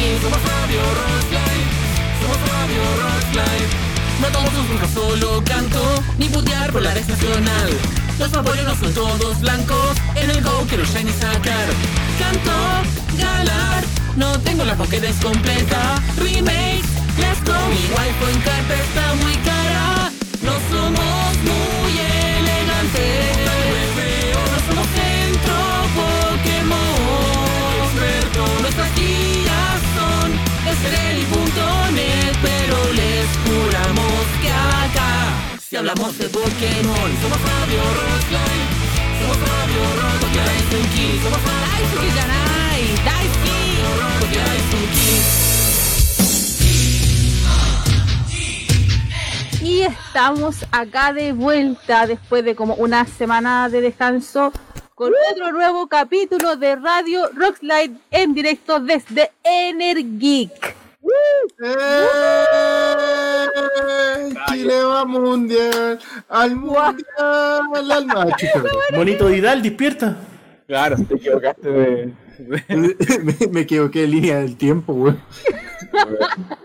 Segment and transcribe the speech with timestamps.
[0.00, 1.66] Somos Radio Rockslide,
[2.20, 3.68] somos Radio Rockslide.
[4.22, 7.70] No tomo sus nunca solo canto, ni putear por la red nacional.
[8.18, 11.68] Los favoritos no son todos blancos, en el go quiero shiny sacar.
[12.18, 12.56] Canto,
[13.18, 13.84] galar,
[14.16, 16.00] no tengo la Pokédex completa.
[16.16, 16.82] Remake,
[17.18, 17.52] let's go.
[17.68, 21.79] Mi wifi en carta está muy cara, no somos muy
[35.70, 38.66] si hablamos de Pokémon, somos Radio Rockline,
[39.20, 43.56] somos Radio Rock, porque Daisuki, somos Radio Daisuki Janai, Daisuki.
[44.34, 45.10] Daisuki.
[49.64, 54.52] Y estamos acá de vuelta después de como una semana de descanso
[54.96, 60.79] con otro nuevo capítulo de Radio Rockslide en directo desde Energic.
[61.62, 62.00] ¡Eh!
[64.48, 68.46] Chile va mundial, al mundial, al macho.
[68.94, 70.16] Monito Didal, despierta.
[70.66, 72.12] Claro, te equivocaste de.
[72.38, 75.14] me, me equivoqué de línea del tiempo, güey.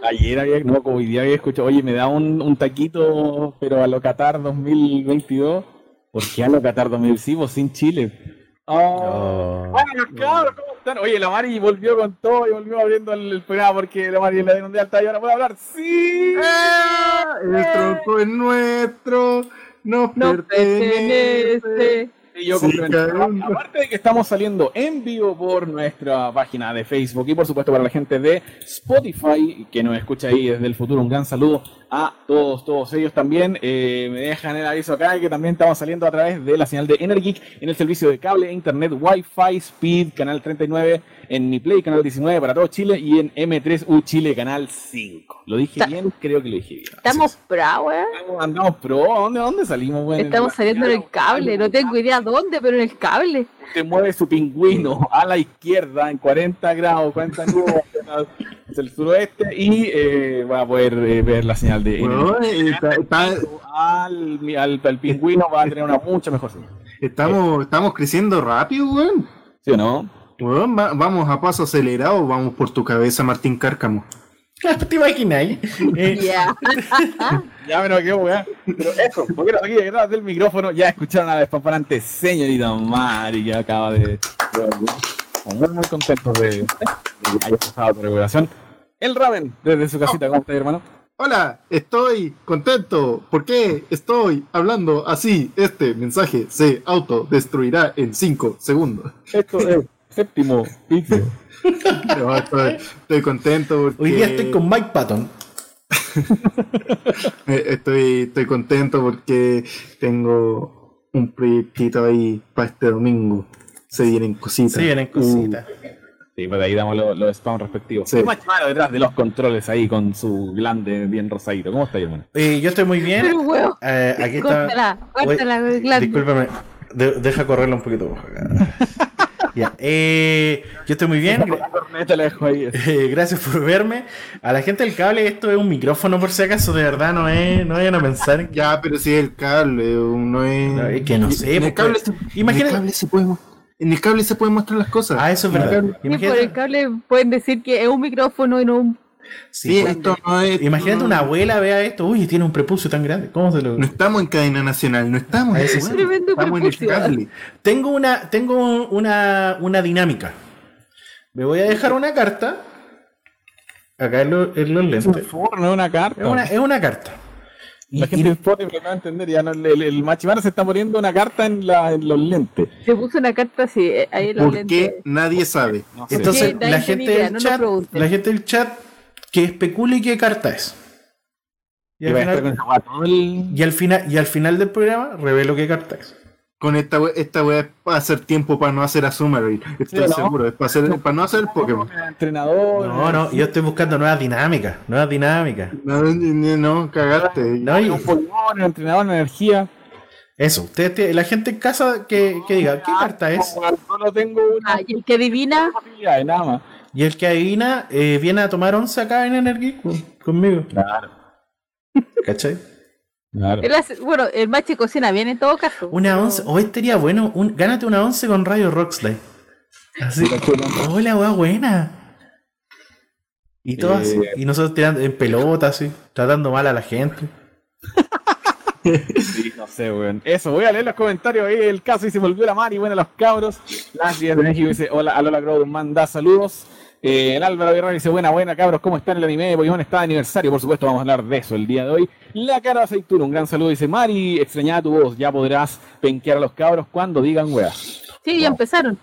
[0.03, 3.83] Ayer había, no, como hoy día había escuchado, oye, me da un, un taquito, pero
[3.83, 5.65] a lo Qatar 2022.
[6.11, 8.11] ¿Por qué a lo Qatar 2022 sin Chile?
[8.65, 9.67] Oh.
[9.71, 11.03] Bueno, cabros, ¿cómo están?
[11.03, 14.39] Oye, la Mari volvió con todo y volvió abriendo el, el programa porque la Mari
[14.39, 15.55] es la de está y ahora puede hablar.
[15.57, 16.35] ¡Sí!
[16.43, 17.37] ¡Ah!
[17.43, 19.41] El tronco es nuestro,
[19.83, 21.59] nos No pertenece.
[21.61, 22.09] pertenece.
[22.37, 22.67] Y yo Sí.
[23.43, 27.71] Aparte de que estamos saliendo en vivo por nuestra página de Facebook y por supuesto
[27.71, 31.63] para la gente de Spotify que nos escucha ahí desde el futuro, un gran saludo
[31.89, 33.57] a todos, todos ellos también.
[33.61, 36.87] Eh, me dejan el aviso acá que también estamos saliendo a través de la señal
[36.87, 41.81] de Energic en el servicio de cable, internet, Wi-Fi, Speed, canal 39, en Mi Play,
[41.81, 45.43] canal 19 para todo Chile y en M3U Chile, canal 5.
[45.47, 46.85] Lo dije Ta- bien, creo que lo dije bien.
[46.95, 48.03] Estamos bravos, ¿eh?
[48.21, 50.03] Andamos, andamos pro, ¿dónde, dónde salimos?
[50.05, 50.21] güey?
[50.21, 53.45] Estamos saliendo en el cable, no tengo idea dónde, pero en el cable.
[53.73, 57.75] se mueve su pingüino a la izquierda en 40 grados, 40 nubes
[58.07, 58.27] hacia
[58.81, 63.29] el suroeste y eh, va a poder eh, ver la señal de Weón, está- está-
[63.73, 66.69] al, al, al pingüino va a tener una mucha mejor señal.
[67.01, 69.27] estamos, estamos creciendo rápido, weón.
[69.61, 70.09] ¿Sí o no?
[70.39, 74.03] Weón, va- vamos a paso acelerado, vamos por tu cabeza, Martín Cárcamo.
[74.89, 75.41] ¿Te imaginas?
[75.95, 76.55] Eh, Ya.
[77.67, 78.45] Ya me lo quedo, weá.
[78.65, 83.55] Pero eso, porque aquí detrás del micrófono ya escucharon a la despamparante señorita Mari que
[83.55, 84.19] acaba de.
[84.19, 86.65] Estamos muy, muy contentos de, de
[87.39, 88.47] que haya pasado tu regulación.
[88.99, 90.81] El Raven, desde su casita, ¿cómo estás, hermano?
[91.17, 93.23] Hola, estoy contento.
[93.31, 95.51] ¿Por qué estoy hablando así?
[95.55, 99.11] Este mensaje se autodestruirá en 5 segundos.
[99.33, 99.79] Esto es
[100.15, 101.19] séptimo piso.
[102.17, 105.27] No, estoy, estoy contento porque Hoy día estoy con Mike Patton.
[107.47, 109.63] eh, estoy, estoy contento porque
[109.99, 113.47] tengo un proyectito ahí para este domingo.
[113.87, 114.73] Se vienen cositas.
[114.73, 115.65] Sí, vienen cositas.
[116.35, 118.09] Sí, pues ahí damos los, los spams respectivos.
[118.09, 118.19] Sí.
[118.19, 121.71] Y Machimaro detrás de los controles ahí con su glande bien rosadito.
[121.71, 122.25] ¿Cómo está, hermano?
[122.33, 123.25] Eh, yo estoy muy bien.
[123.81, 124.99] Eh, aquí está.
[125.13, 125.61] Córtala.
[125.99, 126.47] Discúlpame,
[126.93, 128.15] de- deja correrlo un poquito.
[129.55, 129.73] Ya.
[129.77, 131.43] Eh, yo estoy muy bien.
[132.87, 134.03] Eh, gracias por verme.
[134.41, 137.27] A la gente del cable, esto es un micrófono por si acaso, de verdad, no
[137.29, 138.51] es, no vayan a pensar.
[138.51, 140.71] Ya, pero si es el cable, no es.
[140.71, 142.91] No, es que no sé, En el pues, cable, pues, se, imagina- en el cable
[142.91, 143.25] se puede.
[143.77, 145.17] En el cable se pueden mostrar las cosas.
[145.19, 145.71] Ah, eso es verdad.
[145.71, 148.97] cable- Sí, por Imagínate, el cable pueden decir que es un micrófono y no un.
[149.51, 150.61] Sí, Sí, pues, esto no es.
[150.61, 153.29] imagínate no- una abuela vea esto, uy, tiene un prepucio tan grande.
[153.31, 153.77] ¿Cómo se lo.?
[153.77, 155.57] No estamos en cadena nacional, no estamos.
[155.59, 155.79] Sí.
[155.89, 157.29] Tremendo estamos en el.
[157.61, 160.31] Tengo una, tengo una, una dinámica.
[161.33, 162.61] Me voy a dejar una carta.
[163.97, 165.27] Acá en, lo- en los Es un lentes.
[165.31, 166.21] forno, es una carta.
[166.21, 167.11] Es una, es una carta.
[167.89, 169.29] Y- La gente de Spotify lo va a entender.
[169.29, 170.03] Ya no, el, el,
[170.41, 172.67] se está poniendo una carta en, la, en los lentes.
[172.83, 174.77] Se puso una carta así, eh, ahí en los ¿Por lentes.
[174.77, 175.01] qué?
[175.05, 175.83] Nadie sabe.
[175.95, 176.15] No sé.
[176.15, 177.61] Entonces, la gente idea, del no nos chat,
[177.93, 178.67] la gente del chat
[179.35, 180.73] que especule qué carta es.
[181.99, 185.55] Y Y al, final, con el- y al final, y al final del programa revelo
[185.57, 186.15] qué carta es.
[186.57, 189.61] Con esta we- esta weá es para hacer tiempo para no hacer a Summary.
[189.77, 190.13] Estoy ¿no?
[190.13, 191.89] seguro, es para, hacer, para no hacer Pokémon.
[192.07, 192.87] Entrenador.
[192.87, 195.69] No, no, yo estoy buscando nuevas dinámicas, nuevas dinámicas.
[195.83, 197.41] No, no, no, cagaste.
[197.41, 199.67] No, y- Un polimón, un entrenador, una energía.
[200.37, 203.53] eso, usted, te- la gente en casa que, que diga, ¿qué carta es?
[203.53, 205.71] Solo tengo una Ah, y el que adivina,
[206.25, 206.61] nada más.
[206.95, 210.65] Y el que adivina eh, viene a tomar once acá en Energy con- conmigo.
[210.69, 211.11] Claro.
[212.25, 212.57] ¿Cachai?
[213.31, 213.61] Claro.
[213.61, 215.89] él hace- bueno, el macho cocina bien en todo caso.
[215.91, 219.17] Una once, hoy estaría bueno, un, gánate una once con Radio Rockslide.
[220.01, 220.25] Así.
[220.89, 221.91] Hola, weá buena.
[223.63, 224.15] Y todo así.
[224.17, 224.31] Eh.
[224.37, 227.27] Y nosotros tirando en pelota, así, tratando mal a la gente.
[228.83, 230.21] Sí, no sé, weón.
[230.23, 231.55] Eso, voy a leer los comentarios ahí.
[231.55, 232.77] El caso y se volvió la Mari.
[232.77, 233.57] Bueno, los cabros.
[233.95, 236.67] Las 10 de México dice: Hola, a Lola Grow manda saludos.
[237.07, 238.81] Eh, el Álvaro Guerrero dice: Buena, buena, cabros.
[238.81, 239.79] ¿Cómo están el anime de Pokémon?
[239.79, 240.87] Está de aniversario, por supuesto.
[240.87, 242.09] Vamos a hablar de eso el día de hoy.
[242.33, 243.69] La cara de aceituna, un gran saludo.
[243.69, 245.15] Dice: Mari, extrañada tu voz.
[245.15, 248.01] Ya podrás penquear a los cabros cuando digan weas.
[248.23, 248.97] Sí, ya empezaron.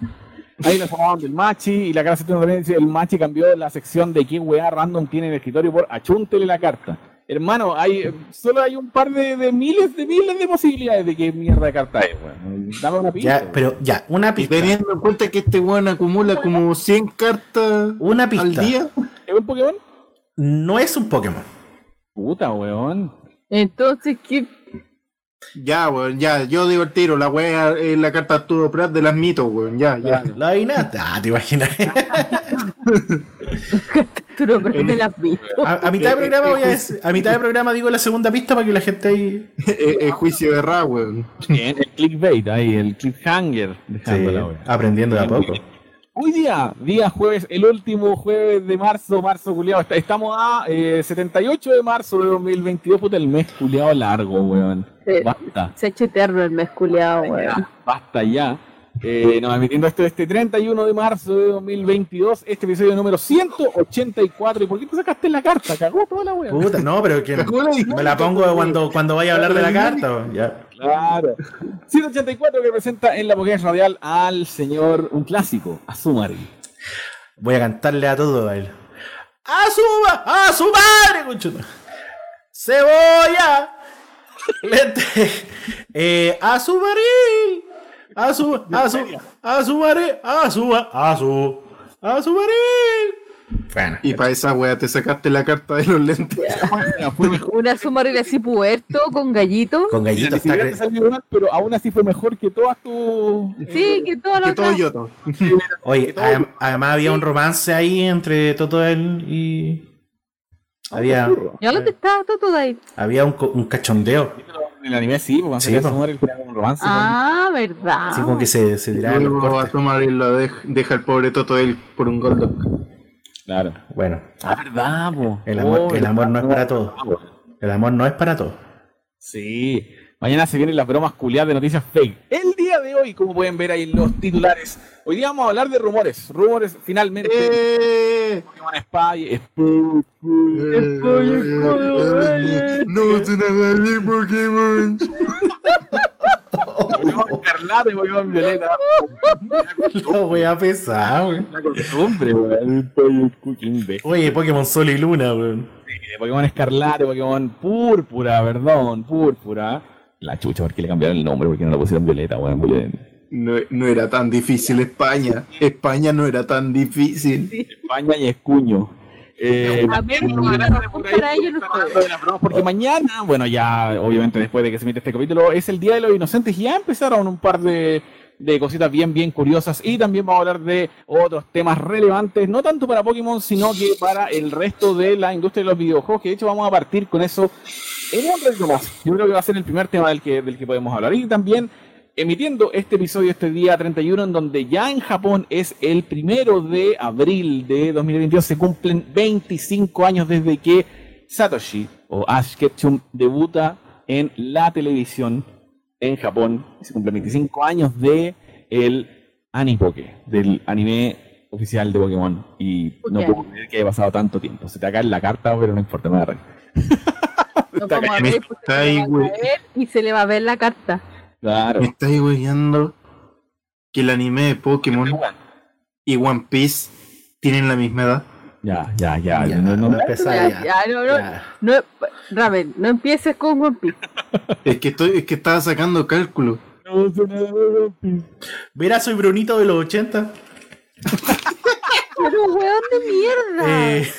[0.65, 1.71] Ahí nos llamaban del Machi.
[1.71, 4.69] Y la cara de aceituna también dice: El Machi cambió la sección de qué wea
[4.69, 6.99] random tiene en el escritorio por achúntele la carta.
[7.33, 11.33] Hermano, hay, solo hay un par de, de miles de miles de posibilidades de qué
[11.33, 12.71] mierda de carta es, weón.
[12.81, 13.41] Dame una pista.
[13.45, 14.55] Ya, pero ya, una Y pista.
[14.57, 18.47] teniendo en cuenta que este weón acumula como 100 cartas Una pista.
[18.47, 18.89] al día.
[19.27, 19.75] ¿Es un Pokémon?
[20.37, 21.43] No es un Pokémon.
[22.15, 23.13] Puta, weón.
[23.51, 24.47] Entonces, ¿qué?
[25.55, 26.45] Ya, weón, ya.
[26.45, 27.17] Yo digo el tiro.
[27.17, 29.79] La wea es la carta Arturo Prat de las mitos, weón.
[29.79, 30.23] Ya, ya.
[30.37, 30.99] La adivinaste.
[31.01, 31.69] Ah, te imaginas.
[34.37, 34.61] Tú no.
[35.65, 38.31] A, a mitad de programa voy a decir- a mitad de programa digo la segunda
[38.31, 39.51] pista para que la gente ahí.
[39.59, 41.27] Es es juicio de Ra, weón.
[41.49, 43.77] Bien, el clickbait ahí, el cliffhanger.
[44.07, 44.59] weón.
[44.67, 45.53] aprendiendo de a poco.
[46.15, 49.81] Hoy día, día jueves, el último jueves de marzo, marzo culiado.
[49.81, 54.87] Est- Estamos a eh, 78 de marzo de 2022, puta, el mes culiado largo, weón.
[55.07, 55.15] Sí.
[55.25, 57.43] Basta, Se ha hecho eterno el mes culiado, weón.
[57.45, 58.59] ya, basta ya.
[59.01, 64.65] Eh, nos emitiendo esto este 31 de marzo de 2022, este episodio número 184.
[64.65, 65.77] ¿Y por qué te sacaste la carta?
[65.77, 66.61] Cagó toda la weón.
[66.61, 70.11] Puta, no, pero que me la pongo cuando, cuando vaya a hablar de la carta.
[70.11, 70.67] weón, Ya.
[70.71, 71.37] Claro.
[71.87, 76.37] 184 que presenta en la Pokémon Radial al señor, un clásico, Azumari.
[77.37, 78.69] Voy a cantarle a todo a él.
[79.45, 79.81] ¡A su,
[80.25, 81.65] a su madre, conchuta!
[82.53, 83.77] ¡Cebolla!
[84.63, 85.03] Lente.
[85.95, 87.65] Eh, a su baril.
[88.17, 88.99] A su, a su,
[89.43, 90.11] a su baril.
[90.23, 91.61] A su, a su,
[92.01, 93.15] a su baril.
[93.75, 96.39] Bueno, Y para esa wea te sacaste la carta de los lentes.
[97.53, 99.89] Una sumarila así puerto con gallito.
[99.91, 103.55] con gallito está te salió mal, pero aún así fue mejor que todas tus.
[103.71, 105.11] Sí, que todo Que lo todo Yoto.
[105.83, 109.89] Oye, adem- además había un romance ahí entre Toto él y.
[110.91, 111.31] Había,
[111.61, 112.77] ¿Y dónde está todo ahí?
[112.97, 114.33] había un, un cachondeo.
[114.83, 116.83] En el anime sí, porque Sí, sí, como un romance.
[116.87, 118.09] Ah, verdad.
[118.11, 121.31] Así como que se, se los Luego a tomar y lo dej- deja el pobre
[121.31, 122.53] Toto él por un Goldock.
[123.45, 123.73] Claro.
[123.95, 125.41] Bueno, Ah, verdad, po.
[125.47, 126.93] el amor, Oh, el amor no es para todos.
[127.61, 128.55] El amor no es para todos.
[129.19, 129.89] Sí.
[130.21, 132.17] Mañana se vienen las bromas culiadas de noticias fake.
[132.31, 135.49] El día de hoy, como pueden ver ahí en los titulares, hoy día vamos a
[135.51, 136.29] hablar de rumores.
[136.31, 137.31] Rumores finalmente.
[137.33, 138.43] ¡Eh!
[138.43, 139.41] Pokémon Spy,
[142.87, 144.99] No es una de Pokémon.
[146.53, 148.71] Pokémon Escarlata y Pokémon Violeta.
[149.93, 151.47] La wea pesada, weón.
[151.53, 152.93] La costumbre, weón.
[154.05, 155.69] Oye, Pokémon Sol y Luna, weón.
[155.89, 159.83] Eh, Pokémon Escarlata, Pokémon Púrpura, perdón, Púrpura.
[160.21, 161.49] La chucha, ¿por qué le cambiaron el nombre?
[161.49, 163.12] ¿Por qué no le pusieron Violeta, weón?
[163.33, 165.45] No, no era tan difícil España.
[165.59, 167.49] España no era tan difícil.
[167.51, 168.91] España y Escuño.
[169.39, 170.21] Eh, A ver,
[172.41, 175.95] porque mañana, bueno, ya obviamente después de que se emite este capítulo, es el Día
[175.95, 178.03] de los Inocentes y ya empezaron un par de,
[178.39, 182.63] de cositas bien, bien curiosas y también vamos a hablar de otros temas relevantes, no
[182.63, 186.29] tanto para Pokémon, sino que para el resto de la industria de los videojuegos, que
[186.29, 187.51] de hecho vamos a partir con eso
[188.13, 189.03] en un ratito más.
[189.05, 191.15] Yo creo que va a ser el primer tema del que, del que podemos hablar.
[191.15, 191.71] Y también
[192.17, 196.97] emitiendo este episodio este día 31, en donde ya en Japón es el primero de
[196.99, 204.31] abril de 2022, se cumplen 25 años desde que Satoshi o Ash Ketchum debuta en
[204.37, 205.45] la televisión
[206.01, 206.67] en Japón.
[206.83, 208.35] Se cumplen 25 años de
[208.69, 209.09] el
[209.53, 212.45] Anipoke, del anime oficial de Pokémon.
[212.59, 214.69] Y no puedo creer que haya pasado tanto tiempo.
[214.69, 216.39] Se te acá en la carta, pero no importa, me da rey.
[217.73, 220.27] Nos vamos a ver, pues, se le va a caer y se le va a
[220.27, 221.01] ver la carta.
[221.43, 221.81] Claro.
[221.81, 222.95] Me estáis weyando
[223.93, 225.11] que el anime de Pokémon
[226.05, 226.89] y One Piece
[227.41, 228.23] tienen la misma edad.
[228.63, 229.45] Ya, ya, ya.
[229.47, 230.65] Ya, no, no, no empezar Ya, ya.
[230.65, 231.45] ya, no, no, Ya.
[231.61, 231.73] no,
[232.31, 233.97] Raven, no empieces con One Piece.
[234.65, 236.59] Es que estoy, es que estaba sacando cálculo.
[236.85, 238.25] no sé nada de One Piece.
[238.75, 240.31] Mira, soy Brunito de los 80.
[242.17, 243.91] Pero weón de mierda.
[243.99, 244.13] Eh,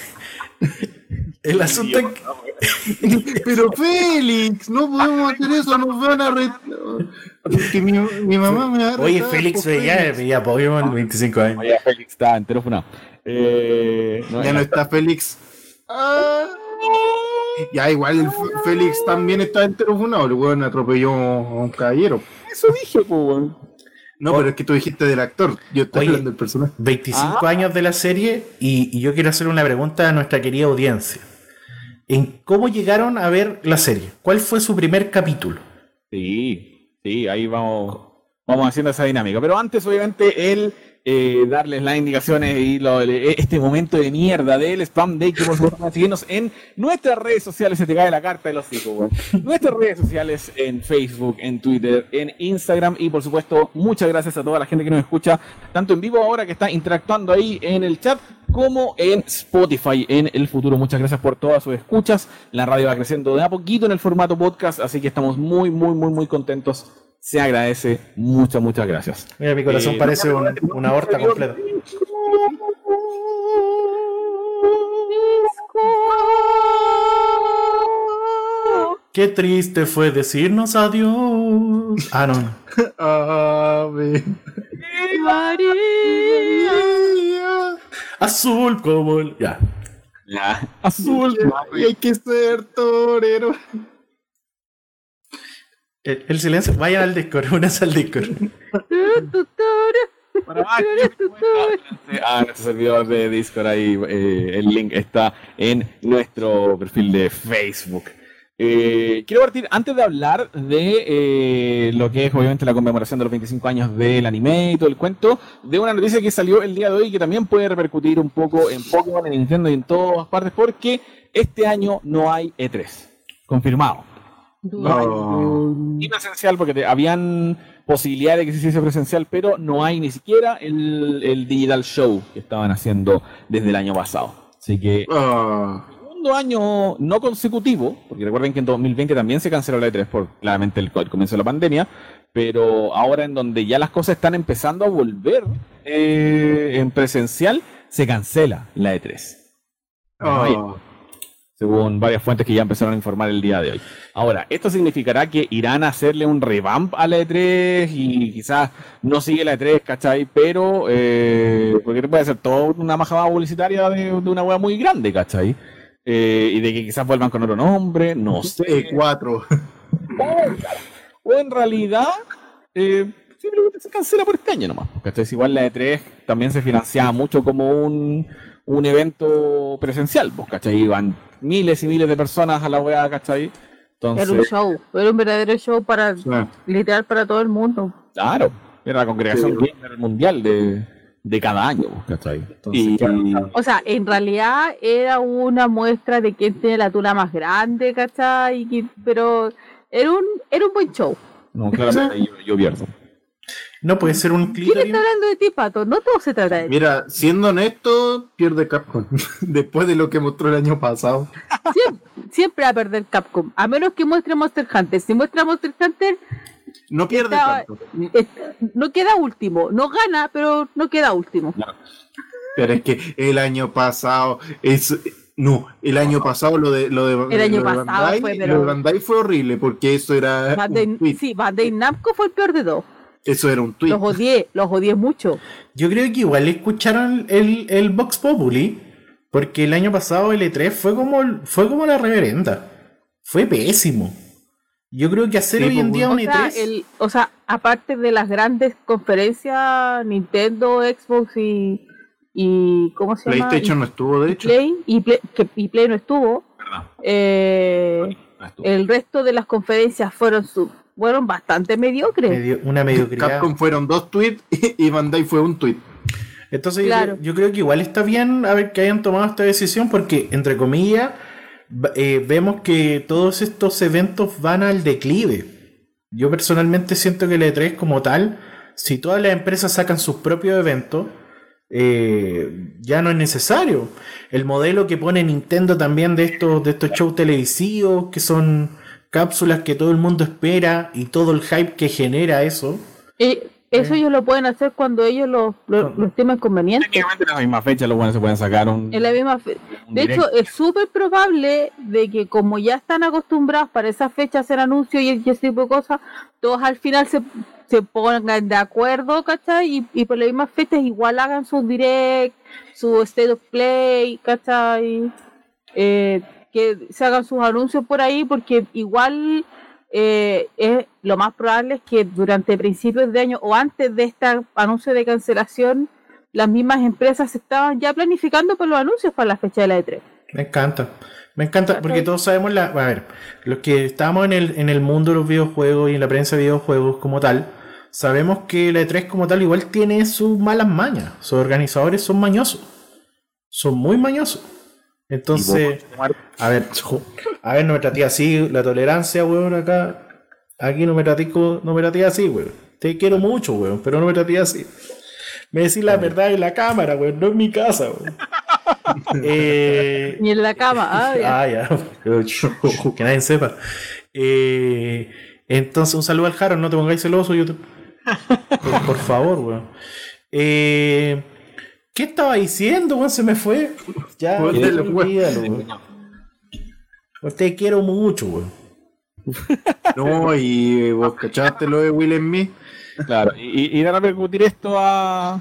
[1.44, 6.62] el asunto es que- Pero Félix, no podemos hacer eso, nos van a retar.
[7.72, 11.58] Que mi, mi mamá me va a Oye, Félix veía, veía Pokémon 25 años.
[11.60, 12.86] Oye, Félix está entero funado.
[13.26, 15.38] Eh, no, Ya no está Félix.
[15.90, 16.46] Ah.
[17.74, 18.30] Ya igual el
[18.64, 20.26] Félix también está entero funado.
[20.26, 22.22] El weón atropelló a un caballero.
[22.52, 23.58] Eso dije, weón.
[24.20, 25.58] No, pero es que tú dijiste del actor.
[25.74, 26.08] Yo estoy Oye.
[26.10, 26.72] hablando del personaje.
[26.78, 27.50] 25 Ah.
[27.50, 31.22] años de la serie y, y yo quiero hacer una pregunta a nuestra querida audiencia.
[32.08, 34.10] ¿En cómo llegaron a ver la serie?
[34.22, 35.62] ¿Cuál fue su primer capítulo?
[36.12, 38.08] Sí, sí, ahí vamos,
[38.46, 39.40] vamos haciendo esa dinámica.
[39.40, 40.74] Pero antes, obviamente, el
[41.06, 45.58] eh, darles las indicaciones y el- este momento de mierda del spam day que por
[45.58, 47.78] pueden seguirnos en nuestras redes sociales.
[47.78, 49.12] Se te cae la carta de los hijos.
[49.44, 54.44] Nuestras redes sociales en Facebook, en Twitter, en Instagram y por supuesto, muchas gracias a
[54.44, 55.40] toda la gente que nos escucha,
[55.74, 58.20] tanto en vivo ahora que está interactuando ahí en el chat,
[58.52, 60.78] como en Spotify en el futuro.
[60.78, 62.30] Muchas gracias por todas sus escuchas.
[62.52, 65.70] La radio va creciendo de a poquito en el formato podcast, así que estamos muy,
[65.70, 66.86] muy, muy, muy contentos.
[67.26, 68.02] Se agradece.
[68.18, 69.28] Muchas, muchas gracias.
[69.40, 71.56] Mira, mi corazón Eh, parece no, un- una horta completa.
[79.12, 82.10] Qué triste fue decirnos adiós.
[82.12, 82.34] Ah, no.
[82.34, 82.50] no.
[82.98, 84.24] Ave
[85.22, 86.72] María.
[88.20, 89.38] Azul como el.
[89.38, 89.60] Ya.
[90.26, 91.38] La azul.
[91.76, 93.52] Y hay que ser torero.
[96.04, 96.74] El, el silencio.
[96.74, 97.46] Vayan al Discord.
[97.54, 98.30] Únanse al Discord.
[100.46, 100.82] Para más,
[102.26, 108.06] a nuestro servidor de Discord ahí, eh, el link está en nuestro perfil de Facebook.
[108.58, 113.26] Eh, quiero partir, antes de hablar de eh, lo que es obviamente la conmemoración de
[113.26, 116.74] los 25 años del anime y todo el cuento, de una noticia que salió el
[116.74, 119.84] día de hoy que también puede repercutir un poco en Pokémon, en Nintendo y en
[119.84, 121.00] todas partes, porque
[121.32, 122.88] este año no hay E3.
[123.46, 124.13] Confirmado.
[124.64, 125.76] No.
[126.00, 130.10] Y presencial, porque te- habían posibilidad de que se hiciese presencial, pero no hay ni
[130.10, 134.34] siquiera el, el digital show que estaban haciendo desde el año pasado.
[134.58, 135.86] Así que Ah.
[136.00, 140.28] segundo año no consecutivo, porque recuerden que en 2020 también se canceló la E3 por
[140.40, 141.88] claramente el, el comienzo de la pandemia,
[142.32, 145.44] pero ahora en donde ya las cosas están empezando a volver
[145.84, 149.20] eh, en presencial, se cancela la E3
[150.20, 150.76] Ah.
[151.64, 153.82] Según varias fuentes que ya empezaron a informar el día de hoy.
[154.14, 158.70] Ahora, esto significará que irán a hacerle un revamp a la E3 y quizás
[159.02, 160.26] no sigue la E3, ¿cachai?
[160.26, 165.14] Pero, eh, porque puede ser toda una majada publicitaria de, de una wea muy grande,
[165.14, 165.56] ¿cachai?
[166.04, 168.92] Eh, y de que quizás vuelvan con otro nombre, no sé.
[168.92, 169.46] E4.
[171.26, 172.10] O en realidad,
[172.76, 174.90] eh, simplemente se cancela por este año nomás.
[175.02, 175.26] ¿Cachai?
[175.32, 178.28] Igual la E3 también se financiaba mucho como un,
[178.66, 180.76] un evento presencial, pues, ¿cachai?
[180.78, 183.52] Iban miles y miles de personas a la wea, ¿cachai?
[184.02, 186.16] Era un Entonces, show, era un verdadero show para,
[186.66, 187.92] literal, para todo el mundo.
[188.14, 188.52] claro,
[188.86, 190.86] era la congregación gamer mundial de,
[191.24, 192.44] de cada año, pues, ¿cachai?
[192.74, 192.98] Y,
[193.54, 198.68] O sea, en realidad era una muestra de quién tiene la tula más grande, ¿cachai?
[199.06, 199.50] Pero
[199.90, 201.16] era un, era un buen show.
[201.54, 202.86] no, claramente yo, yo pierdo.
[203.84, 204.86] No puede ser un ¿Quién clítoris.
[204.86, 205.86] está hablando de ti, Pato?
[205.86, 206.70] No todo se trata de ti.
[206.70, 209.06] Mira, siendo honesto, pierde Capcom.
[209.42, 211.28] Después de lo que mostró el año pasado.
[211.74, 213.52] Siempre, siempre va a perder Capcom.
[213.56, 215.02] A menos que muestre Monster Hunter.
[215.02, 216.18] Si muestra Monster Hunter,
[216.90, 217.78] No pierde tanto.
[218.14, 218.26] eh,
[218.74, 219.70] no queda último.
[219.72, 221.54] No gana, pero no queda último.
[222.56, 224.98] Pero es que el año pasado es.
[225.36, 228.36] No, el año pasado lo de lo de El año lo de pasado Bandai, fue,
[228.36, 231.16] lo pero- de Bandai fue horrible porque eso era Bandai, un tweet.
[231.20, 232.84] sí, Bandai Namco fue el peor de dos.
[233.26, 233.90] Eso era un tweet.
[233.92, 235.40] Los odié, los odié mucho.
[235.76, 238.80] Yo creo que igual escucharon el, el Vox Populi.
[239.32, 242.70] Porque el año pasado el E3 fue como, fue como la reverenda.
[243.24, 244.14] Fue pésimo.
[244.92, 246.54] Yo creo que hacer Sí, hoy en pues, día O un sea, E3.
[246.58, 251.88] el, o sea, aparte de las grandes conferencias, Nintendo, Xbox y,
[252.34, 253.50] y ¿cómo se llama?
[253.50, 254.48] PlayStation no estuvo, de hecho.
[254.50, 256.44] Play, y Play, que, y Play no estuvo.
[256.60, 256.84] ¿Verdad?
[257.02, 258.66] eh, No estuvo.
[258.68, 262.30] el resto de las conferencias fueron su, fueron bastante mediocres.
[262.32, 263.28] medio- una mediocridad.
[263.30, 264.44] Capcom fueron dos tweets
[264.78, 265.76] y Bandai fue un tweet.
[266.52, 267.14] Entonces yo Claro.
[267.14, 270.30] creo- yo, creo que igual está bien a ver que hayan tomado esta decisión porque,
[270.32, 271.12] entre comillas,
[271.96, 275.46] eh, vemos que todos estos eventos van al declive.
[276.12, 278.38] Yo personalmente siento que el E3 como tal,
[278.76, 281.08] si todas las empresas sacan sus propios eventos,
[281.72, 283.90] eh, ya no es necesario.
[284.30, 288.70] El modelo que pone Nintendo también de estos, de estos shows televisivos, que son
[289.14, 292.80] cápsulas que todo el mundo espera y todo el hype que genera eso.
[293.20, 293.40] Y
[293.70, 296.88] eso ellos lo pueden hacer cuando ellos lo, lo, lo estimen conveniente.
[296.88, 299.58] Técnicamente en la misma fecha los buenos se pueden sacar un, En la misma fe-
[299.88, 300.28] un De directo.
[300.30, 305.04] hecho, es súper probable de que como ya están acostumbrados para esa fecha hacer anuncios
[305.04, 306.00] y, ese tipo de cosas,
[306.40, 307.22] todos al final se,
[307.68, 309.78] se pongan de acuerdo, ¿cachai?
[309.78, 312.36] Y, y por las mismas fechas igual hagan su direct,
[312.74, 315.12] su state of play, ¿cachai?
[315.76, 316.22] Eh,
[316.54, 319.44] que se hagan sus anuncios por ahí porque igual
[319.92, 324.26] eh, es, lo más probable es que durante principios de año o antes de este
[324.54, 325.90] anuncio de cancelación,
[326.32, 330.02] las mismas empresas estaban ya planificando por los anuncios para la fecha de la E3.
[330.34, 330.90] Me encanta.
[331.36, 332.66] Me encanta porque todos sabemos la.
[332.66, 333.04] A ver,
[333.44, 336.36] los que estamos en el, en el mundo de los videojuegos y en la prensa
[336.36, 337.48] de videojuegos como tal,
[337.90, 341.14] sabemos que la E3 como tal igual tiene sus malas mañas.
[341.20, 342.62] Sus organizadores son mañosos.
[343.50, 344.44] Son muy mañosos.
[345.14, 345.86] Entonces,
[346.40, 346.64] a ver,
[347.44, 350.08] a ver, no me traté así, la tolerancia, weón, acá.
[350.58, 352.52] Aquí no me traté, no me traté así, weón.
[352.80, 354.66] Te quiero mucho, weón, pero no me traté así.
[355.52, 358.18] Me decís la verdad en la cámara, weón, no en mi casa, weón.
[359.24, 360.90] eh, Ni en la cama.
[360.92, 361.42] Ah, ya.
[361.42, 361.70] Ah, ya.
[362.96, 363.56] que nadie sepa.
[364.16, 365.12] Eh,
[365.48, 367.64] entonces, un saludo al Jaro, no te pongáis celoso, YouTube.
[368.50, 369.70] Por, por favor, weón.
[370.32, 371.22] Eh,
[371.94, 373.10] ¿Qué estaba diciendo, weón?
[373.10, 373.72] Se me fue.
[374.18, 375.68] Ya, Olvídalo, weón.
[377.38, 378.52] Te quiero mucho, weón.
[379.96, 382.52] No, y vos cachaste lo de Will Smith.
[383.06, 385.40] Claro, y, y dar a repercutir esto a,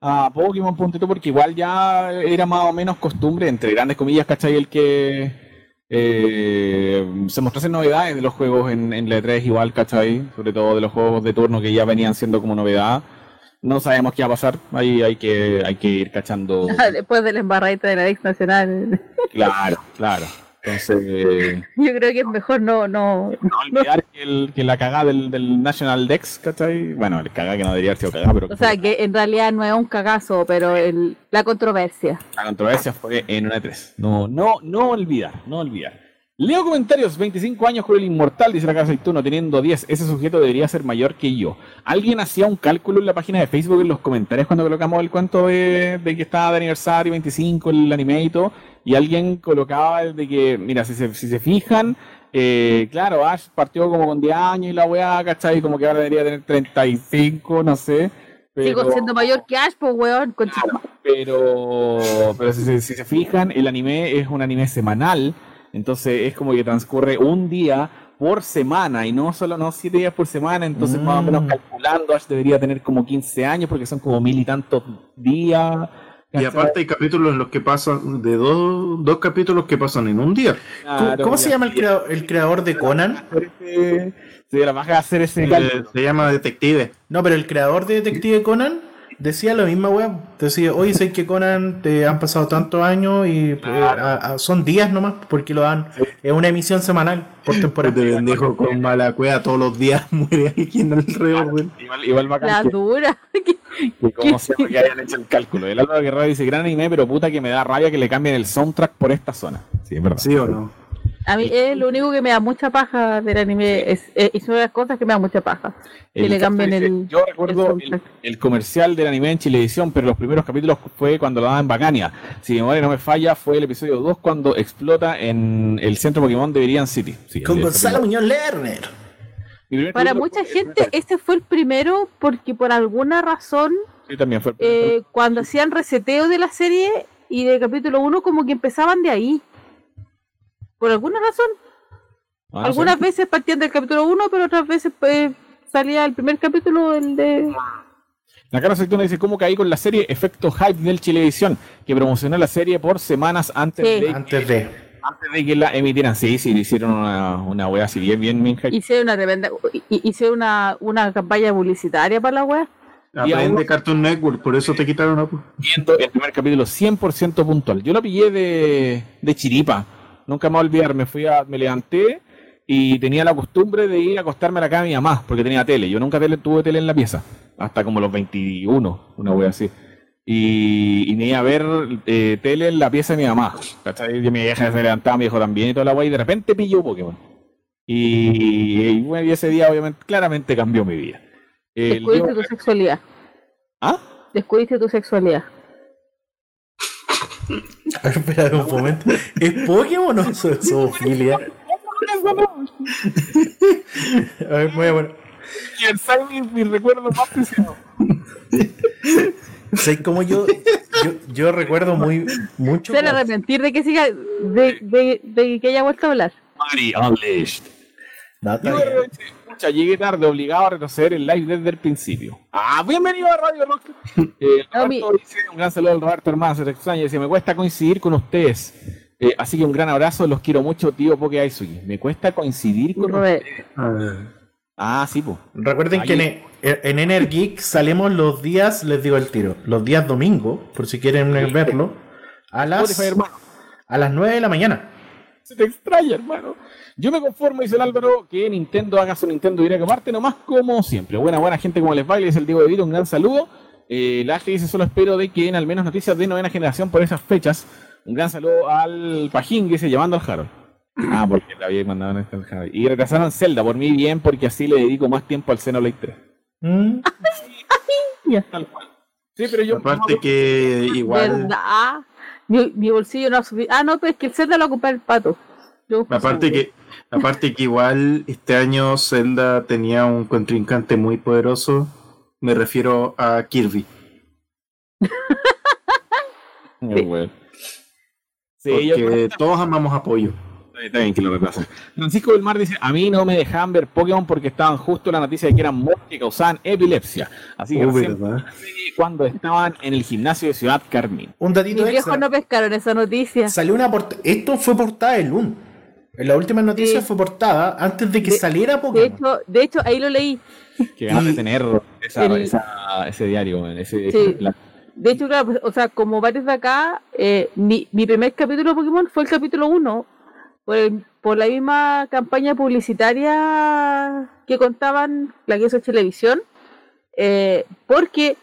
[0.00, 4.26] a Pokémon, ponte tú, porque igual ya era más o menos costumbre, entre grandes comillas,
[4.26, 4.54] ¿cachai?
[4.54, 5.32] El que
[5.88, 10.24] eh, se mostrasen novedades de los juegos en, en la E3, igual, ¿cachai?
[10.36, 13.02] Sobre todo de los juegos de turno que ya venían siendo como novedad.
[13.62, 16.66] No sabemos qué va a pasar, ahí hay que, hay que ir cachando.
[16.92, 19.00] Después de la embarradita de la ex nacional.
[19.32, 20.24] Claro, claro.
[20.62, 25.06] Entonces, Yo creo que es mejor no, no, no olvidar que, el- que la cagada
[25.06, 26.92] del, del National Dex, ¿cachai?
[26.94, 29.52] Bueno, el cagada que no debería haber sido cagada, pero O sea, que en realidad
[29.52, 32.18] no es un cagazo, pero el, la controversia.
[32.36, 33.94] La controversia fue en una E3.
[33.98, 36.09] No, no, no olvidar, no olvidar.
[36.42, 39.84] Leo comentarios, 25 años con el inmortal, dice la casa Aceituno, teniendo 10.
[39.88, 41.58] Ese sujeto debería ser mayor que yo.
[41.84, 45.10] Alguien hacía un cálculo en la página de Facebook en los comentarios cuando colocamos el
[45.10, 48.52] cuento de, de que estaba de aniversario 25, el anime y todo,
[48.86, 51.94] y alguien colocaba de que, mira, si se, si se fijan,
[52.32, 55.60] eh, claro, Ash partió como con 10 años y la weá, ¿cachai?
[55.60, 58.10] Como que ahora debería tener 35, no sé.
[58.56, 60.32] Sigo pero- siendo mayor que Ash, pues, weón.
[60.32, 60.50] con-
[61.02, 61.98] pero,
[62.38, 65.34] pero si, se- si se fijan, el anime es un anime semanal,
[65.72, 70.12] entonces es como que transcurre un día por semana y no solo no siete días
[70.12, 71.46] por semana, entonces más o menos Mm.
[71.46, 74.82] calculando Ash debería tener como 15 años porque son como mil y tantos
[75.16, 75.88] días.
[76.32, 80.20] Y aparte hay capítulos en los que pasan, de dos, dos capítulos que pasan en
[80.20, 80.54] un día.
[80.84, 83.16] ¿Cómo, Claro, cómo se llama el creador, el creador de Conan?
[83.16, 84.14] Hacer ese-
[84.50, 85.90] Sí, la baja a hacer ese Eh, cálculo.
[85.92, 86.92] se llama Detective.
[87.08, 88.80] No, pero el creador de Detective Conan
[89.20, 90.18] decía la misma weá.
[90.38, 94.64] Decía, oye, sé que Conan te han pasado tantos años y eh, a- a- son
[94.64, 95.86] días nomás, porque lo dan.
[96.22, 97.94] Es una emisión semanal por temporada.
[97.94, 101.50] Este pendejo con mala cueva todos los días muere alguien alrededor.
[101.50, 101.68] güey.
[101.78, 103.18] Igual, igual bacán La que- dura.
[104.00, 105.66] que como se llama que hayan hecho el cálculo.
[105.68, 108.34] El Álvaro Guerrero dice, gran anime, pero puta que me da rabia que le cambien
[108.34, 109.60] el soundtrack por esta zona.
[109.84, 110.18] Sí, es verdad.
[110.18, 110.79] ¿Sí o no?
[111.26, 113.90] A mí es lo único que me da mucha paja del anime.
[113.92, 115.74] Es, es, y son las cosas que me da mucha paja.
[116.14, 117.08] Que El le cambien el.
[117.08, 118.02] Yo recuerdo el el, soundtrack.
[118.22, 121.68] el comercial del anime en Chilevisión, pero los primeros capítulos fue cuando lo daban en
[121.68, 122.12] Bacania.
[122.40, 126.22] Si mi memoria no me falla, fue el episodio 2 cuando explota en el centro
[126.22, 127.14] Pokémon de Viridian City.
[127.28, 128.80] Sí, Con Gonzalo Muñoz Lerner.
[129.92, 133.72] Para mucha gente, ese fue el primero porque por alguna razón,
[134.08, 134.76] Sí, también fue el primero.
[134.96, 139.10] eh, cuando hacían reseteo de la serie y del capítulo 1, como que empezaban de
[139.10, 139.40] ahí.
[140.80, 141.46] Por alguna razón.
[142.52, 145.30] Ah, Algunas veces partían del capítulo 1, pero otras veces pues,
[145.70, 147.54] salía el primer capítulo, el de...
[148.50, 151.56] La cara Aceituna dice, ¿cómo caí con la serie Efecto Hype del Chilevisión?
[151.86, 154.00] Que promocionó la serie por semanas antes, Sí.
[154.00, 154.62] de, Antes de.
[155.02, 156.16] antes de que la emitieran.
[156.16, 158.58] Sí, sí, le hicieron una, una wea así bien, bien, bien.
[158.72, 159.50] Hice una tremenda...
[159.72, 162.66] hi- Hice una, una campaña publicitaria para la web.
[163.24, 167.82] Y Aprende Cartoon Network, por eso te quitaron viendo el primer capítulo 100% puntual.
[167.84, 169.86] Yo lo pillé de, de chiripa.
[170.30, 170.94] Nunca me voy a olvidar.
[170.94, 172.22] Me fui a, me levanté
[172.64, 175.42] y tenía la costumbre de ir a acostarme a la cama de mi mamá porque
[175.42, 175.90] tenía tele.
[175.90, 177.24] Yo nunca tele, tuve tele en la pieza.
[177.58, 179.68] Hasta como los 21, una wea así.
[180.24, 181.66] Y, y me iba a ver
[182.06, 183.56] eh, tele en la pieza de mi mamá.
[183.82, 184.18] ¿Cachai?
[184.18, 186.06] Y mi vieja se levantaba, mi hijo también y toda la wea.
[186.06, 187.18] Y de repente pilló Pokémon.
[187.84, 191.20] Y, y, bueno, y ese día obviamente claramente cambió mi vida.
[191.74, 193.00] El Descubriste tu sexualidad.
[193.80, 193.98] ¿Ah?
[194.32, 195.42] Descubriste tu sexualidad.
[198.02, 199.10] A ver, espera un momento.
[199.40, 201.38] ¿Es Pokémon o so- zoofilia?
[204.48, 205.14] A ver, voy a poner.
[205.80, 207.76] Y el Simon, mi recuerdo más preciado.
[209.72, 210.46] ¿Sabes cómo yo,
[211.04, 212.26] yo, yo recuerdo muy
[212.58, 212.92] mucho?
[212.92, 216.32] Se arrepentir de que siga, de, de, de que haya vuelto a hablar.
[216.58, 217.62] Mari Unleashed.
[218.42, 218.58] No,
[219.60, 222.38] pucha, llegué tarde, obligado a retroceder el live desde el principio.
[222.52, 223.82] Ah, bienvenido a Radio Rock.
[224.40, 227.54] Eh, Roberto dice, un gran saludo al Roberto hermano, se te extraña, dice, me cuesta
[227.54, 228.74] coincidir con ustedes.
[229.18, 231.82] Eh, así que un gran abrazo, los quiero mucho, tío Poke Aisugi.
[231.86, 233.44] Me cuesta coincidir con Robert,
[233.76, 234.14] Ah,
[234.76, 235.36] Ah, sí, pues.
[235.52, 236.14] Recuerden Ahí- que
[236.62, 240.98] en, en Energeek salimos los días, les digo el tiro, los días domingo, por si
[241.00, 241.92] quieren verlo,
[242.50, 242.98] a las,
[243.88, 244.88] a las 9 de la mañana.
[245.42, 246.54] Se te extraña, hermano.
[246.96, 250.82] Yo me conformo, dice el Álvaro, que Nintendo haga su Nintendo Direct aparte, nomás como
[250.82, 251.16] siempre.
[251.16, 253.48] Buena, buena gente como les baile, es el Diego de Vito, un gran saludo.
[253.88, 257.02] Eh, la dice, solo espero de que den al menos noticias de novena generación por
[257.02, 257.66] esas fechas.
[258.04, 260.50] Un gran saludo al Pajín, que dice, llamando al Harold.
[260.96, 262.74] Ah, porque le había mandado este al Harold.
[262.74, 266.16] Y retrasaron Zelda, por mí bien, porque así le dedico más tiempo al Xenoblade 3.
[266.60, 267.00] Mm.
[268.50, 268.88] Tal cual.
[269.34, 269.78] Sí, pero yo...
[269.78, 272.00] Aparte que igual, ¿verdad?
[272.50, 273.68] Mi, mi bolsillo no ha subido.
[273.70, 275.36] Ah, no, pero es que el Zelda lo ocupa el pato.
[275.88, 276.72] Yo- aparte que,
[277.10, 281.86] aparte que igual este año Zelda tenía un contrincante muy poderoso.
[282.40, 283.86] Me refiero a Kirby.
[286.80, 287.30] Muy bueno.
[288.58, 288.94] Sí, yo...
[288.96, 290.32] Porque todos amamos apoyo.
[290.84, 291.38] Está bien que lo.
[291.94, 295.14] Francisco del Mar dice, a mí no me dejaban ver Pokémon porque estaban justo en
[295.14, 297.30] la noticia de que eran monos que causaban epilepsia.
[297.56, 297.86] Así que
[298.96, 301.32] cuando estaban en el gimnasio de Ciudad Carmín.
[301.38, 303.48] Un datito Mis viejos no pescaron esa noticia.
[303.48, 304.20] Salió una portada.
[304.24, 305.56] Esto fue portada de Loon.
[306.16, 307.06] En la última noticia Sí.
[307.06, 309.06] fue portada antes de que De- saliera De Pokémon.
[309.06, 310.38] hecho, de hecho, ahí lo leí.
[310.96, 311.64] Que ganas de tener
[312.02, 314.36] esa, El- esa- ese diario, ese Sí.
[314.40, 314.54] la-
[314.94, 318.70] De hecho, claro, pues, o sea, como varios de acá, eh, mi, mi primer capítulo
[318.70, 320.04] de Pokémon fue el capítulo 1,
[320.70, 326.42] por, el- por la misma campaña publicitaria que contaban la que hizo televisión,
[327.16, 328.36] eh, porque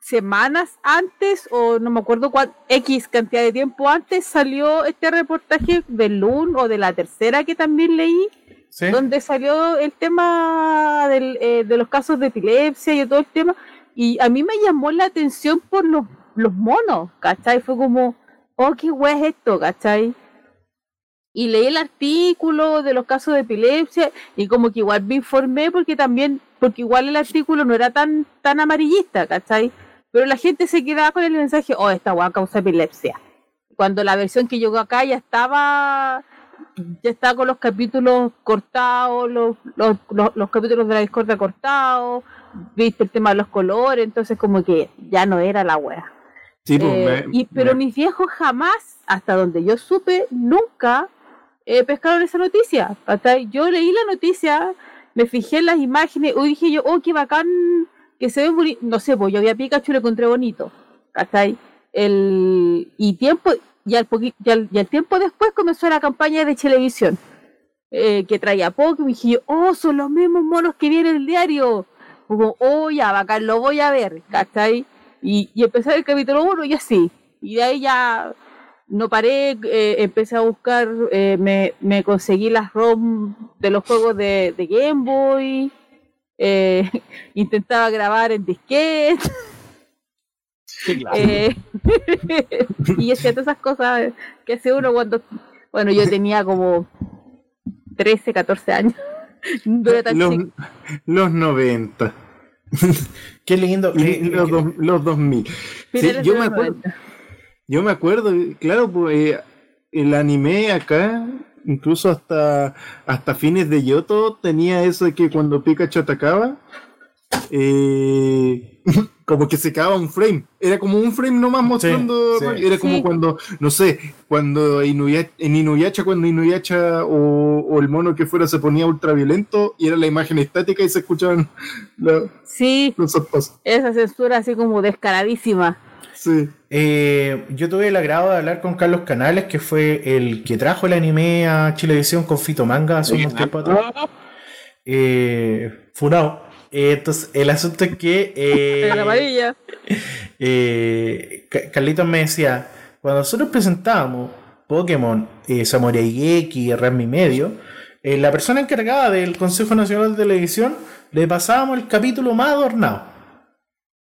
[0.00, 5.82] semanas antes, o no me acuerdo cuál, X cantidad de tiempo antes, salió este reportaje
[5.88, 8.28] del LUN o de la tercera que también leí,
[8.68, 8.86] ¿Sí?
[8.90, 13.56] donde salió el tema del, eh, de los casos de epilepsia y todo el tema,
[13.96, 16.04] y a mí me llamó la atención por los,
[16.36, 17.60] los monos, ¿cachai?
[17.60, 18.14] Fue como,
[18.54, 20.14] oh, qué guay es esto, ¿cachai?
[21.32, 25.70] Y leí el artículo de los casos de epilepsia y como que igual me informé
[25.70, 29.70] porque también, porque igual el artículo no era tan, tan amarillista, ¿cachai?
[30.10, 33.20] Pero la gente se quedaba con el mensaje, oh, esta guay causa epilepsia.
[33.76, 36.24] Cuando la versión que llegó acá ya estaba
[37.02, 42.24] ya estaba con los capítulos cortados, los, los, los, los capítulos de la discordia cortados,
[42.74, 46.12] viste el tema de los colores, entonces como que ya no era la wea.
[46.64, 51.08] Sí, pues, Eh, me- y, pero me- mis viejos jamás, hasta donde yo supe, nunca
[51.66, 52.96] eh, pescaron esa noticia.
[53.06, 54.72] Hasta yo leí la noticia,
[55.14, 57.46] me fijé en las imágenes, y dije yo, oh, qué bacán,
[58.18, 58.80] que se ve bonito.
[58.82, 60.70] No sé, pues yo vi a Pikachu y lo encontré bonito.
[61.12, 61.56] ¿Cachai?
[61.92, 63.50] El, y tiempo,
[63.84, 64.06] y al,
[64.72, 67.18] y al- tiempo después comenzó la campaña de televisión.
[67.92, 71.26] eh, que traía Pokémon, y dije oh, son los mismos monos que viene en el
[71.26, 71.86] diario.
[72.28, 74.84] Como, oh, ya, bacán, lo voy a ver, ¿cachai?
[75.22, 77.10] Y, y empecé el capítulo 1 y así.
[77.42, 78.32] Y de ahí ya
[78.90, 84.16] no paré, eh, empecé a buscar, eh, me, me conseguí las ROM de los juegos
[84.16, 85.72] de, de Game Boy,
[86.38, 86.90] eh,
[87.34, 89.18] intentaba grabar en disquete,
[90.66, 91.16] Sí, claro.
[91.18, 91.56] eh,
[92.98, 94.12] y hacía todas esas cosas
[94.46, 95.20] que hace uno cuando,
[95.72, 96.86] bueno, yo tenía como
[97.96, 98.94] 13, 14 años.
[99.64, 100.34] No era tan los,
[101.06, 102.14] los 90.
[103.44, 103.92] Qué lindo.
[103.96, 105.46] y Eh, los, eh, dos- los 2000.
[105.92, 106.94] Sí, yo me acuerdo, 90.
[107.70, 109.40] Yo me acuerdo, claro, pues eh,
[109.92, 111.26] el anime acá,
[111.64, 112.74] incluso hasta,
[113.06, 116.56] hasta fines de Yoto, tenía eso de que cuando Pikachu atacaba,
[117.50, 118.82] eh,
[119.24, 120.44] como que se quedaba un frame.
[120.58, 122.38] Era como un frame nomás mostrando.
[122.38, 122.44] sí.
[122.66, 123.02] Era como Sí.
[123.02, 128.46] cuando, no sé, cuando Inuya- en Inuyacha, cuando Inuyacha o, o el mono que fuera
[128.48, 131.48] se ponía ultraviolento y era la imagen estática y se escuchaban
[131.98, 133.54] la- Sí, los zapatos.
[133.64, 135.78] esa censura así como descaradísima.
[136.14, 136.48] Sí.
[136.70, 140.86] Eh, yo tuve el agrado de hablar con Carlos Canales, que fue el que trajo
[140.86, 143.92] el anime a Chilevisión con Fito Manga hace unos tiempos atrás.
[144.84, 146.48] Eh, Funao.
[146.72, 148.32] Eh, entonces, el asunto es que.
[148.36, 149.56] eh, la amarilla.
[150.38, 152.68] eh, Ca- Carlitos me decía,
[153.00, 154.30] cuando nosotros presentábamos
[154.66, 157.52] Pokémon, eh, Samurai y Rami Medio,
[158.02, 160.76] eh, la persona encargada del Consejo Nacional de Televisión
[161.12, 163.02] le pasábamos el capítulo más adornado,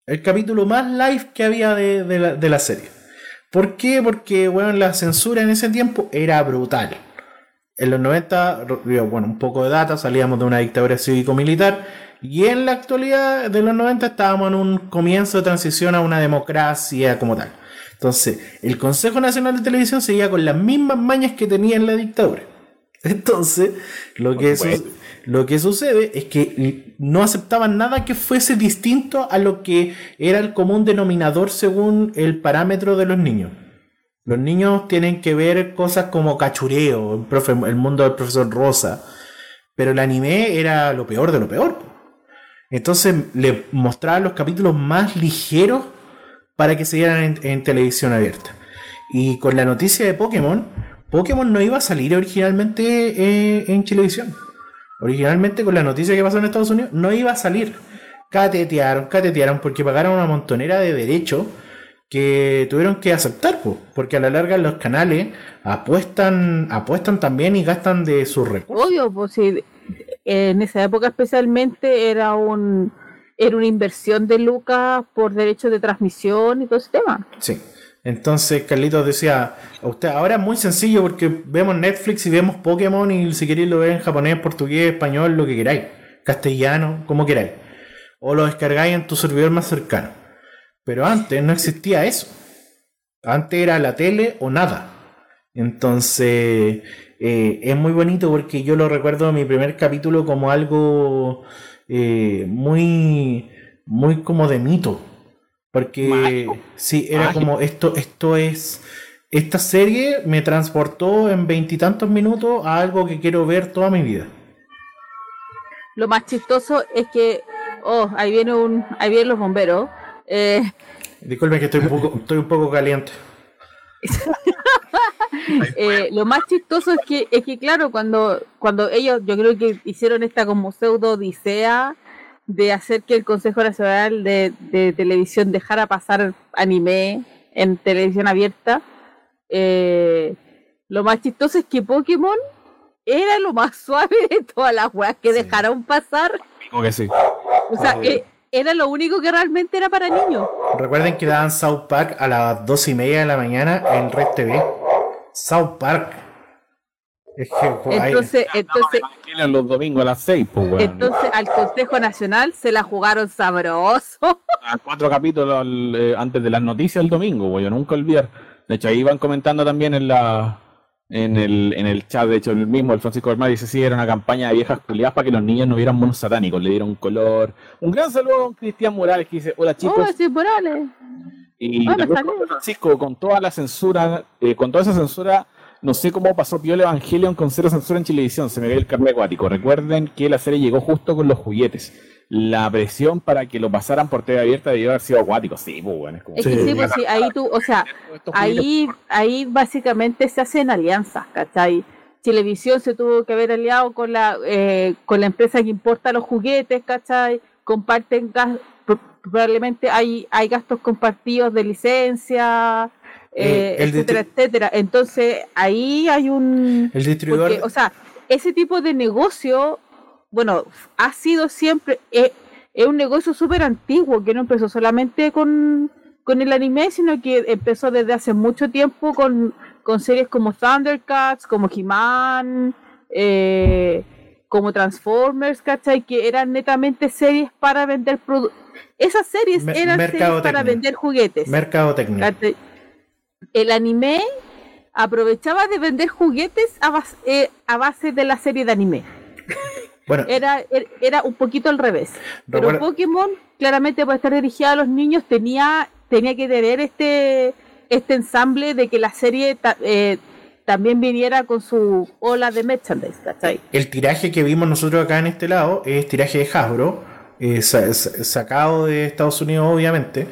[0.09, 2.89] el capítulo más live que había de, de la, de la serie.
[3.51, 4.01] ¿Por qué?
[4.03, 6.95] Porque bueno, la censura en ese tiempo era brutal.
[7.77, 11.87] En los 90, ro- bueno, un poco de data, salíamos de una dictadura cívico-militar
[12.21, 16.19] y en la actualidad de los 90 estábamos en un comienzo de transición a una
[16.19, 17.51] democracia como tal.
[17.93, 21.95] Entonces, el Consejo Nacional de Televisión seguía con las mismas mañas que tenía en la
[21.95, 22.43] dictadura.
[23.03, 23.71] Entonces,
[24.17, 24.65] lo que, su-
[25.25, 30.39] lo que sucede es que no aceptaban nada que fuese distinto a lo que era
[30.39, 33.51] el común denominador según el parámetro de los niños.
[34.25, 39.03] Los niños tienen que ver cosas como cachureo, el, el mundo del profesor Rosa.
[39.75, 41.79] Pero el anime era lo peor de lo peor.
[42.69, 45.86] Entonces le mostraban los capítulos más ligeros
[46.55, 48.51] para que se dieran en, en televisión abierta.
[49.12, 50.67] Y con la noticia de Pokémon,
[51.10, 54.36] Pokémon no iba a salir originalmente eh, en televisión.
[54.99, 57.73] Originalmente con la noticia que pasó en Estados Unidos, no iba a salir.
[58.29, 61.47] Catetearon, catetearon porque pagaron una montonera de derechos
[62.09, 65.29] que tuvieron que aceptar, po, porque a la larga los canales
[65.63, 68.88] apuestan, apuestan también y gastan de sus recursos.
[68.88, 69.63] Obvio, pues sí,
[70.25, 72.91] en esa época especialmente era un
[73.38, 77.25] era una inversión de lucas por derechos de transmisión y todo ese tema.
[77.39, 77.62] Sí.
[78.03, 83.33] Entonces Carlitos decía, usted ahora es muy sencillo porque vemos Netflix y vemos Pokémon y
[83.33, 85.83] si queréis lo ver en japonés, portugués, español, lo que queráis,
[86.23, 87.51] castellano, como queráis.
[88.19, 90.09] O lo descargáis en tu servidor más cercano.
[90.83, 92.27] Pero antes no existía eso.
[93.23, 94.91] Antes era la tele o nada.
[95.53, 96.83] Entonces
[97.19, 101.43] eh, es muy bonito porque yo lo recuerdo en mi primer capítulo como algo
[101.88, 103.51] eh, muy,
[103.85, 105.01] muy como de mito.
[105.71, 108.82] Porque sí, era como esto, esto es.
[109.32, 114.27] Esta serie me transportó en veintitantos minutos a algo que quiero ver toda mi vida.
[115.95, 117.41] Lo más chistoso es que,
[117.84, 119.89] oh, ahí viene un, ahí vienen los bomberos.
[120.25, 120.63] Eh,
[121.21, 123.12] Disculpen que estoy un poco, estoy un poco caliente.
[125.75, 129.79] eh, lo más chistoso es que, es que claro, cuando, cuando ellos, yo creo que
[129.84, 131.95] hicieron esta como pseudo odisea
[132.51, 137.21] de hacer que el Consejo Nacional de, de Televisión dejara pasar anime
[137.53, 138.81] en televisión abierta,
[139.49, 140.33] eh,
[140.88, 142.38] lo más chistoso es que Pokémon
[143.05, 145.43] era lo más suave de todas las weas que Sí.
[145.43, 146.39] dejaron pasar.
[146.71, 147.07] Digo que sí.
[147.69, 148.03] O sea, Oh.
[148.03, 150.47] eh, era lo único que realmente era para niños.
[150.77, 154.27] Recuerden que daban South Park a las dos y media de la mañana en Red
[154.35, 154.63] TV.
[155.33, 156.13] South Park.
[157.39, 159.02] Es que, pues, ahí- Entonces, entonces,
[159.47, 164.17] los domingos a las 6, pues, entonces al Consejo Nacional se la jugaron sabroso.
[164.62, 168.28] a cuatro capítulos al- eh, antes de las noticias el domingo, voy a nunca olvidar.
[168.67, 170.60] De hecho, ahí iban comentando también en la
[171.12, 173.95] en el, en el chat, de hecho, el mismo, el Francisco Hermán dice, sí, era
[173.95, 176.93] una campaña de viejas culiadas para que los niños no vieran monos satánicos, le dieron
[176.95, 177.52] color.
[177.80, 180.88] Un gran saludo a don Cristian Morales que dice, hola chicos, Oh, sí, Morales.
[181.58, 182.15] y salió.
[182.47, 185.47] Francisco, con toda la censura, eh, con toda esa censura,
[185.81, 188.85] no sé cómo pasó Piola Evangelion con cero censura en televisión, se me cayó el
[188.85, 189.47] carne acuático.
[189.47, 191.93] Recuerden que la serie llegó justo con los juguetes.
[192.29, 195.57] La presión para que lo pasaran por TV abierta debió haber sido acuático.
[195.57, 196.37] Sí, pues bueno, es como...
[196.37, 197.85] Es que sí, pues sí, ahí tú, o sea,
[198.33, 201.83] ahí, ahí básicamente se hacen alianzas, ¿cachai?
[202.21, 206.23] Televisión se tuvo que haber aliado con la, eh, con la empresa que importa los
[206.23, 207.41] juguetes, ¿cachai?
[207.63, 208.59] Comparten gas,
[209.21, 212.91] probablemente hay, hay gastos compartidos de licencia,
[213.33, 214.69] eh, el etcétera, etcétera.
[214.73, 216.91] Entonces ahí hay un...
[216.93, 217.49] el distribuidor.
[217.49, 217.91] Porque, o sea,
[218.27, 219.79] ese tipo de negocio,
[220.31, 220.65] bueno,
[220.97, 222.31] ha sido siempre, eh,
[222.73, 225.91] es un negocio súper antiguo, que no empezó solamente con,
[226.23, 231.47] con el anime, sino que empezó desde hace mucho tiempo con, con series como Thundercats,
[231.47, 232.75] como He-Man,
[233.09, 234.03] eh,
[234.47, 236.01] como Transformers, ¿cachai?
[236.01, 238.57] Que eran netamente series para vender productos.
[238.97, 241.47] Esas series Me- eran series para vender juguetes.
[241.47, 242.31] Mercadotecnia.
[242.33, 242.55] ¿cachai?
[243.54, 244.21] El anime
[244.93, 249.04] aprovechaba de vender juguetes a base, eh, a base de la serie de anime.
[250.08, 252.10] Bueno, Era, er- era un poquito al revés.
[252.49, 257.54] Pero Pokémon, claramente para estar dirigida a los niños, tenía, tenía que tener este,
[257.89, 260.17] este ensamble de que la serie ta- eh,
[260.65, 263.60] también viniera con su ola de merchandise, ¿cachai?
[263.71, 267.04] el tiraje que vimos nosotros acá en este lado es tiraje de Hasbro,
[267.39, 270.28] eh, sa- sa- sacado de Estados Unidos obviamente,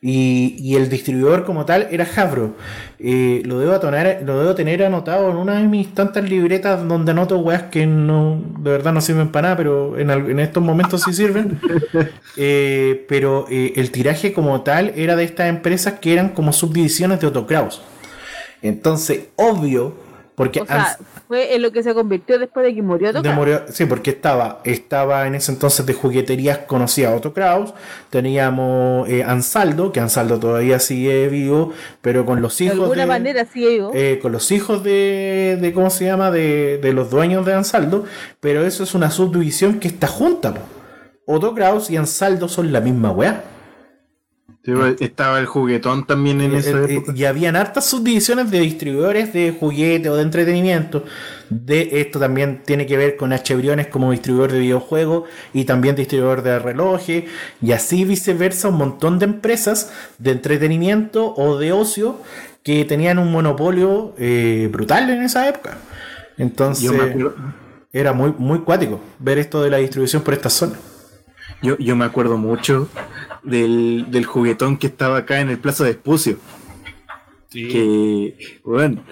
[0.00, 2.54] y, y el distribuidor como tal era Hasbro.
[3.00, 7.10] Eh, lo, debo atonar- lo debo tener anotado en una de mis tantas libretas donde
[7.12, 11.12] anoto weas que no, de verdad no sirven para nada, pero en estos momentos sí
[11.12, 11.58] sirven.
[12.40, 17.18] Eh, pero eh, el tiraje como tal era de estas empresas que eran como subdivisiones
[17.20, 17.82] de Autocraus.
[18.62, 19.94] Entonces, obvio,
[20.38, 20.96] porque O sea,
[21.26, 23.12] fue en lo que se convirtió después de que murió.
[23.12, 27.74] Demoró- sí, porque estaba, estaba en ese entonces de jugueterías conocía Otto Kraus,
[28.08, 33.06] teníamos eh, Ansaldo, que Ansaldo todavía sigue vivo, pero con los de hijos alguna de,
[33.06, 33.90] manera sí digo.
[33.94, 36.30] eh, con los hijos de, de ¿cómo se llama?
[36.30, 38.04] De, de los dueños de Ansaldo,
[38.40, 40.60] pero eso es una subdivisión que está junta, po.
[41.30, 43.44] Otto Kraus y Ansaldo son la misma weá.
[44.64, 47.12] Sí, pues, estaba el juguetón también en Eh, esa eh, época.
[47.14, 51.04] y habían hartas subdivisiones de distribuidores de juguete o de entretenimiento.
[51.48, 53.30] De esto también tiene que ver con.
[53.56, 57.24] Briones como distribuidor de videojuegos y también distribuidor de relojes
[57.62, 62.20] y así viceversa un montón de empresas de entretenimiento o de ocio
[62.62, 65.78] que tenían un monopolio eh, brutal en esa época.
[66.36, 66.90] Entonces,
[67.92, 70.74] era muy, muy cuático ver esto de la distribución por esta zona.
[71.62, 72.88] yo, yo me acuerdo mucho
[73.42, 76.38] del, del juguetón que estaba acá en el Plaza de Espucio.
[77.50, 79.02] Que, bueno,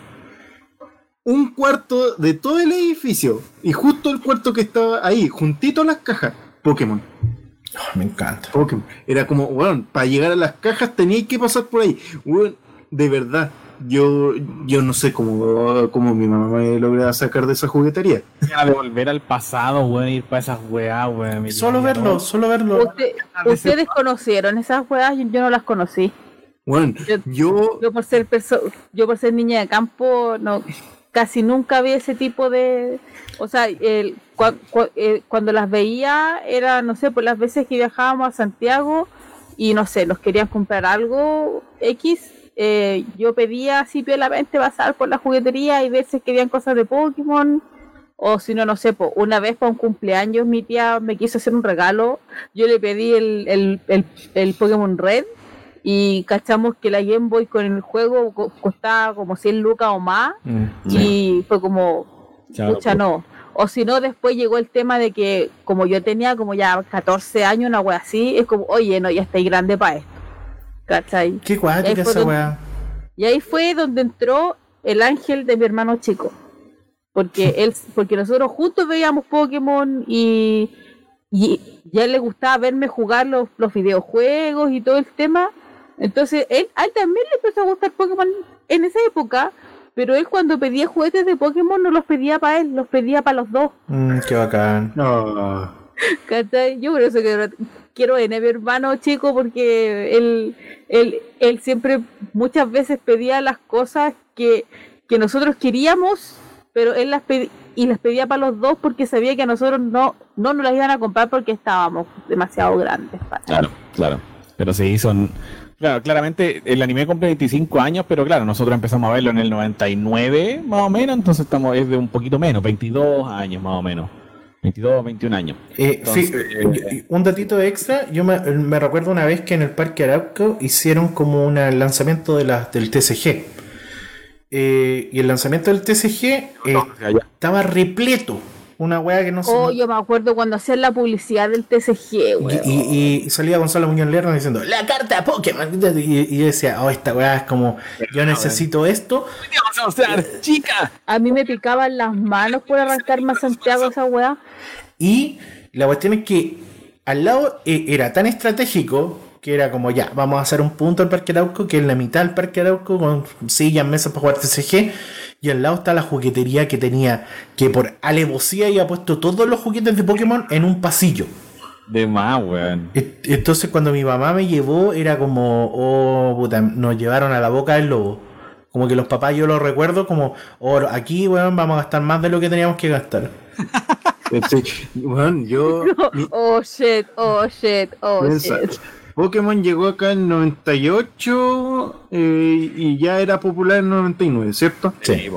[1.25, 5.87] un cuarto de todo el edificio y justo el cuarto que estaba ahí, juntito a
[5.87, 7.01] las cajas, Pokémon.
[7.75, 8.51] Oh, me encanta.
[8.53, 8.85] Pokémon.
[9.07, 11.99] Era como, bueno, para llegar a las cajas tenía que pasar por ahí.
[12.25, 12.57] Weón,
[12.91, 13.51] de verdad,
[13.87, 14.33] yo,
[14.67, 18.23] yo no sé cómo, cómo mi mamá me logra sacar de esa juguetería.
[18.41, 21.51] De volver al pasado, weón, ir para esas weas, weón.
[21.53, 22.21] Solo verlo, ¿no?
[22.21, 22.83] solo verlo.
[22.89, 23.13] Usted-
[23.47, 26.13] ustedes conocieron esas weas, yo, yo no las conocí.
[26.65, 28.61] Bueno, Yo- yo, Yo por ser perso
[28.93, 30.63] yo por ser niña de campo, no
[31.13, 32.99] casi nunca vi ese tipo de
[33.39, 37.67] o sea, el, cua- cua- eh, cuando las veía era, no sé, por las veces
[37.67, 39.07] que viajábamos a Santiago
[39.57, 45.09] y no sé, nos querían comprar algo X, eh, yo pedía así piolamente pasar por
[45.09, 47.63] la juguetería y ver si querían cosas de Pokémon
[48.17, 51.37] o si no, no sé, po, una vez para un cumpleaños mi tía me quiso
[51.39, 52.19] hacer un regalo,
[52.55, 55.25] yo le pedí el, el, el, el Pokémon Red
[55.83, 60.01] y cachamos que la Game Boy con el juego co- costaba como 100 lucas o
[60.01, 60.65] más Mm,
[60.99, 62.07] y fue como,
[62.95, 62.97] pues.
[62.97, 63.25] no.
[63.59, 67.45] O si no, después llegó el tema de que como yo tenía como ya 14
[67.45, 70.16] años, una wea así, es como, oye, no, ya estáis grande para esto.
[70.87, 71.41] ¿Cachai?
[71.45, 72.59] Qué cuática esa donde- weá.
[73.17, 76.33] Y ahí fue donde entró el ángel de mi hermano chico.
[77.13, 80.71] Porque él, porque nosotros juntos veíamos Pokémon y,
[81.31, 85.51] y, y a él le gustaba verme jugar los, los videojuegos y todo el tema.
[85.99, 88.29] Entonces, él, a él también le empezó a gustar Pokémon
[88.69, 89.53] en esa época,
[89.95, 93.39] pero él cuando pedía juguetes de Pokémon no los pedía para él, los pedía para
[93.39, 93.71] los dos.
[93.89, 94.93] Mm, qué bacán.
[94.95, 95.73] no,
[96.29, 96.79] ¿cachai?
[96.81, 97.49] Yo por eso que
[97.97, 100.55] quiero en mi hermano chico porque él,
[100.89, 102.01] él, él siempre
[102.35, 104.67] muchas veces pedía las cosas que,
[105.09, 106.39] que nosotros queríamos,
[106.73, 109.79] pero él las pedía y las pedía para los dos porque sabía que a nosotros
[109.79, 113.21] no, no nos las iban a comprar porque estábamos demasiado grandes.
[113.45, 114.19] Claro, claro.
[114.57, 115.31] Pero sí, son.
[115.79, 119.51] Claro, claramente el anime cumple 25 años, pero claro, nosotros empezamos a verlo en el
[119.51, 123.83] 99, más o menos, entonces estamos es de un poquito menos, 22 años más o
[123.83, 124.09] menos.
[124.67, 125.57] 22, 21 años.
[125.79, 129.63] Eh, Entonces, sí, eh, un datito extra, yo me, me recuerdo una vez que en
[129.63, 133.45] el Parque Arauco hicieron como un lanzamiento de la, del TCG.
[134.51, 136.51] Eh, y el lanzamiento del TCG
[137.35, 138.41] estaba repleto.
[138.79, 139.51] Una weá que no se...
[139.51, 142.61] Oh, yo me acuerdo cuando hacían la publicidad del TCG, y, weón.
[142.65, 146.91] y- y salía Gonzalo Muñoz Lerner diciendo la carta Pokémon y, y yo decía oh
[146.91, 147.79] esta weá es como
[148.15, 149.27] yo necesito esto
[149.65, 150.93] vamos a mostrar, chica.
[151.07, 154.37] A mí me picaban las manos por arrancarme a Santiago esa weá.
[154.99, 155.39] Y
[155.73, 156.59] la cuestión es que
[157.07, 161.05] al lado eh, era tan estratégico que era como ya, vamos a hacer un punto
[161.05, 164.39] al Parque Arauco, que es la mitad del Parque Arauco, con sillas, mesas para jugar
[164.39, 164.91] TCG.
[165.41, 169.61] Y al lado está la juguetería que tenía, que por alevosía había puesto todos los
[169.61, 171.27] juguetes de Pokémon en un pasillo.
[171.87, 172.91] De más, weón.
[172.93, 177.75] Entonces cuando mi mamá me llevó era como, oh, puta, nos llevaron a la boca
[177.75, 178.19] del lobo.
[178.73, 182.21] Como que los papás yo lo recuerdo como, oh, aquí, weón, vamos a gastar más
[182.21, 183.31] de lo que teníamos que gastar.
[184.51, 185.85] sí, bueno, yo,
[186.33, 188.77] Oh shit, oh shit, oh shit.
[189.17, 194.93] Pokémon llegó acá en 98 eh, y ya era popular en 99, ¿cierto?
[195.01, 195.31] Sí.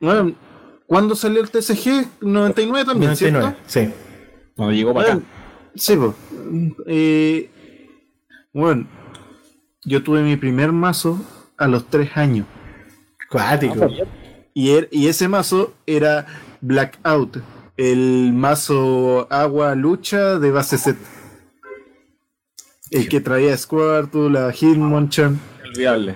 [0.00, 0.32] Bueno,
[0.86, 2.08] ¿cuándo salió el TCG?
[2.22, 3.56] 99 también, 99, ¿cierto?
[3.66, 3.88] sí.
[4.56, 5.22] Cuando llegó para acá.
[5.76, 6.14] Sí, po.
[6.86, 7.48] Eh,
[8.52, 8.86] bueno,
[9.84, 11.18] yo tuve mi primer mazo
[11.56, 12.46] a los 3 años.
[13.30, 13.88] Cuático.
[14.54, 16.26] Y, er- y ese mazo era
[16.60, 17.38] Blackout,
[17.76, 20.96] el mazo agua lucha de base set.
[22.92, 25.40] El que traía Squirtle, a Hitmonchan.
[25.64, 26.14] Olvidable.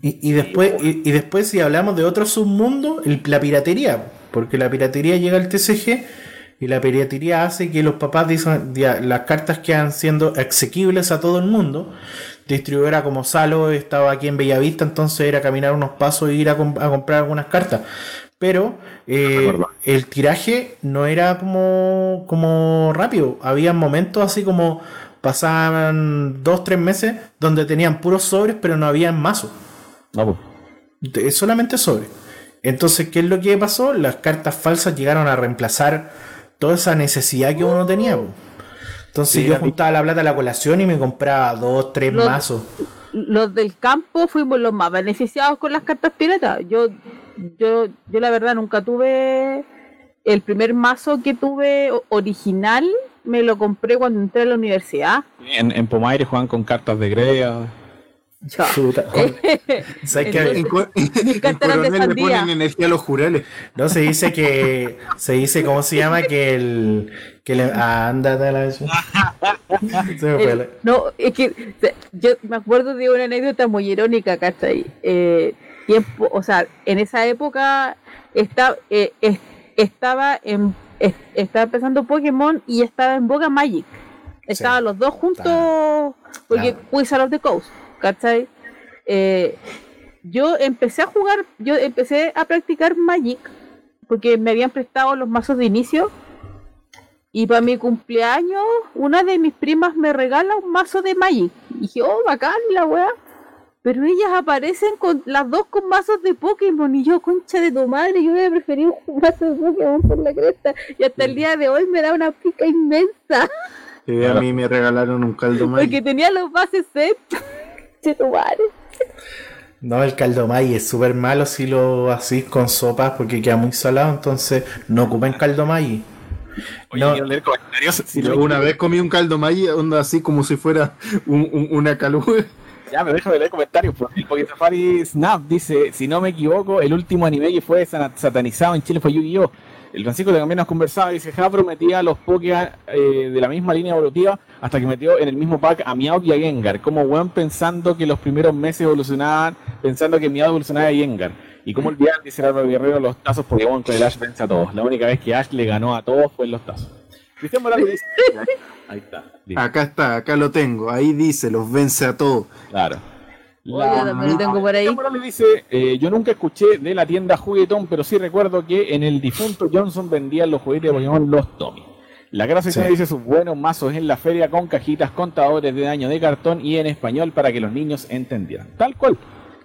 [0.00, 4.06] Y, y después, y, y después si hablamos de otro submundo, el- la piratería.
[4.30, 6.04] Porque la piratería llega al TCG
[6.60, 11.20] y la piratería hace que los papás dicen ya, las cartas quedan siendo asequibles a
[11.20, 11.92] todo el mundo.
[12.48, 16.56] Distribuidora como Salo estaba aquí en Bellavista, entonces era caminar unos pasos e ir a,
[16.56, 17.82] com- a comprar algunas cartas.
[18.38, 18.74] Pero
[19.06, 19.52] eh,
[19.84, 23.38] el tiraje no era como, como rápido.
[23.42, 24.80] Había momentos así como
[25.22, 29.50] pasaban dos, tres meses donde tenían puros sobres, pero no había mazos.
[30.12, 30.36] No.
[31.00, 32.06] De- solamente sobre.
[32.62, 33.94] Entonces, ¿qué es lo que pasó?
[33.94, 36.12] Las cartas falsas llegaron a reemplazar
[36.58, 38.16] toda esa necesidad que uno tenía.
[38.16, 38.26] po.
[39.08, 42.62] Entonces Sí, yo juntaba la plata a la colación y me compraba dos, tres mazos.
[43.12, 46.60] Los del campo fuimos los más beneficiados con las cartas piratas.
[46.68, 46.88] Yo,
[47.58, 49.64] yo, yo la verdad nunca tuve
[50.24, 52.88] el primer mazo que tuve original,
[53.24, 55.24] me lo compré cuando entré a la universidad.
[55.46, 57.66] En, en Pomaire juegan con cartas de.
[58.74, 59.04] Puta.
[60.04, 60.38] ¿Sabes qué?
[60.50, 63.44] En, le ponen energía a los jurales.
[63.76, 64.98] No se dice que.
[65.16, 66.22] Se dice, ¿cómo se llama?
[66.22, 67.12] Que el.
[67.44, 67.64] Que le.
[67.64, 68.64] Ah, ándate a la
[70.22, 71.74] El- no, es que
[72.12, 74.86] yo me acuerdo de una anécdota muy irónica, ¿cachai?
[75.02, 75.54] Eh,
[75.86, 77.96] tiempo, o sea, en esa época
[78.34, 79.38] está, eh, es-
[79.76, 83.84] estaba en es- estaba empezando Pokémon y estaba en boga Magic.
[84.46, 86.14] Estaban los dos juntos
[86.48, 86.86] porque Claro.
[86.90, 87.68] Wizard of the Coast,
[88.00, 88.48] ¿cachai?
[89.06, 89.56] Eh,
[90.22, 93.38] yo empecé a jugar, yo empecé a practicar Magic
[94.08, 96.10] porque me habían prestado los mazos de inicio
[97.32, 101.50] y para mi cumpleaños, una de mis primas me regala un mazo de Magic.
[101.74, 103.08] Y dije, oh, bacán la weá.
[103.82, 106.94] Pero ellas aparecen con las dos con mazos de Pokémon.
[106.94, 110.32] Y yo, concha de tu madre, yo hubiera preferido un mazo de Pokémon por la
[110.32, 110.74] cresta.
[110.98, 113.50] Y hasta el día de hoy me da una pica inmensa.
[114.06, 115.80] Que a mí me regalaron un caldo más.
[115.80, 117.16] Porque tenía los bases set.
[117.30, 117.40] Concha
[118.02, 118.62] de tu madre.
[119.80, 123.72] No, el caldo maíz es súper malo si lo hacís con sopas porque queda muy
[123.72, 126.02] salado, entonces no ocupen caldo maíz.
[126.90, 127.14] Oye, No.
[127.24, 127.96] leer comentarios.
[128.06, 130.94] Si una vez comí un caldo maíz, onda así como si fuera
[131.26, 132.44] un- un- una caluga.
[132.92, 133.94] Ya, me dejo de leer comentarios.
[134.28, 138.82] Porque Safari Snap dice: Si no me equivoco, el último anime que fue satanizado en
[138.82, 139.50] Chile fue Yu-Gi-Oh!
[139.94, 143.72] El Francisco también nos conversaba dice: Japro metía a los Pokémon eh, de la misma
[143.72, 146.82] línea evolutiva hasta que metió en el mismo pack a Meowth y a Gengar.
[146.82, 151.32] Como weón pensando que los primeros meses evolucionaban, pensando que Meowth evolucionaba a Gengar.
[151.64, 154.74] Y como olvidar, dice Álvaro Guerrero, los tazos Pokémon con el Ash vence a todos.
[154.74, 157.01] La única vez que Ash le ganó a todos fue en los tazos.
[157.42, 158.04] Cristian Morales dice:
[158.88, 159.24] Ahí está.
[159.56, 160.90] Acá está, acá lo tengo.
[160.90, 162.46] Ahí dice, los vence a todos.
[162.70, 162.96] Claro.
[163.68, 164.86] Oye, también lo tengo por ahí.
[164.86, 168.94] Cristian Morales dice, eh, yo nunca escuché de la tienda Juguetón, pero sí recuerdo que
[168.94, 171.84] en el difunto Johnson vendían los juguetes de Pokémon los Tommy.
[172.30, 172.92] La gran sección Sí.
[172.92, 176.76] dice sus buenos mazos en la feria con cajitas, contadores de daño de cartón y
[176.78, 178.68] en español para que los niños entendieran.
[178.78, 179.18] Tal cual.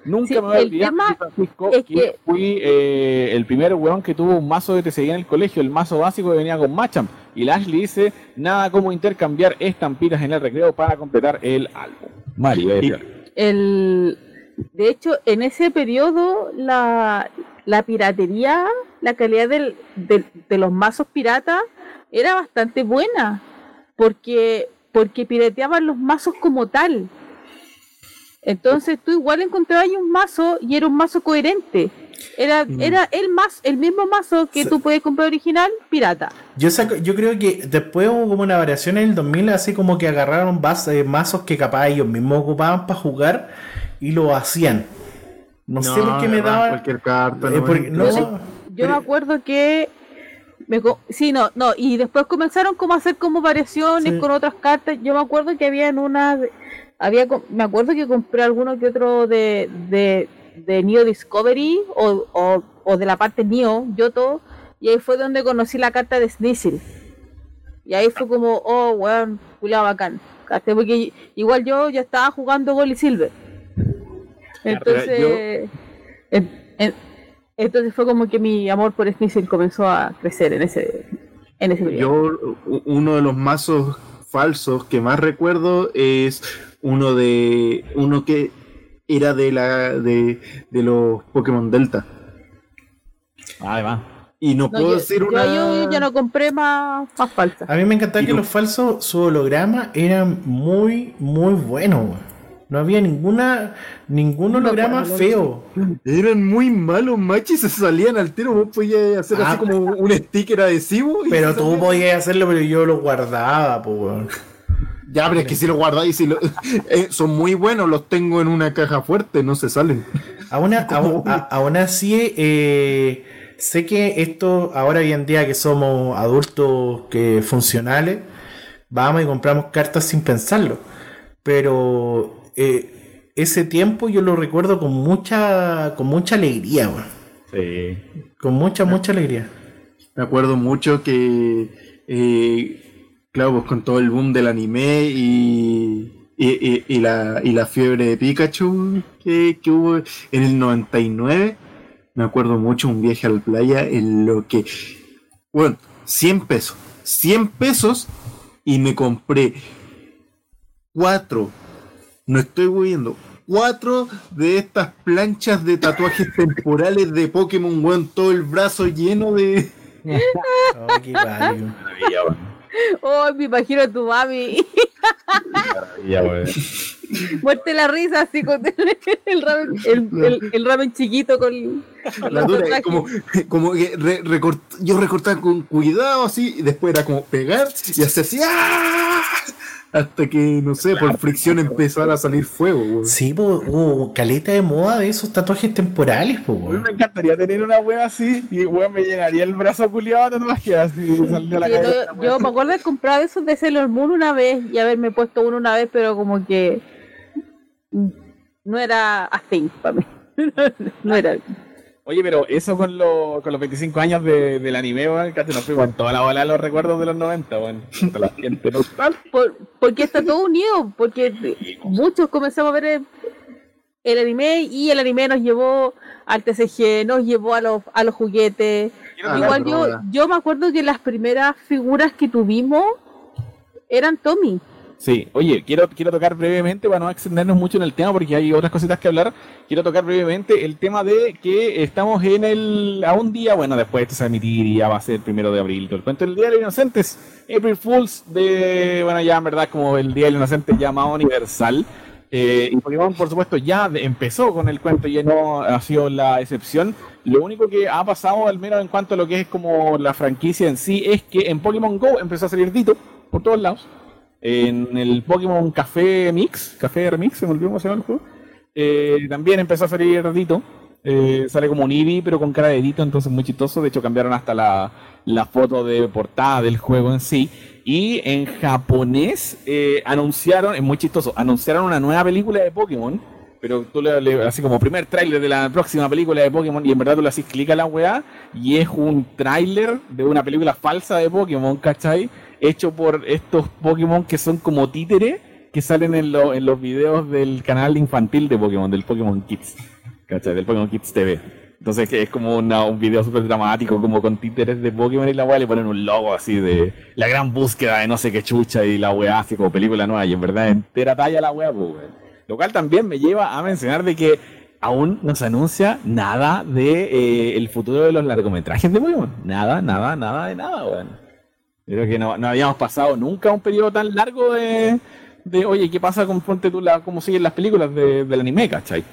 [0.07, 3.45] Nunca Sí, me voy a el olvidar, tema Francisco, es que, que- fui eh, el
[3.45, 6.37] primer weón que tuvo un mazo de TCG en el colegio, el mazo básico que
[6.37, 7.09] venía con Machamp.
[7.35, 12.09] Y la Ashley dice, nada como intercambiar estampitas en el recreo para completar el álbum.
[12.37, 12.71] Mario,
[13.35, 14.17] el
[14.73, 17.29] de hecho en ese periodo la,
[17.65, 18.65] la piratería
[19.01, 21.59] la calidad del- del- de los mazos piratas
[22.11, 23.41] era bastante buena
[23.95, 27.07] porque porque pirateaban los mazos como tal
[28.51, 31.89] entonces tú igual encontrabas ahí un mazo y era un mazo coherente
[32.37, 34.69] era, era el más el mismo mazo que Sí.
[34.69, 38.97] tú puedes comprar original pirata Yo, saco- yo creo que después hubo como una variación
[38.97, 42.87] en el 2000, así como que agarraron bas- eh, mazos que capaz ellos mismos ocupaban
[42.87, 43.49] para jugar
[43.99, 44.85] y lo hacían.
[45.67, 46.69] No, sé por qué me daban.
[46.69, 47.47] Cualquier carta.
[47.49, 48.19] eh, no, porque- no, Sí.
[48.75, 49.89] Yo me acuerdo que
[50.67, 54.19] me co- sí, no, no, y después comenzaron como a hacer como variaciones Sí.
[54.19, 54.97] con otras cartas.
[55.03, 56.51] Yo me acuerdo que había en una de-
[56.99, 62.63] había me acuerdo que compré alguno que otro de de, de Neo Discovery o, o,
[62.83, 64.41] o de la parte Neo, Yoto,
[64.79, 66.79] y ahí fue donde conocí la carta de Sneasel.
[67.85, 70.19] Y ahí fue como, oh, weón, culiao bacán.
[70.65, 73.31] Porque igual yo ya estaba jugando Gold y Silver.
[74.63, 75.69] Entonces,
[76.31, 76.93] en- en-
[77.55, 81.05] entonces fue como que mi amor por Sneasel comenzó a crecer en ese,
[81.59, 82.55] en ese periodo.
[82.65, 83.97] Yo, uno de los mazos
[84.29, 86.43] falsos que más recuerdo es
[86.81, 87.85] uno de.
[87.95, 88.51] uno que
[89.07, 89.93] era de la.
[89.93, 92.05] de, de los Pokémon Delta.
[93.59, 93.99] Además.
[94.39, 95.45] Y no, No, puedo yo, decir una.
[95.45, 97.67] yo ya no compré más, más falsas.
[97.67, 102.05] A mí me encantaba Y que no- los falsos, su holograma eran muy, muy buenos.
[102.05, 102.27] weón.
[102.69, 103.75] No había ninguna,
[104.09, 105.63] ningún holograma feo.
[106.03, 108.53] Eran muy malos, machi, se salían al tiro.
[108.53, 109.51] Vos podías hacer Ah.
[109.51, 111.25] así como un sticker adhesivo.
[111.25, 114.27] y Pero tú podías hacerlo, pero yo lo guardaba, pues.
[115.17, 116.37] Ya, pero es que si lo guardáis, si lo-
[116.89, 120.05] eh, son muy buenos, los tengo en una caja fuerte, no se salen.
[120.51, 123.25] Aún, a- aún, a- aún así, eh,
[123.57, 128.19] sé que esto, ahora hoy en día que somos adultos que funcionales,
[128.89, 130.77] vamos y compramos cartas sin pensarlo.
[131.43, 137.05] Pero eh, ese tiempo yo lo recuerdo con mucha, con mucha alegría, weón.
[137.51, 137.97] Sí.
[138.39, 139.47] Con mucha, mucha alegría.
[140.15, 142.86] Me acuerdo mucho que, eh,
[143.31, 147.65] claro, pues con todo el boom del anime y, y, y- y la, y la
[147.65, 151.57] fiebre de Pikachu que, que hubo en el 99,
[152.15, 154.65] me acuerdo mucho un viaje a la playa en lo que,
[155.53, 158.07] bueno, 100 pesos, 100 pesos
[158.65, 159.53] y me compré
[160.93, 161.51] cuatro,
[162.25, 163.15] no estoy viendo,
[163.47, 169.69] cuatro de estas planchas de tatuajes temporales de Pokémon, weón, todo el brazo lleno de...
[170.79, 171.57] Oh, qué padre.
[171.63, 172.56] Maravilla, weón.
[173.01, 174.65] Oh, me imagino a tu mami.
[176.05, 176.45] Weón.
[177.41, 178.61] Muerte la risa así con
[179.25, 181.83] el ramen, el, el, el ramen chiquito con,
[182.19, 183.05] con La dura, como,
[183.47, 188.03] como que re- recort- yo recortaba con cuidado así, y después era como pegar y
[188.03, 189.21] hacer así, ¡ah!
[189.91, 192.79] Hasta que, no sé, por fricción empezara a salir fuego.
[192.81, 193.05] weón.
[193.05, 197.37] Sí, po, hubo caleta de moda de esos tatuajes temporales, po, A mí me encantaría
[197.37, 201.59] tener una wea así y weón me llenaría el brazo culiado de tatuaje así salió
[201.59, 202.05] la cabeza.
[202.15, 205.41] yo, yo me acuerdo de comprar esos de Sailor Moon una vez y haberme puesto
[205.41, 206.81] uno una vez, pero como que
[208.63, 210.05] no era así para mí.
[211.03, 211.37] no era.
[212.09, 215.65] Oye, pero eso con, lo- con los 25 años de, del anime, weón, casi nos
[215.65, 217.83] fuimos en toda la bola de los recuerdos de los 90, weón.
[218.01, 219.29] Hasta la gente nostálgica.
[219.29, 221.33] Por- porque está todo unido, porque
[221.83, 223.05] muchos comenzamos a ver el,
[224.05, 225.93] el anime y el anime nos llevó
[226.25, 228.93] al TCG, nos llevó a los, a los juguetes.
[229.25, 232.85] Ah, Igual yo, yo me acuerdo que las primeras figuras que tuvimos
[233.89, 234.61] eran Tommy.
[234.97, 238.51] Sí, oye, quiero, quiero tocar brevemente, para no extendernos mucho en el tema, porque hay
[238.51, 239.31] otras cositas que hablar.
[239.67, 243.03] Quiero tocar brevemente el tema de que estamos en el.
[243.05, 245.51] a un día, bueno, después esto se emitir y ya va a ser el primero
[245.51, 245.85] de abril.
[245.85, 249.01] Todo el cuento del Día de los Inocentes, April Fools, de.
[249.03, 251.85] bueno, ya en verdad, como el Día del Inocente llamado universal.
[252.29, 256.41] Eh, y Pokémon, por supuesto, ya empezó con el cuento y no ha sido la
[256.41, 256.95] excepción.
[257.23, 260.13] Lo único que ha pasado, al menos en cuanto a lo que es como la
[260.13, 262.97] franquicia en sí, es que en Pokémon Go empezó a salir Dito
[263.29, 263.87] por todos lados.
[264.41, 268.21] En el Pokémon Café Mix, Café Remix, se me olvidó cómo se llama el juego.
[268.75, 270.61] eh, también empezó a salir Dito.
[271.03, 273.81] Eh, sale como un Eevee, pero con cara de Dito, entonces muy chistoso.
[273.81, 274.91] De hecho, cambiaron hasta la,
[275.51, 277.49] foto de portada del juego en sí.
[277.85, 283.19] Y en japonés eh, anunciaron, es muy chistoso, anunciaron una nueva película de Pokémon.
[283.59, 286.91] Pero tú le, le- así como primer tráiler de la próxima película de Pokémon y
[286.91, 288.23] en verdad tú le haces clic a la weá
[288.53, 292.29] y es un tráiler de una película falsa de Pokémon, ¿cachai?
[292.59, 295.39] Hecho por estos Pokémon que son como títeres
[295.71, 299.75] que salen en, lo- en los videos del canal infantil de Pokémon, del Pokémon Kids,
[300.25, 300.55] ¿cachai?
[300.55, 301.39] Del Pokémon Kids TV.
[301.79, 305.33] Entonces que es como una- un video súper dramático, como con títeres de Pokémon y
[305.33, 308.41] la weá le ponen un logo así de la gran búsqueda de no sé qué
[308.41, 311.71] chucha y la weá así como película nueva y en verdad entera talla la weá,
[311.71, 311.93] pues.
[312.47, 314.39] Lo cual también me lleva a mencionar de que
[314.81, 317.03] aún no se anuncia nada de
[317.51, 319.29] eh, el futuro de los largometrajes de Pokémon.
[319.43, 321.26] Nada, nada, nada de nada, weón.
[321.87, 324.99] Creo que no, no habíamos pasado nunca un periodo tan largo de,
[325.45, 328.67] de oye, ¿qué pasa con ponte tú la, cómo siguen las películas de- del anime,
[328.67, 329.03] cachai?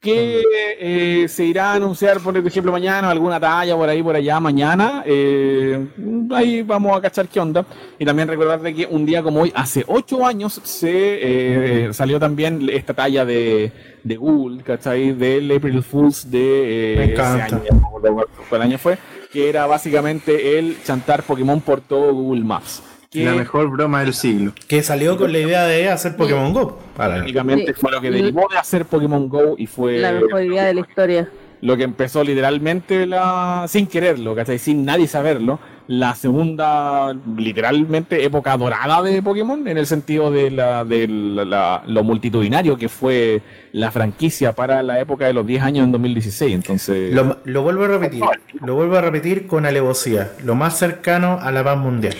[0.00, 0.42] Que
[0.78, 5.02] eh, se irá a anunciar, por ejemplo, mañana alguna talla por ahí, por allá, mañana.
[5.04, 5.88] eh,
[6.30, 7.64] ahí vamos a cachar qué onda.
[7.98, 12.20] Y también recordar de que un día como hoy, hace ocho años, se eh, salió
[12.20, 13.72] también esta talla de,
[14.04, 15.14] de Google, ¿cachai?
[15.14, 18.98] Del April Fools de eh, ese año, ya no me acuerdo cuál año fue,
[19.32, 22.82] que era básicamente el chantar Pokémon por todo Google Maps.
[23.10, 24.52] Que La mejor broma del siglo.
[24.66, 26.78] Que salió con la idea de hacer Pokémon Go.
[26.96, 27.74] Sí.
[27.74, 30.80] fue lo que derivó de hacer Pokémon Go y fue La mejor idea de la
[30.80, 31.28] historia.
[31.62, 34.58] lo que empezó literalmente la sin quererlo, ¿cachai?
[34.58, 35.58] Sin nadie saberlo,
[35.88, 41.82] la segunda literalmente época dorada de Pokémon en el sentido de, la, de la- la-
[41.86, 43.40] lo multitudinario que fue
[43.72, 46.54] la franquicia para la época de los 10 años en 2016.
[46.54, 48.22] Entonces, Lo, lo vuelvo a repetir.
[48.60, 50.32] Lo vuelvo a repetir con alevosía.
[50.44, 52.14] Lo más cercano a la paz mundial.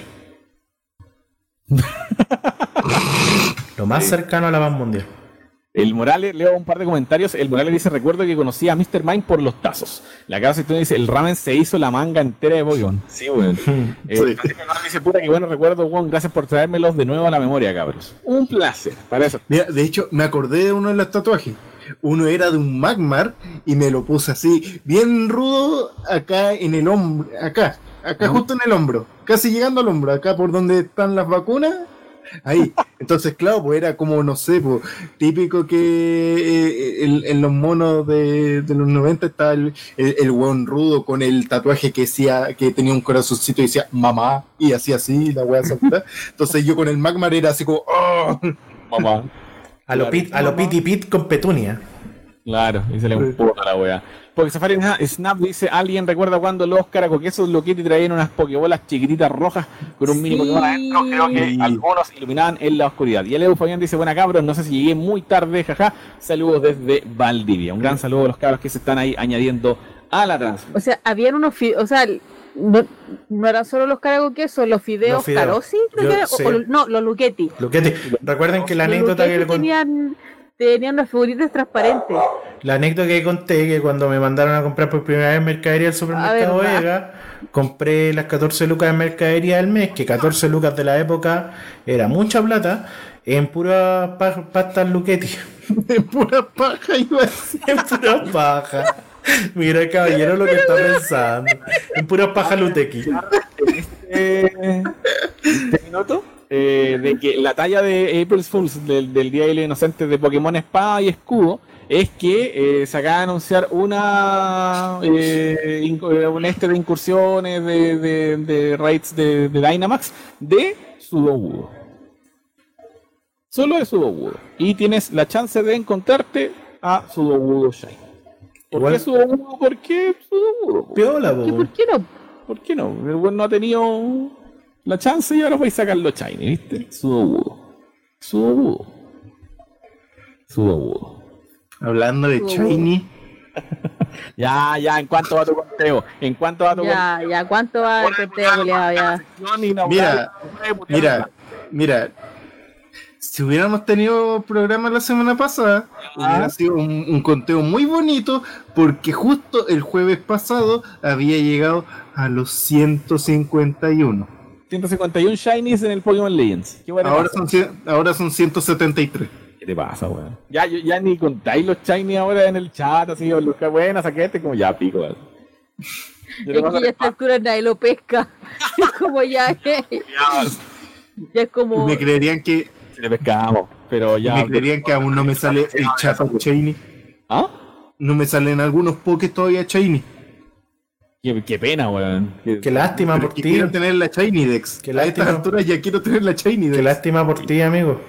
[3.76, 5.04] lo más cercano a la paz mundial.
[5.78, 7.34] El Morales, leo un par de comentarios.
[7.34, 9.04] El Morales dice: Recuerdo que conocí a Mr.
[9.04, 10.02] Mind por los tazos.
[10.26, 13.00] La casa dice: El ramen se hizo la manga entera de Pokémon.
[13.06, 13.56] Sí, weón.
[14.08, 14.34] Eh, Sí.
[14.34, 16.10] Francisco Navarro dice: Puta, que bueno recuerdo, weón.
[16.10, 18.14] Gracias por traérmelos de nuevo a la memoria, cabros.
[18.24, 18.92] Un placer.
[19.08, 19.40] Para eso.
[19.48, 21.54] Mira, de hecho, me acordé de uno de los tatuajes.
[22.02, 26.86] Uno era de un Magmar y me lo puse así, bien rudo, acá en el
[26.86, 31.14] hombro, acá, acá justo en el hombro, casi llegando al hombro, acá por donde están
[31.14, 31.74] las vacunas.
[32.44, 34.82] Ahí, entonces, claro, pues era como, no sé, pues,
[35.18, 40.30] típico que eh, en, en los monos de, de los 90 estaba el, el, el
[40.30, 44.72] hueón rudo con el tatuaje que decía, que tenía un corazoncito y decía mamá, y
[44.72, 46.04] hacía así, la wea salta.
[46.30, 48.40] Entonces yo con el Magmar era así como, ¡oh!
[48.90, 49.24] Mamá.
[49.86, 50.10] A lo, Claro.
[50.10, 51.80] pit, a lo piti pit con petunia.
[52.44, 54.02] Claro, y se le un puto a la wea.
[54.38, 59.32] Porque Safari Sna- Snap dice: ¿Alguien recuerda cuando los caracoquesos Loquiti traían unas pokebolas chiquititas
[59.32, 59.66] rojas
[59.98, 60.40] con un mini Sí.
[60.42, 61.00] Pokémon adentro?
[61.08, 63.24] Creo que algunos iluminaban en la oscuridad.
[63.24, 65.92] Y el Edu Fabián dice: Buena cabros, no sé si llegué muy tarde, jaja.
[66.20, 67.74] Saludos desde Valdivia.
[67.74, 69.76] Un gran saludo a los cabros que se están ahí añadiendo
[70.08, 70.76] a la transmisión.
[70.76, 72.06] O sea, habían unos fideos, o sea,
[72.54, 72.84] no,
[73.28, 75.42] no eran solo los caragos queso, los fideos, Los fideos.
[75.44, 77.50] carosi, Yo- o- o- no, los luquetti.
[77.58, 79.60] Lo que te- recuerden que la Los anécdota que le con-
[80.58, 82.16] tenían, unas figuritas transparentes.
[82.62, 85.94] la anécdota que conté que cuando me mandaron a comprar por primera vez mercadería del
[85.94, 86.80] supermercado verdad.
[86.80, 87.14] Vega,
[87.52, 91.52] compré las 14 lucas de mercadería del mes, que 14 lucas de la época
[91.86, 92.86] era mucha plata.
[93.24, 95.28] En pura pa- pasta Luchetti.
[95.88, 97.60] En pura paja iba a decir.
[97.66, 98.84] En pura paja.
[99.54, 101.50] Mira, caballero, lo que está pensando.
[101.94, 103.04] En pura paja Lutequi.
[103.66, 104.82] este,
[105.42, 109.64] este minuto eh, de que la talla de April Fools del, del Día de los
[109.64, 115.56] Inocentes de Pokémon Espada y Escudo es que eh, se acaba de anunciar una eh,
[115.90, 121.70] eh, un este de incursiones de, de, de raids de, de Dynamax de Sudowoodo.
[123.48, 124.34] Solo de Sudowoodo.
[124.58, 127.96] Y tienes la chance de encontrarte a Sudowoodo Shine.
[128.70, 129.58] ¿Por Igual- qué Sudowoodo?
[129.58, 130.94] ¿Por qué po.
[130.94, 132.04] por qué no?
[132.46, 132.88] ¿Por qué no?
[133.08, 134.30] El weón no ha tenido
[134.88, 136.86] la chance y ahora voy a sacarlo shiny, ¿viste?
[136.90, 137.58] Sudobudo.
[138.18, 138.86] Sudobudo.
[140.48, 141.22] Sudobudo.
[141.80, 143.06] Hablando de Shiny.
[144.36, 146.02] Ya, ya, ¿en cuánto va tu conteo?
[146.20, 149.22] ¿En cuánto va tu Ya, ya, ¿cuánto va el conteo, ya?
[149.38, 149.88] conteo?
[149.88, 150.32] Mira,
[150.88, 151.30] Mira,
[151.70, 152.08] mira.
[153.18, 158.42] Si hubiéramos tenido programa la semana pasada, hubiera sido un, un conteo muy bonito,
[158.74, 161.84] porque justo el jueves pasado había llegado
[162.14, 164.37] a los 151.
[164.68, 166.82] 151 shinies en el Pokémon Legends.
[166.84, 169.28] ¿Qué Ahora son, cien- ahora son 173.
[169.58, 170.36] ¿Qué te pasa, weón?
[170.48, 174.02] Ya, yo- ya ni contáis los shiny ahora en el chat, así, o que buena,
[174.02, 175.16] saqué este, como ya pico, weón.
[175.78, 178.28] Es que ya a esta altura nadie lo pesca.
[178.78, 181.86] Es como ya, ya es como.
[181.86, 184.34] Me creerían que, Si le pescamos, pero ya.
[184.36, 186.76] me creerían que aún no me sale el chat Shiny.
[187.28, 187.48] ¿Ah?
[187.98, 190.02] No me salen algunos pokés todavía Shiny.
[191.22, 192.32] Qué, qué pena, weón.
[192.44, 193.42] Qué- Qué lástima por ti.
[193.42, 194.80] quiero tener la Shiny Dex.
[194.80, 195.30] Qué a estas lástima.
[195.36, 198.00] alturas ya quiero tener la Shiny Qué lástima por ti, amigo.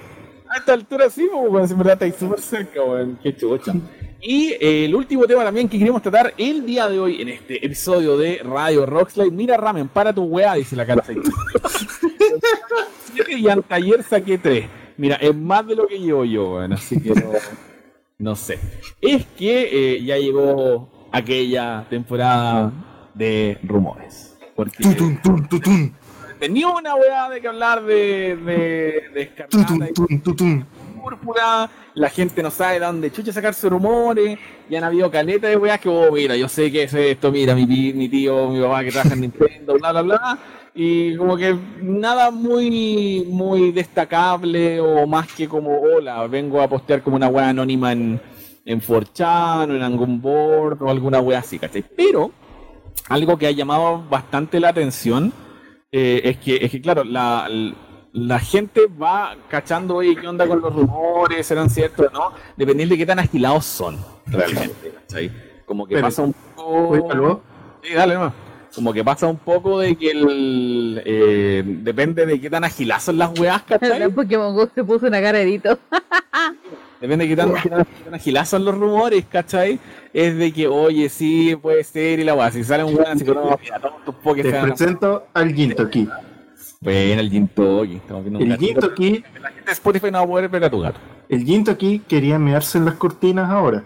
[0.48, 3.18] A esta altura sí, pues, weón, si en verdad estáis súper cerca, weón.
[3.20, 3.74] Qué chucha.
[4.22, 7.64] Y eh, el último tema también que queremos tratar el día de hoy en este
[7.64, 9.32] episodio de Radio Rockslide.
[9.32, 11.02] Mira, Ramen, para tu weá, dice la cara.
[13.28, 14.66] y anteayer saqué tres.
[14.96, 16.74] Mira, es más de lo que llevo yo, weón.
[16.74, 17.32] Así que no,
[18.18, 18.58] no sé.
[19.00, 22.72] Es que eh, ya llegó aquella temporada
[23.20, 24.36] de rumores.
[24.56, 25.94] Porque tun,
[26.38, 29.30] tenía una weá de que hablar de, de, de
[31.02, 35.56] púrpura, la gente no sabe de dónde chucha sacarse rumores, y han habido caleta de
[35.56, 38.60] weas que, oh, mira, yo sé que es esto, mira, mi, pi- mi tío, mi
[38.60, 40.38] papá que trabaja en Nintendo, bla, bla, bla,
[40.74, 47.02] y como que nada muy, muy destacable o más que como, hola, vengo a postear
[47.02, 48.20] como una wea anónima en,
[48.64, 51.82] en 4chan o en algún board o alguna wea así, ¿cachai?
[51.82, 52.30] Pero,
[53.08, 55.32] algo que ha llamado bastante la atención
[55.92, 57.48] eh, es, que, es que, claro, la,
[58.12, 61.46] la gente va cachando, oye, ¿qué onda con los rumores?
[61.46, 62.32] ¿Serán ciertos o no?
[62.56, 65.30] Dependiendo de qué tan agilados son, realmente, ¿cachai?
[65.66, 67.42] Como que Pero- pasa un poco...
[67.82, 68.32] Sí, dale nomás.
[68.74, 71.02] Como que pasa un poco de que el...
[71.04, 74.08] eh, depende de qué tan agiladas son las weas, ¿cachai?
[74.14, 75.60] Pokémon Go se puso una cara de.
[77.00, 79.78] Depende de qué tan, tan- los rumores, ¿cachai?
[80.12, 82.50] Es de que, oye, sí, puede ser y la wea.
[82.50, 86.08] Si sale un weón así que no, mira, todos tus pokés Te presento al Gintoki.
[86.80, 87.96] Bueno, el Gintoki.
[87.96, 88.58] Estamos viendo un El.
[88.58, 90.98] Gintoki, La gente de Spotify no va a poder ver a tu gato.
[91.28, 93.84] el Gintoki quería mearse en las cortinas ahora.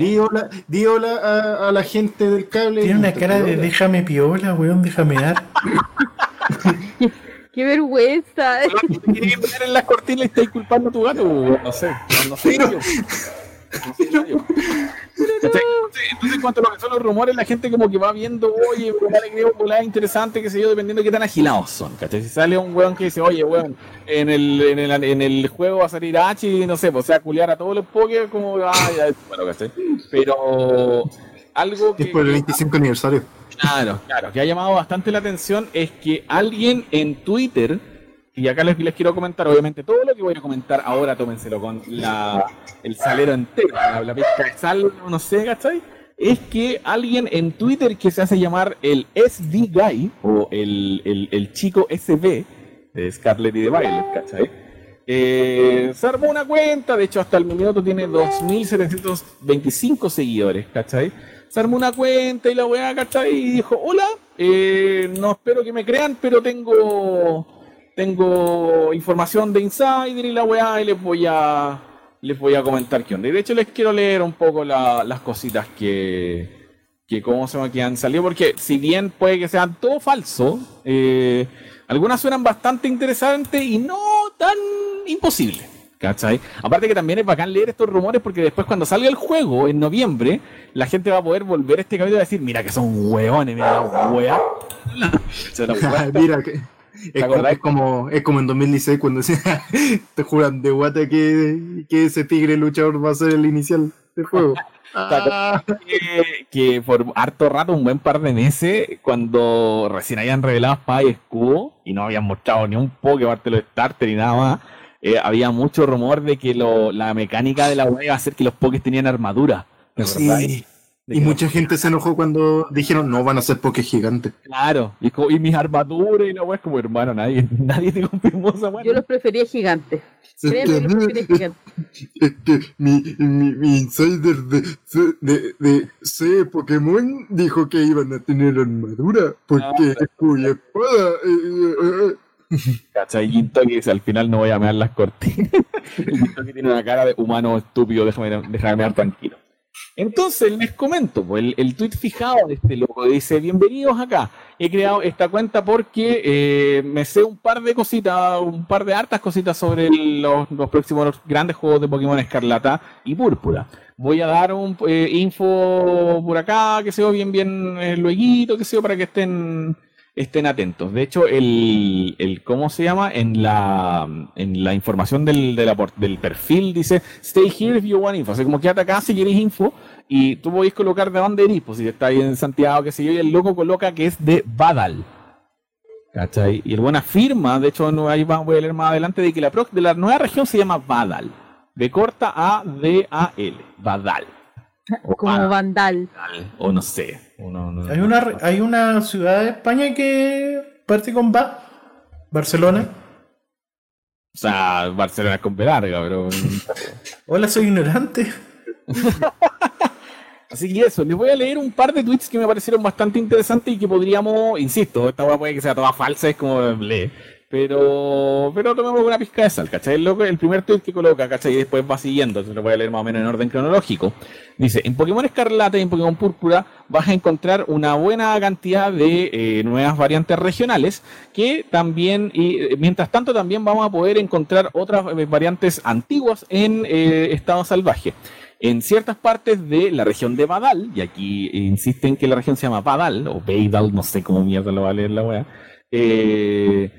[0.00, 2.80] Di hola, di hola a, a la gente del cable.
[2.82, 5.42] Tiene una cara de déjame piola, weón, déjame dar.
[7.54, 8.60] ¡Qué vergüenza!
[8.62, 11.24] ¿Te quieres ver en las cortinas y estáis culpando a tu gato?
[11.24, 11.88] No sé.
[11.88, 12.70] No, no sé yo.
[12.70, 14.44] No sé yo.
[15.42, 15.62] ¿Cachai?
[15.82, 18.12] Entonces, entonces, en cuanto a lo que son los rumores, la gente como que va
[18.12, 19.52] viendo, oye, volá le creo,
[19.82, 21.94] interesante, qué sé yo, dependiendo de qué tan agilados son.
[21.96, 22.22] ¿cachai?
[22.22, 23.76] Si sale un weón que dice, oye, weón,
[24.06, 27.04] en el, en el, en el juego va a salir H y no sé, pues,
[27.04, 29.70] o sea, culiar a todos los pokés, como, ah, ya, bueno, ¿cachai?
[30.10, 31.04] Pero
[31.54, 32.04] algo que...
[32.04, 33.22] Es por el 25 aniversario.
[33.58, 37.78] Claro, claro, que ha llamado bastante la atención es que alguien en Twitter,
[38.34, 41.60] y acá les, les quiero comentar, obviamente todo lo que voy a comentar ahora tómenselo
[41.60, 42.44] con la,
[42.82, 44.16] el salero entero, la, la
[44.56, 45.82] sal, no sé, ¿cachai?
[46.16, 51.28] Es que alguien en Twitter que se hace llamar el SD Guy, o el, el,
[51.32, 52.44] el chico SB,
[52.94, 54.50] de Scarlett y de Violet, ¿cachai?
[55.06, 61.12] Eh, se armó una cuenta, de hecho hasta el minuto tiene 2.725 seguidores, ¿cachai?
[61.54, 63.32] Se armó una cuenta y la weá, ¿cachai?
[63.32, 67.46] Y dijo, hola, eh, no espero que me crean, pero tengo
[67.94, 71.80] tengo información de Insider y la weá y les voy a
[72.22, 73.28] les voy a comentar qué onda.
[73.28, 76.48] Y de hecho les quiero leer un poco la- las cositas que,
[77.06, 81.46] que cómo se que han salido, porque si bien puede que sean todo falso, eh,
[81.86, 83.96] algunas suenan bastante interesantes y no
[84.36, 84.56] tan
[85.06, 85.73] imposibles.
[86.04, 86.38] ¿Cachai?
[86.62, 89.80] Aparte que también es bacán leer estos rumores porque después cuando salga el juego en
[89.80, 90.40] noviembre,
[90.74, 93.54] la gente va a poder volver a este capítulo y decir, mira que son hueones,
[93.54, 94.38] mira la hueá.
[95.30, 95.66] Se
[96.12, 96.60] mira, que-
[97.12, 99.20] Es como, es, como, es como en 2016 cuando
[100.14, 104.24] te juran de guata que, que ese tigre luchador va a ser el inicial de
[104.24, 104.54] juego.
[104.94, 105.62] Ah.
[106.50, 111.08] Que, por harto rato, un buen par de meses, cuando recién habían revelado Espada y
[111.08, 114.60] Escudo y no habían mostrado ni un poco parte de los starter ni nada más,
[115.04, 118.34] eh, había mucho rumor de que lo, la mecánica de la web iba a hacer
[118.34, 119.66] que los pokés tenían armadura.
[120.02, 120.64] Sí.
[121.06, 124.32] Y mucha gente se enojó cuando dijeron no van a ser pokés gigantes.
[124.44, 128.70] Claro, y, y mis armaduras y la es como hermano, nadie, nadie te confirmó esa
[128.70, 128.82] wea.
[128.82, 130.00] Yo los prefería gigantes.
[132.78, 134.62] mi, mi, mi, insider de,
[135.20, 141.10] de, de C Pokémon dijo que iban a tener armadura porque ah, es cuya espada.
[141.24, 142.14] Eh, eh,
[142.92, 143.50] ¿Cachai?
[143.50, 145.50] que al final no voy a mear las cortinas.
[146.52, 149.36] tiene una cara de humano estúpido, déjame, déjame mear tranquilo.
[149.96, 155.02] Entonces les comento, pues, el, tweet fijado de este loco dice, bienvenidos acá, he creado
[155.02, 159.56] esta cuenta porque eh, me sé un par de cositas, un par de hartas cositas
[159.56, 163.68] sobre los, próximos grandes juegos de Pokémon Escarlata y Púrpura.
[163.96, 168.58] Voy a dar un eh, info por acá, que se ve bien, bien eh, luego,
[168.58, 169.76] que se para que estén
[170.16, 170.92] estén atentos.
[170.92, 173.10] De hecho, el, el ¿cómo se llama?
[173.12, 175.56] En la, en la información del,
[175.96, 178.32] del perfil dice, stay here if you want info.
[178.32, 179.72] O sea, como quédate acá si quieres info
[180.08, 183.04] y tú podés colocar de dónde eres, pues si está ahí en Santiago, que sé
[183.04, 185.04] yo, y el loco coloca que es de Badal.
[186.12, 186.62] ¿Cachai?
[186.64, 189.40] Y el buen afirma, de hecho, no, ahí voy a leer más adelante, de que
[189.40, 191.28] la, de la nueva región se llama Badal.
[191.74, 193.56] De corta A D A L.
[193.78, 194.24] Badal.
[195.16, 196.08] Como Vandal.
[196.58, 197.20] O no sé.
[197.88, 201.60] hay, una, hay una ciudad de España que parte con Va.
[202.30, 202.88] Barcelona.
[204.34, 206.28] O sea, Barcelona es con B larga, pero.
[207.26, 208.32] Hola, soy ignorante.
[210.50, 213.18] Así que eso, les voy a leer un par de tweets que me parecieron bastante
[213.18, 217.10] interesantes y que podríamos, insisto, esta hueá puede que sea toda falsa, es como lee.
[217.54, 219.94] Pero, pero tomemos una pizca de sal, ¿cachai?
[219.94, 221.52] El, primer tweet que coloca, ¿cachai?
[221.52, 224.12] Y después va siguiendo, entonces lo voy a leer más o menos en orden cronológico.
[224.58, 229.30] Dice, en Pokémon Escarlata y en Pokémon Púrpura vas a encontrar una buena cantidad de
[229.32, 234.70] eh, nuevas variantes regionales que también, y eh, mientras tanto también vamos a poder encontrar
[234.72, 238.14] otras eh, variantes antiguas en estado salvaje.
[238.58, 242.66] En ciertas partes de la región de Badal, y aquí insisten que la región se
[242.66, 245.46] llama Badal, o Beidal, no sé cómo mierda lo va a leer la wea,
[245.96, 246.90] eh,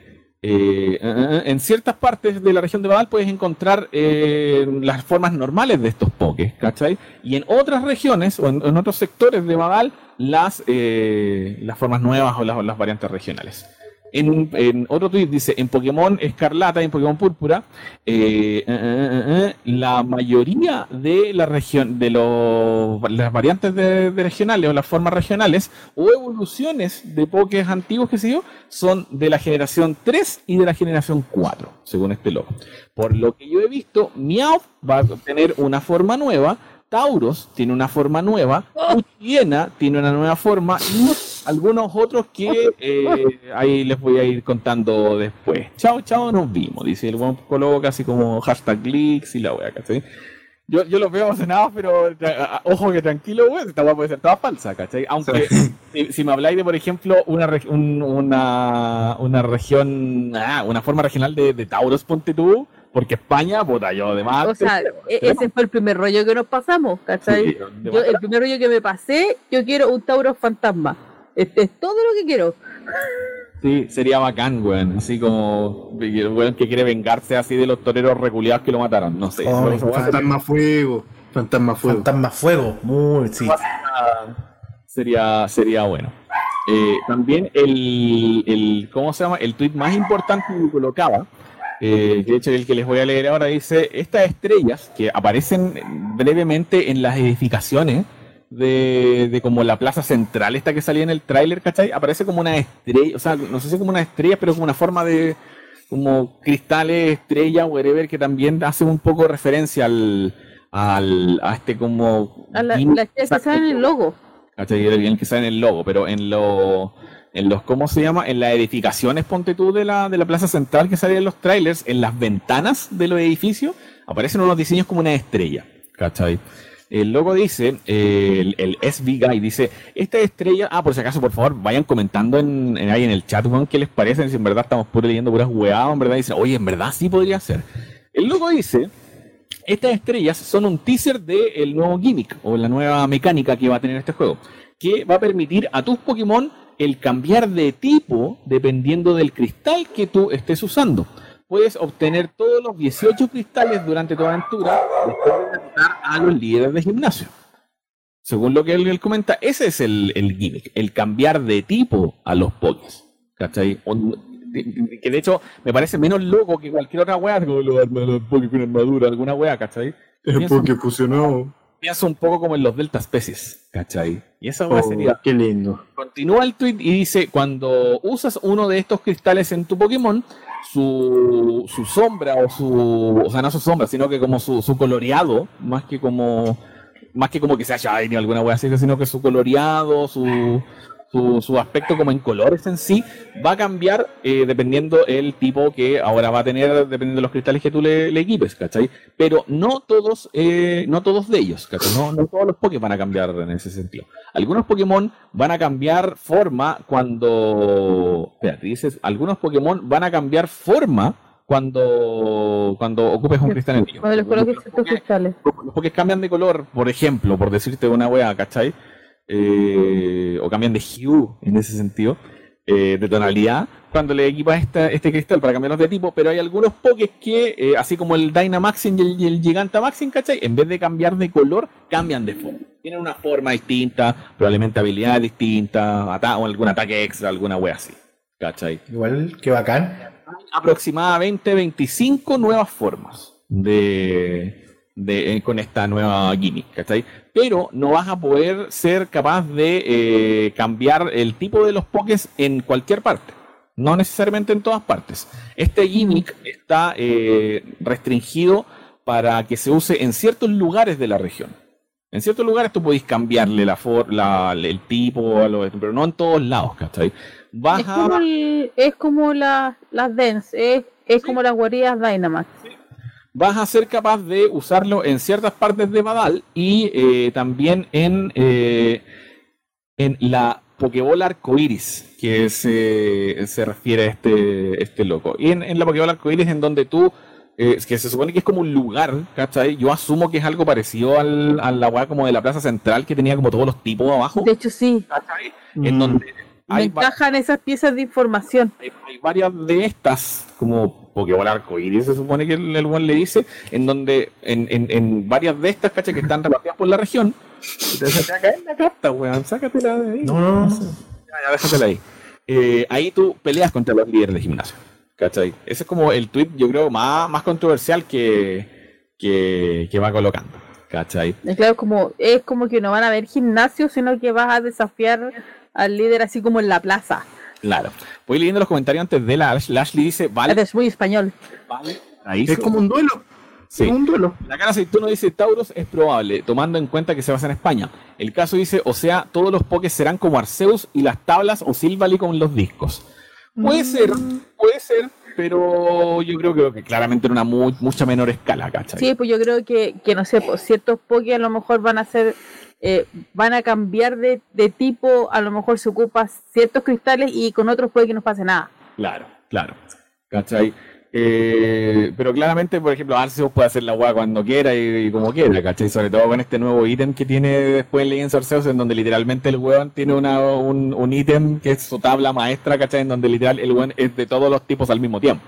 [0.48, 5.82] eh, en ciertas partes de la región de Badal puedes encontrar eh, las formas normales
[5.82, 7.00] de estos pokés, ¿cachai?
[7.24, 12.36] Y en otras regiones o en, otros sectores de Badal las, eh, las formas nuevas
[12.38, 13.66] o las variantes regionales.
[14.12, 17.64] En, otro tweet dice, en Pokémon Escarlata y en Pokémon Púrpura,
[18.06, 24.86] eh, eh, eh, la mayoría de la región, de las variantes de, regionales o las
[24.86, 30.44] formas regionales o evoluciones de Pokés antiguos que se dio, son de la generación 3
[30.48, 32.48] y de la generación 4, según este logo.
[32.94, 37.74] Por lo que yo he visto, Meowth va a tener una forma nueva, Tauros tiene
[37.74, 38.64] una forma nueva,
[38.96, 41.12] Uchiena tiene una nueva forma y
[41.46, 45.68] algunos otros que eh, ahí les voy a ir contando después.
[45.78, 46.86] Chao, chao, nos vimos.
[46.86, 50.04] Dice el buen coloca casi como hashtag leaks y la wea, ¿cachai?
[50.68, 52.10] Yo, yo los veo emocionados, pero
[52.64, 55.06] ojo que tranquilo, güey, esta wea puede ser toda falsa, ¿cachai?
[55.08, 55.48] Aunque
[56.10, 61.54] si, me habláis de, por ejemplo, una, una, una región, ah, una forma regional de,
[61.54, 64.48] de Tauros, ponte tú, porque España, puta, yo además.
[64.48, 67.58] O sea, e-, ese fue el primer rollo que nos pasamos, ¿cachai?
[67.84, 70.96] yo, el primer rollo que me pasé, yo quiero un Tauros fantasma.
[71.36, 72.56] Este es todo lo que quiero.
[73.62, 74.98] Sí, sería bacán, weón.
[74.98, 79.20] Así como, weón, que quiere vengarse así de los toreros reculeados que lo mataron.
[79.20, 79.46] No sé.
[79.48, 81.06] Oh, fantasma fuego.
[81.32, 81.98] Fantasma fuego.
[81.98, 82.78] Fantasma fuego.
[82.84, 83.48] Muy, sí.
[84.86, 86.12] Sería, sería bueno.
[86.68, 89.38] Eh, también el, el, ¿cómo se llama?
[89.38, 91.28] El tweet más importante que colocaba,
[91.80, 95.80] eh, de hecho el que les voy a leer ahora dice, estas estrellas que aparecen
[96.16, 98.06] brevemente en las edificaciones,
[98.50, 101.92] de, de, como la plaza central, esta que salía en el tráiler, ¿cachai?
[101.92, 104.74] Aparece como una estrella, o sea, no sé si como una estrella, pero como una
[104.74, 105.36] forma de
[105.90, 110.34] como cristales, estrella, whatever, que también hace un poco referencia al,
[110.72, 112.48] al a este como...
[112.54, 114.16] A la, la que sale en el logo.
[114.56, 114.86] ¿Cachai?
[114.86, 116.94] El que sale en el logo, pero en lo
[117.36, 118.26] en los, ¿cómo se llama?
[118.26, 121.36] En las edificaciones, ponte tú, de la, de la plaza central que salía en los
[121.36, 123.76] trailers, en las ventanas de los edificios,
[124.08, 126.40] aparecen unos diseños como una estrella, ¿cachai?
[126.90, 131.32] El logo dice, el, el SB Guy dice, esta estrella, ah, por si acaso, por
[131.32, 134.88] favor, vayan comentando en, ahí en el chat, qué les parece, si en verdad estamos
[134.88, 137.62] puro leyendo puras hueadas, en verdad dicen, oye, en verdad sí podría ser.
[138.14, 138.90] El logo dice,
[139.66, 143.82] estas estrellas son un teaser del nuevo gimmick o la nueva mecánica que va a
[143.82, 144.38] tener este juego,
[144.80, 150.06] que va a permitir a tus Pokémon el cambiar de tipo dependiendo del cristal que
[150.08, 151.08] tú estés usando.
[151.48, 156.74] Puedes obtener todos los 18 cristales durante tu aventura después de derrotar a los líderes
[156.74, 157.28] de gimnasio.
[158.22, 162.16] Según lo que él, él comenta, ese es el, el gimmick, el cambiar de tipo
[162.26, 163.04] a los Pokés.
[163.36, 163.80] ¿Cachai?
[165.02, 168.50] Que de hecho me parece menos loco que cualquier otra wea, como los, los Poké
[168.50, 169.90] con armadura, alguna wea, ¿cachai?
[170.24, 170.76] Es Piensa- porque
[171.80, 174.22] Piensa un poco como en los Delta Species, ¿cachai?
[174.40, 175.84] Y esa Oh, sería qué lindo.
[175.94, 180.24] Continúa el tweet y dice, cuando usas uno de estos cristales en tu Pokémon,
[180.72, 183.22] su, su sombra o su...
[183.26, 186.58] O sea, no su sombra, sino que como su, su coloreado, más que como...
[187.14, 190.62] Más que como que sea shiny o alguna wea así, sino que su coloreado, su,
[191.16, 193.04] su, su aspecto como en colores en sí,
[193.46, 197.32] va a cambiar eh, dependiendo el tipo que ahora va a tener, dependiendo de los
[197.32, 198.90] cristales que tú le, le equipes, ¿cachai?
[199.16, 201.94] Pero no todos, eh, no todos de ellos, ¿cachai?
[201.96, 204.06] No, no todos los Pokémon van a cambiar en ese sentido.
[204.34, 208.32] Algunos Pokémon van a cambiar forma cuando.
[208.34, 214.04] Espérate, dices, algunos Pokémon van a cambiar forma cuando, cuando ocupes un cristal en ellos.
[214.04, 215.36] Los Poké- cristales.
[215.44, 218.74] los Pokés cambian de color, por ejemplo, por decirte una wea, ¿cachai?
[219.28, 222.18] Eh, o cambian de hue en ese sentido,
[222.68, 226.38] eh, de tonalidad, cuando le equipas esta- este cristal para cambiarlos de tipo, pero hay
[226.40, 230.40] algunos Pokés que, eh, así como el Dynamaxing y el, y el Gigantamaxing, ¿cachai?
[230.42, 232.60] En vez de cambiar de color, cambian de forma.
[232.82, 237.94] Tienen una forma distinta, probablemente habilidades distintas, ata- o algún ataque extra, alguna wea así,
[238.40, 238.80] ¿cachai?
[238.92, 239.98] Igual, qué bacán.
[240.52, 244.66] aproximadamente 25 nuevas formas de,
[244.96, 247.06] de- con esta nueva gimmick, ¿cachai?
[247.36, 252.30] Pero no vas a poder ser capaz de eh, cambiar el tipo de los pokés
[252.38, 253.34] en cualquier parte.
[253.76, 255.28] No necesariamente en todas partes.
[255.58, 258.66] Este gimmick está eh, restringido
[259.04, 261.50] para que se use en ciertos lugares de la región.
[262.10, 266.06] En ciertos lugares tú podéis cambiarle la for- la- el tipo, a lo- pero no
[266.06, 267.12] en todos lados, ¿cachai?
[267.52, 272.48] Vas Es como, el- es como la- las Dance, es, es como las guaridas Dynamax.
[273.36, 278.32] Vas a ser capaz de usarlo en ciertas partes de Badal y eh, también en,
[278.34, 279.04] eh,
[279.98, 285.36] en la Pokébola Arcoiris, que se, se refiere a este, este loco.
[285.38, 287.12] Y en, en la Pokébola Arcoiris, en donde tú,
[287.58, 289.76] eh, que se supone que es como un lugar, ¿cachai?
[289.76, 293.06] Yo asumo que es algo parecido al, a la weá como de la Plaza Central,
[293.06, 295.54] que tenía como todos los tipos abajo, De hecho, sí, ¿cachai?
[295.76, 295.86] Mm.
[295.86, 296.26] En donde
[296.68, 298.72] me hay, encajan esas piezas de información.
[298.80, 303.16] hay, hay varias de estas, como Pokébola arcoíris, se supone que el, el buen le
[303.16, 306.14] dice, en donde, en, en, en varias de estas, ¿cachai?
[306.14, 307.34] Que están repartidas por la región.
[307.98, 310.24] Te va a caer la carta, weón, sácatela de ahí.
[310.24, 310.70] No, no, no.
[310.70, 312.00] Ya, ya, déjatela ahí.
[312.46, 314.76] Eh, ahí tú peleas contra los líderes de gimnasio.
[315.16, 315.54] ¿Cachai?
[315.66, 320.58] Ese es como el tweet, yo creo, más, más controversial que, que, que va colocando.
[320.90, 321.34] ¿Cachai?
[321.46, 324.60] Es claro, como, es como que no van a ver gimnasio, sino que vas a
[324.60, 325.32] desafiar
[325.74, 327.26] al líder así como en la plaza.
[327.62, 327.90] Claro.
[328.28, 331.32] Voy leyendo los comentarios antes de la Ashley dice, vale, Es muy español.
[331.68, 332.00] vale.
[332.26, 333.24] Ahí Es como un duelo.
[333.68, 333.84] Sí.
[333.86, 334.36] Es un duelo.
[334.48, 337.90] La cara aceituno dice Tauros es probable, tomando en cuenta que se basa en España.
[338.18, 341.74] El caso dice, o sea, todos los pokés serán como Arceus y las tablas o
[341.74, 343.04] Silvally con los discos.
[343.54, 344.12] Puede ser,
[344.58, 349.00] puede ser, pero yo creo que, que claramente en una mu- mucha menor escala, ¿cachai?
[349.00, 351.98] Sí, pues yo creo que, que no sé, pues ciertos Poké a lo mejor van
[351.98, 352.36] a ser,
[352.82, 357.52] eh, van a cambiar de, de tipo, a lo mejor se ocupa ciertos cristales y
[357.52, 358.70] con otros puede que no pase nada.
[358.96, 359.76] Claro, claro.
[360.30, 360.74] ¿Cachai?
[361.18, 365.32] Eh, pero claramente, por ejemplo, Arceus puede hacer la hueá cuando quiera y, y como
[365.32, 365.90] quiera, ¿cachai?
[365.90, 369.56] Sobre todo con este nuevo ítem que tiene después Legends Arceus, en donde literalmente el
[369.56, 373.02] weón tiene una, un, un ítem que es su tabla maestra, ¿cachai?
[373.02, 375.42] En donde literal el weón es de todos los tipos al mismo tiempo.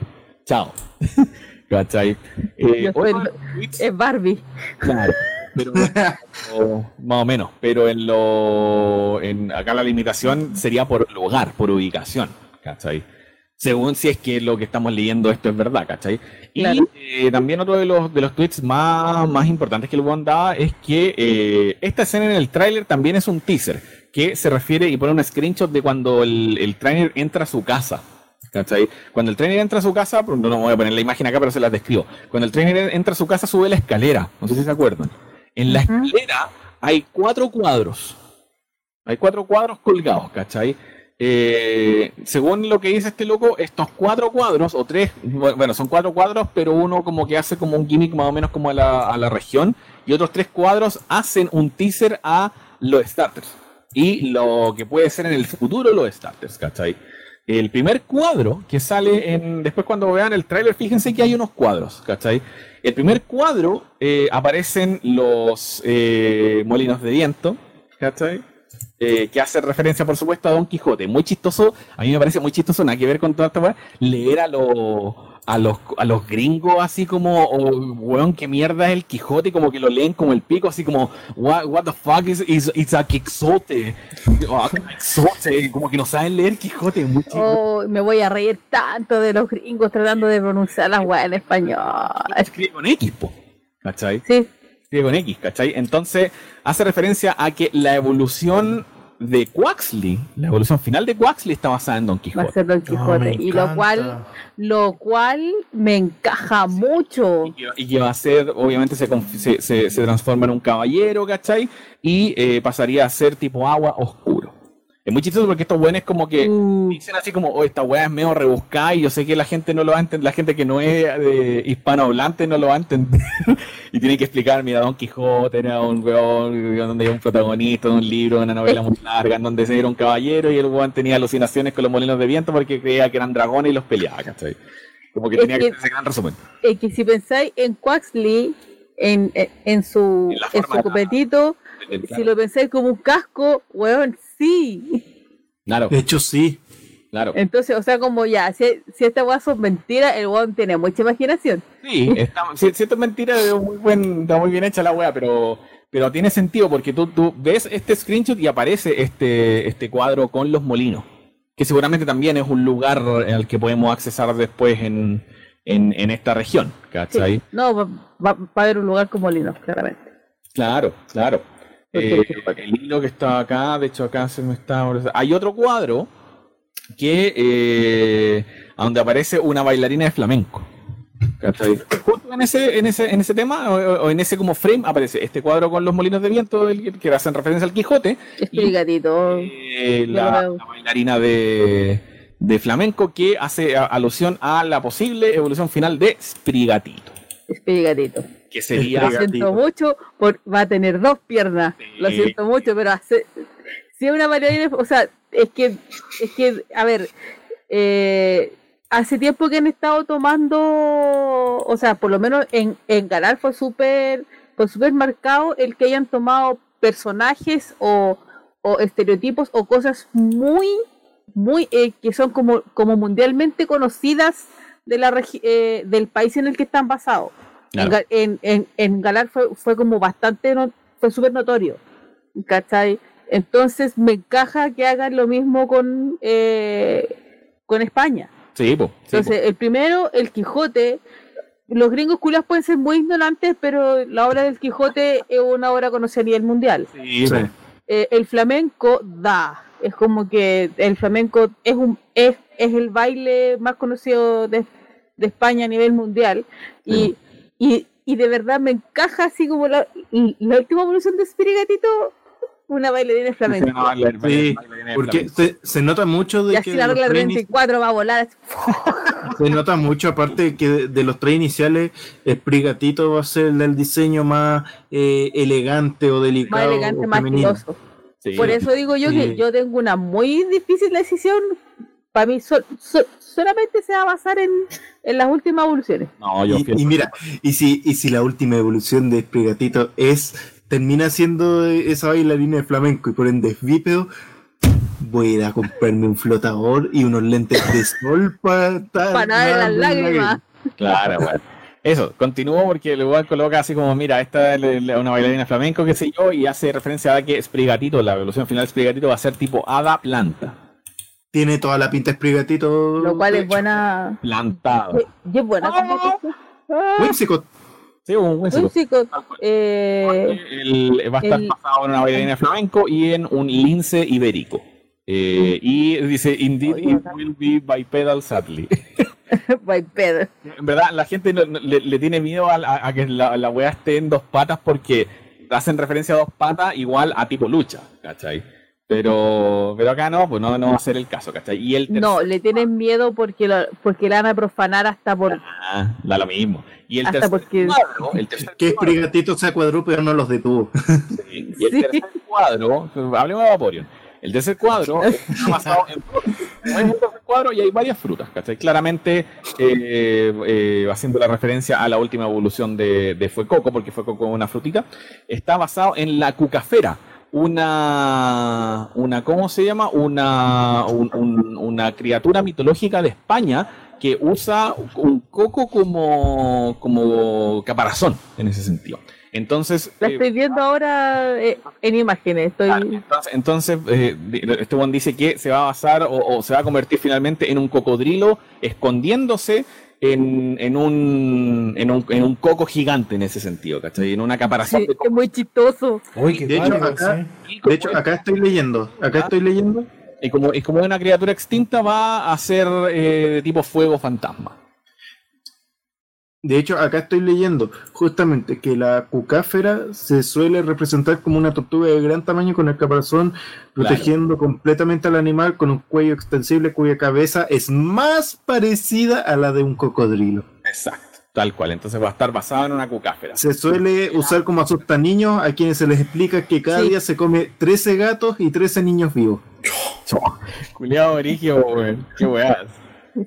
[0.46, 0.72] Chao.
[1.70, 2.16] ¿Cachai?
[2.58, 4.40] Eh, soy Es Barbie.
[4.80, 5.12] Claro,
[5.58, 5.74] pero
[6.56, 11.70] o- más o menos, pero en lo en acá la limitación sería por lugar, por
[11.72, 12.30] ubicación,
[12.64, 13.04] ¿cachai?
[13.60, 16.20] Según si es que lo que estamos leyendo esto es verdad, ¿cachai?
[16.54, 16.88] Y Claro.
[16.94, 20.24] eh, también otro de los, de los tweets más, más importantes que el One
[20.60, 23.82] es que eh, esta escena en el tráiler también es un teaser,
[24.14, 27.64] que se refiere y pone un screenshot de cuando el, el trainer entra a su
[27.64, 28.02] casa.
[28.52, 28.88] ¿Cachai?
[29.12, 31.40] Cuando el trainer entra a su casa, no, no voy a poner la imagen acá,
[31.40, 32.06] pero se las describo.
[32.30, 34.30] Cuando el trainer entra a su casa, sube la escalera.
[34.40, 35.10] No sé si se acuerdan.
[35.58, 36.50] En la escalera
[36.80, 38.16] hay cuatro cuadros.
[39.04, 40.76] Hay cuatro cuadros colgados, ¿cachai?
[41.18, 46.14] Eh, según lo que dice este loco, estos cuatro cuadros, o tres, bueno, son cuatro
[46.14, 49.08] cuadros, pero uno como que hace como un gimmick más o menos como a la,
[49.10, 53.48] a la región, y otros tres cuadros hacen un teaser a los starters.
[53.96, 56.96] Y lo que puede ser en el futuro los starters, ¿cachai?
[57.48, 59.64] El primer cuadro que sale en.
[59.64, 62.42] Después, cuando vean el tráiler, fíjense que hay unos cuadros, ¿cachai?
[62.84, 67.58] El primer cuadro eh, aparecen los eh, molinos de viento,
[68.00, 68.44] ¿cachai?
[69.00, 71.08] eh, que hace referencia, por supuesto, a Don Quijote.
[71.08, 74.40] Muy chistoso, a mí me parece muy chistoso, nada que ver con toda esta leer
[74.40, 75.14] a los
[75.48, 79.72] a los, a los gringos así como, oh, weón, qué mierda es el Quijote, como
[79.72, 82.94] que lo leen como el pico, así como, what, what the fuck is, is it's
[82.94, 83.96] a Quixote,
[84.50, 87.24] oh, Quixote, como que no saben leer Quijote, muy.
[87.32, 91.34] Oh, me voy a reír tanto de los gringos tratando de pronunciar las weas en
[91.36, 91.80] español.
[92.36, 93.32] Escribe con X, po,
[93.82, 94.22] ¿cachai?
[94.28, 94.46] Sí,
[94.82, 95.74] Escribe con X, ¿cachai?
[95.78, 96.32] Entonces,
[96.66, 98.86] hace referencia a que la evolución
[99.20, 102.52] de Quaxley, la evolución final de Quaxley está basada en Don va a Quijote.
[102.52, 103.36] ser Don No, Quijote.
[103.40, 104.26] y lo cual,
[104.58, 107.48] lo cual me encaja mucho.
[107.48, 110.52] Y que- Y que va a ser, obviamente, se, conf- se, se- se transforma en
[110.52, 111.68] un caballero, ¿cachai?
[112.02, 114.37] Y eh, pasaría a ser tipo agua oscuro.
[115.08, 118.04] Es muy chistoso porque estos buenos como que Uh, dicen así como, oh, esta weá
[118.04, 120.34] es medio rebuscada y yo sé que la gente no lo va a entender, la
[120.34, 121.06] gente que no es
[121.66, 123.22] hispanohablante no lo va a entender.
[123.94, 127.94] y tiene que explicar, mira, Don Quijote era un weón donde hay un protagonista de
[127.96, 130.66] un libro, de una novela muy larga, en donde se era un caballero y el
[130.66, 133.86] weón tenía alucinaciones con los molinos de viento porque creía que eran dragones y los
[133.86, 134.58] peleaba, ¿cachai?
[135.14, 136.34] Como que Es tenía que hacer ese gran resumen.
[136.62, 138.54] es que si pensáis en Quaxley,
[138.98, 141.56] en, en, en su, En su copetito,
[142.14, 145.04] si lo pensáis como un casco, weón, sí.
[145.66, 146.60] Claro, De hecho, sí.
[147.12, 147.34] claro.
[147.36, 148.66] Entonces, o sea, como ya, si,
[148.96, 151.62] si esta weá son mentiras, el weón tiene mucha imaginación.
[151.84, 154.92] Sí, está, si, si esto es mentira, es muy, buen, está muy bien hecha la
[154.94, 155.60] wea, pero,
[155.90, 160.52] pero tiene sentido porque tú, tú ves este screenshot y aparece este, este cuadro con
[160.54, 161.04] los molinos,
[161.56, 165.26] que seguramente también es un lugar al que podemos accesar después en,
[165.66, 166.90] en, en esta región, Sí.
[166.94, 167.42] ¿cachai?
[167.52, 167.84] No, va,
[168.26, 170.00] va- va a haber un lugar como Linux, claramente.
[170.54, 171.42] Claro, claro.
[172.16, 174.90] Porque- Eh, el hilo que está acá, de hecho acá se me está...
[175.14, 176.08] Hay otro cuadro
[176.98, 178.46] que eh,
[178.78, 180.66] donde aparece una bailarina de flamenco.
[182.06, 185.24] Justo en ese, en ese, en ese tema, o, o en ese como frame, aparece
[185.24, 188.18] este cuadro con los molinos de viento del- que hacen referencia al Quijote.
[188.40, 189.40] Explicadito.
[189.40, 192.00] eh, la, bailarina de,
[192.40, 197.12] de flamenco que hace alusión a la posible evolución final de Sprigatito.
[197.48, 198.24] Explicadito.
[198.50, 199.02] Que sería.
[199.04, 201.76] Lo siento mucho, por, va a tener dos piernas.
[202.00, 203.26] Lo siento mucho, pero hace,
[203.98, 205.76] si es una bailarina, o sea, es que,
[206.22, 207.10] es que, a ver,
[207.70, 208.54] eh,
[208.90, 210.58] hace tiempo que han estado tomando,
[211.66, 214.26] o sea, por lo menos en, en Galar fue súper,
[214.56, 218.18] fue súper marcado el que hayan tomado personajes o,
[218.62, 220.68] o estereotipos o cosas muy,
[221.34, 224.48] muy, eh, que son como, como mundialmente conocidas
[224.86, 227.32] de la eh, del país en el que están basados.
[227.74, 228.06] En, Claro.
[228.10, 231.78] En, en, en Galar fue, fue como bastante, no- fue súper notorio,
[232.46, 233.00] ¿cachai?
[233.30, 238.30] Entonces me encaja que hagan lo mismo con, eh, con España.
[238.54, 239.18] Sí, po, sí, po.
[239.18, 241.00] Entonces, el primero, el Quijote,
[241.68, 245.92] los gringos culas pueden ser muy ignorantes, pero la obra del Quijote es una obra
[245.92, 246.88] conocida a nivel mundial.
[246.94, 247.36] Sí, Sí.
[247.90, 253.56] Eh, el flamenco da, es como que el flamenco es un es, es el baile
[253.60, 254.66] más conocido de,
[255.16, 256.44] de España a nivel mundial
[256.84, 257.16] y,
[257.60, 261.88] y, y de verdad me encaja así como la, y la última evolución de Spirigatito,
[262.70, 263.30] una bailarina.
[263.40, 264.56] No, Sí, de
[264.96, 267.88] porque se, se nota mucho de Y que así la los regla tres 34 va
[267.88, 268.28] a volar.
[269.38, 271.92] se nota mucho aparte que de, de los tres iniciales
[272.28, 277.20] Sprigatito va a ser el diseño más eh, elegante o Más delicado elegante, o más
[277.20, 277.56] femenino.
[277.56, 277.76] filoso.
[278.20, 278.32] Sí.
[278.32, 279.16] Por eso digo yo Sí.
[279.16, 281.40] que yo tengo una muy difícil decisión.
[282.12, 283.06] Para mí sol- sol-
[283.38, 284.50] solamente se va a basar en,
[285.04, 286.10] en las últimas evoluciones.
[286.20, 287.12] No, yo Y, y mira,
[287.44, 290.34] y si, y si la última evolución de Sprigatito es
[290.68, 294.08] termina siendo esa bailarina de flamenco y por ende es bípedo,
[295.00, 299.58] voy a ir a comprarme un flotador y unos lentes de sol para Para ver
[299.58, 300.40] las lágrimas.
[300.76, 301.40] Claro, bueno.
[301.84, 305.94] Eso, continúo porque el igual coloca así como, mira, esta es una bailarina flamenco, qué
[305.94, 309.20] sé yo, y hace referencia a que Sprigatito, la evolución final de Sprigatito va a
[309.20, 310.67] ser tipo hada planta.
[311.38, 312.98] Tiene toda la pinta de Sprigatito.
[312.98, 313.50] Lo cual es hecho.
[313.50, 314.18] buena.
[314.24, 314.98] Plantado.
[315.32, 316.20] Y es buena como.
[316.68, 317.46] Ah, Whimsicott.
[318.02, 319.08] Sí, un buen Whimsicott,
[319.40, 323.46] eh, El- va a estar el- basado en una bailarina de flamenco y en un
[323.46, 324.64] lince ibérico.
[325.06, 328.68] Eh, y dice, indeed Oye, it will be bipedal sadly.
[329.62, 330.28] by Pedro.
[330.58, 333.38] En verdad, la gente no- no- le, le tiene miedo a, a- a que la,
[333.38, 335.08] la wea esté en dos patas porque
[335.52, 338.44] hacen referencia a dos patas igual a tipo lucha, ¿cachai?
[338.88, 341.58] Pero, pero acá no, pues no, no va a ser el caso, ¿cachai?
[341.58, 345.34] Y el No, le tienen miedo porque, lo- porque la van a profanar hasta por.
[345.62, 346.64] Ah, da lo mismo.
[346.88, 350.30] Y el Hasta tercer porque- cuadro, el tercer Que cuadro, Sprigatito sea cuadrúpedo no los
[350.30, 350.72] detuvo.
[351.30, 351.82] sí, y el Sí.
[351.82, 353.88] tercer cuadro, hablemos de Vaporeon.
[354.22, 356.34] El tercer cuadro está basado en frutas.
[356.64, 358.56] Es un tercer cuadro y hay varias frutas, ¿cachai?
[358.56, 359.26] Claramente
[359.60, 364.32] eh, eh, haciendo la referencia a la última evolución de, de Fuecoco, porque Fuecoco es
[364.34, 364.86] una frutita,
[365.28, 366.98] está basado en la cucafera,
[367.42, 369.90] una, una ¿cómo se llama?
[369.90, 373.68] Una, un- un- una criatura mitológica de España
[374.00, 379.00] que usa un coco como, como caparazón en ese sentido.
[379.34, 382.52] Entonces, La eh, estoy viendo ahora eh, en imágenes.
[382.52, 382.68] Estoy...
[382.68, 384.16] Claro, entonces, entonces, eh,
[384.60, 387.52] este buen dice que se va a basar o, o se va a convertir finalmente
[387.52, 389.66] en un cocodrilo escondiéndose
[390.02, 394.14] en, en un, en, un, en un coco gigante en ese sentido, ¿cachai?
[394.14, 396.02] En una caparazón Sí, de es muy chistoso.
[396.16, 397.62] Uy, qué De hecho, acá- sí.
[397.66, 398.92] De hecho, acá estoy leyendo.
[399.02, 399.86] Acá estoy leyendo.
[400.22, 403.98] Y como, y como es una criatura extinta, va a ser eh, de tipo fuego
[404.00, 404.56] fantasma.
[406.48, 411.88] De hecho, acá estoy leyendo justamente que la cucáfera se suele representar como una tortuga
[411.88, 413.34] de gran tamaño con el caparazón
[413.74, 419.52] protegiendo completamente al animal con un cuello extensible cuya cabeza es más parecida a la
[419.52, 420.46] de un cocodrilo.
[420.66, 421.72] Exacto, tal cual.
[421.74, 423.36] Entonces va a estar basado en una cucáfera.
[423.36, 426.90] Se suele usar como asusta niños a quienes se les explica que cada Sí.
[426.90, 429.42] día se come 13 gatos y 13 niños vivos.
[430.74, 431.64] Culeado origio.
[432.18, 432.68] Qué weás.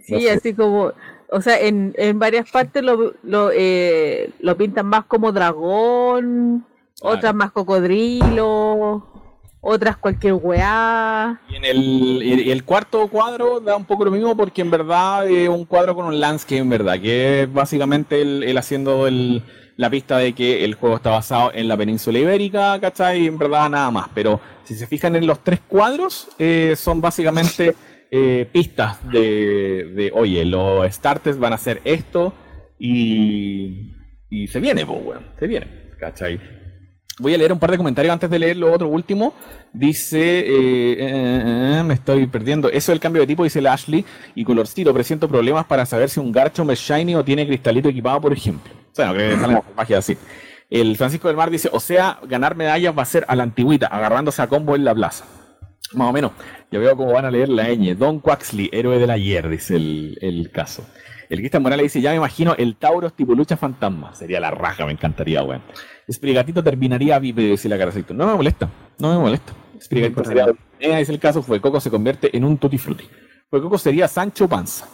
[0.04, 0.30] Sí, No sé.
[0.30, 0.92] así como,
[1.32, 6.64] o sea, en, en varias partes lo, lo, eh, lo pintan más como dragón,
[7.00, 7.16] Claro.
[7.16, 9.06] otras más cocodrilo,
[9.62, 11.40] otras cualquier weá.
[11.48, 11.78] Y en el,
[12.22, 15.94] y- el cuarto cuadro da un poco lo mismo porque en verdad es un cuadro
[15.94, 19.42] con un landscape, en verdad, que es básicamente él, él haciendo el-
[19.76, 23.22] la pista de que el juego está basado en la península ibérica, ¿cachai?
[23.22, 24.08] Y en verdad nada más.
[24.14, 27.74] Pero si se fijan en los tres cuadros, eh, son básicamente
[28.10, 32.32] eh, pistas de, oye, los starters van a hacer esto
[32.78, 33.92] y,
[34.28, 35.66] y se viene, pues, se viene,
[35.98, 36.40] ¿cachai?
[37.20, 39.34] Voy a leer un par de comentarios antes de leer lo otro último.
[39.74, 42.70] Dice, eh, eh, me estoy perdiendo.
[42.70, 44.06] Eso del cambio de tipo, dice la Ashley.
[44.34, 48.22] Y colorcito, presiento problemas para saber si un Garchomp es shiny o tiene cristalito equipado,
[48.22, 48.72] por ejemplo.
[48.90, 49.62] O sea, no
[49.98, 50.16] así.
[50.70, 53.88] El Francisco del Mar dice, o sea, ganar medallas va a ser a la antigüita,
[53.88, 55.26] agarrándose a combo en la plaza.
[55.92, 56.32] Más o menos.
[56.70, 57.94] Ya veo cómo van a leer la ñ.
[57.96, 60.86] Don Quaxley, héroe del ayer, dice el, el caso.
[61.28, 64.14] El Cristian Morales dice, ya me imagino el Tauros tipo lucha fantasma.
[64.14, 65.62] Sería la raja, me encantaría, weón.
[66.10, 68.14] Sprigatito terminaría vive, dice la caracito.
[68.14, 68.68] No me molesta,
[68.98, 69.52] no me molesta.
[69.80, 70.46] Sprigatito sería...
[70.78, 73.04] Eh, es el caso, fue Coco se convierte en un tutti frutti.
[73.48, 74.88] Fue Coco sería Sancho Panza.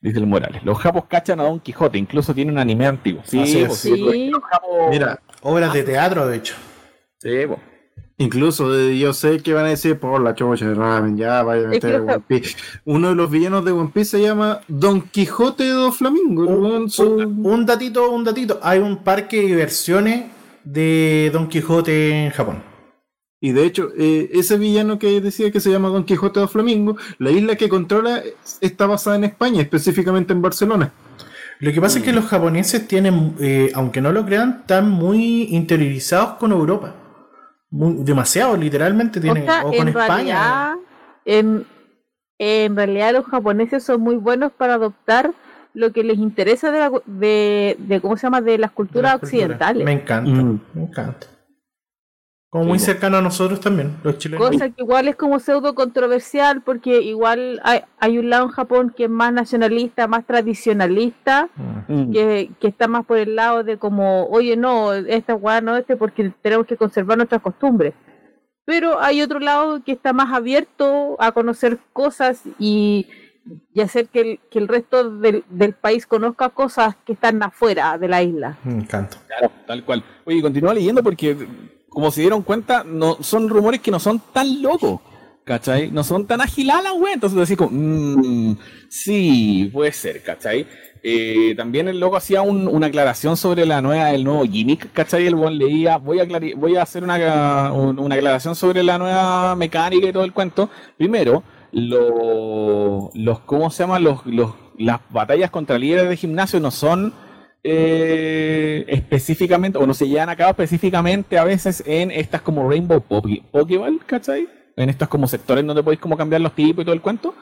[0.00, 0.62] Dice el Morales.
[0.64, 3.22] Los japos cachan a Don Quijote, incluso tiene un anime antiguo.
[3.24, 4.30] Sí, pues, Sí.
[4.30, 6.54] los japos- Mira, Obras de teatro, de hecho.
[7.18, 7.58] Sí, pues.
[8.18, 11.66] Incluso eh, yo sé que van a decir por la chocha de ramen, ya vaya
[11.66, 12.56] a meter los- One Piece.
[12.84, 16.44] Uno de los villanos de One Piece se llama Don Quijote de Flamingo.
[16.46, 18.58] Un, su- un- datito, un datito.
[18.62, 20.24] Hay un parque de diversiones
[20.64, 22.62] de Don Quijote en Japón.
[23.40, 26.96] Y de hecho, eh, ese villano que decía que se llama Don Quijote de Flamingo,
[27.18, 28.20] la isla que controla
[28.60, 30.92] está basada en España, específicamente en Barcelona.
[31.60, 35.44] Lo que pasa es que los japoneses tienen, eh, aunque no lo crean, están muy
[35.54, 36.94] interiorizados con Europa.
[37.70, 39.20] Muy- demasiado, literalmente.
[39.20, 40.06] Tienen, o sea, o con en España.
[40.16, 40.74] realidad,
[41.24, 41.66] en,
[42.38, 45.32] en realidad los japoneses son muy buenos para adoptar
[45.74, 49.20] lo que les interesa de, la, de, de cómo se llama de las culturas Las
[49.20, 49.42] culturas.
[49.44, 49.84] occidentales.
[49.84, 50.60] Me encanta, Mm.
[50.74, 51.26] me encanta.
[52.50, 54.48] Como muy cercano a nosotros también, los chilenos.
[54.48, 58.94] Cosa que igual es como pseudo controversial porque igual hay, hay un lado en Japón
[58.96, 61.48] que es más nacionalista, más tradicionalista,
[61.88, 62.12] Mm.
[62.12, 65.96] que, que está más por el lado de como, oye, no, esta weá no este
[65.96, 67.94] porque tenemos que conservar nuestras costumbres.
[68.64, 73.06] Pero hay otro lado que está más abierto a conocer cosas y,
[73.72, 77.96] y hacer que el, que el resto del, del país conozca cosas que están afuera
[77.96, 78.56] de la isla.
[78.64, 79.16] Me encanta.
[79.26, 80.04] Claro, tal cual.
[80.26, 81.34] Oye, continúa leyendo porque,
[81.88, 85.00] como se dieron cuenta, no son rumores que no son tan locos.
[85.44, 85.90] ¿Cachai?
[85.90, 87.14] No son tan agiladas, güey.
[87.14, 88.56] Entonces decís como, mmm,
[88.90, 90.66] sí, puede ser, ¿cachai?
[91.02, 95.26] Eh, también el loco hacía un- una aclaración sobre la nueva, el nuevo gimmick, ¿cachai?
[95.26, 99.54] El buen leía, voy a, voy a hacer una, un- una aclaración sobre la nueva
[99.56, 100.68] mecánica y todo el cuento.
[100.98, 101.42] Primero,
[101.72, 103.98] lo- los, ¿cómo se llama?
[103.98, 107.14] Los, los, las batallas contra líderes de gimnasio no son
[107.64, 113.00] eh, específicamente, o no se llevan a cabo específicamente a veces en estas como Rainbow
[113.00, 114.48] Pokéball, ¿cachai?
[114.76, 117.34] En estos como sectores donde podéis como cambiar los tipos y todo el cuento.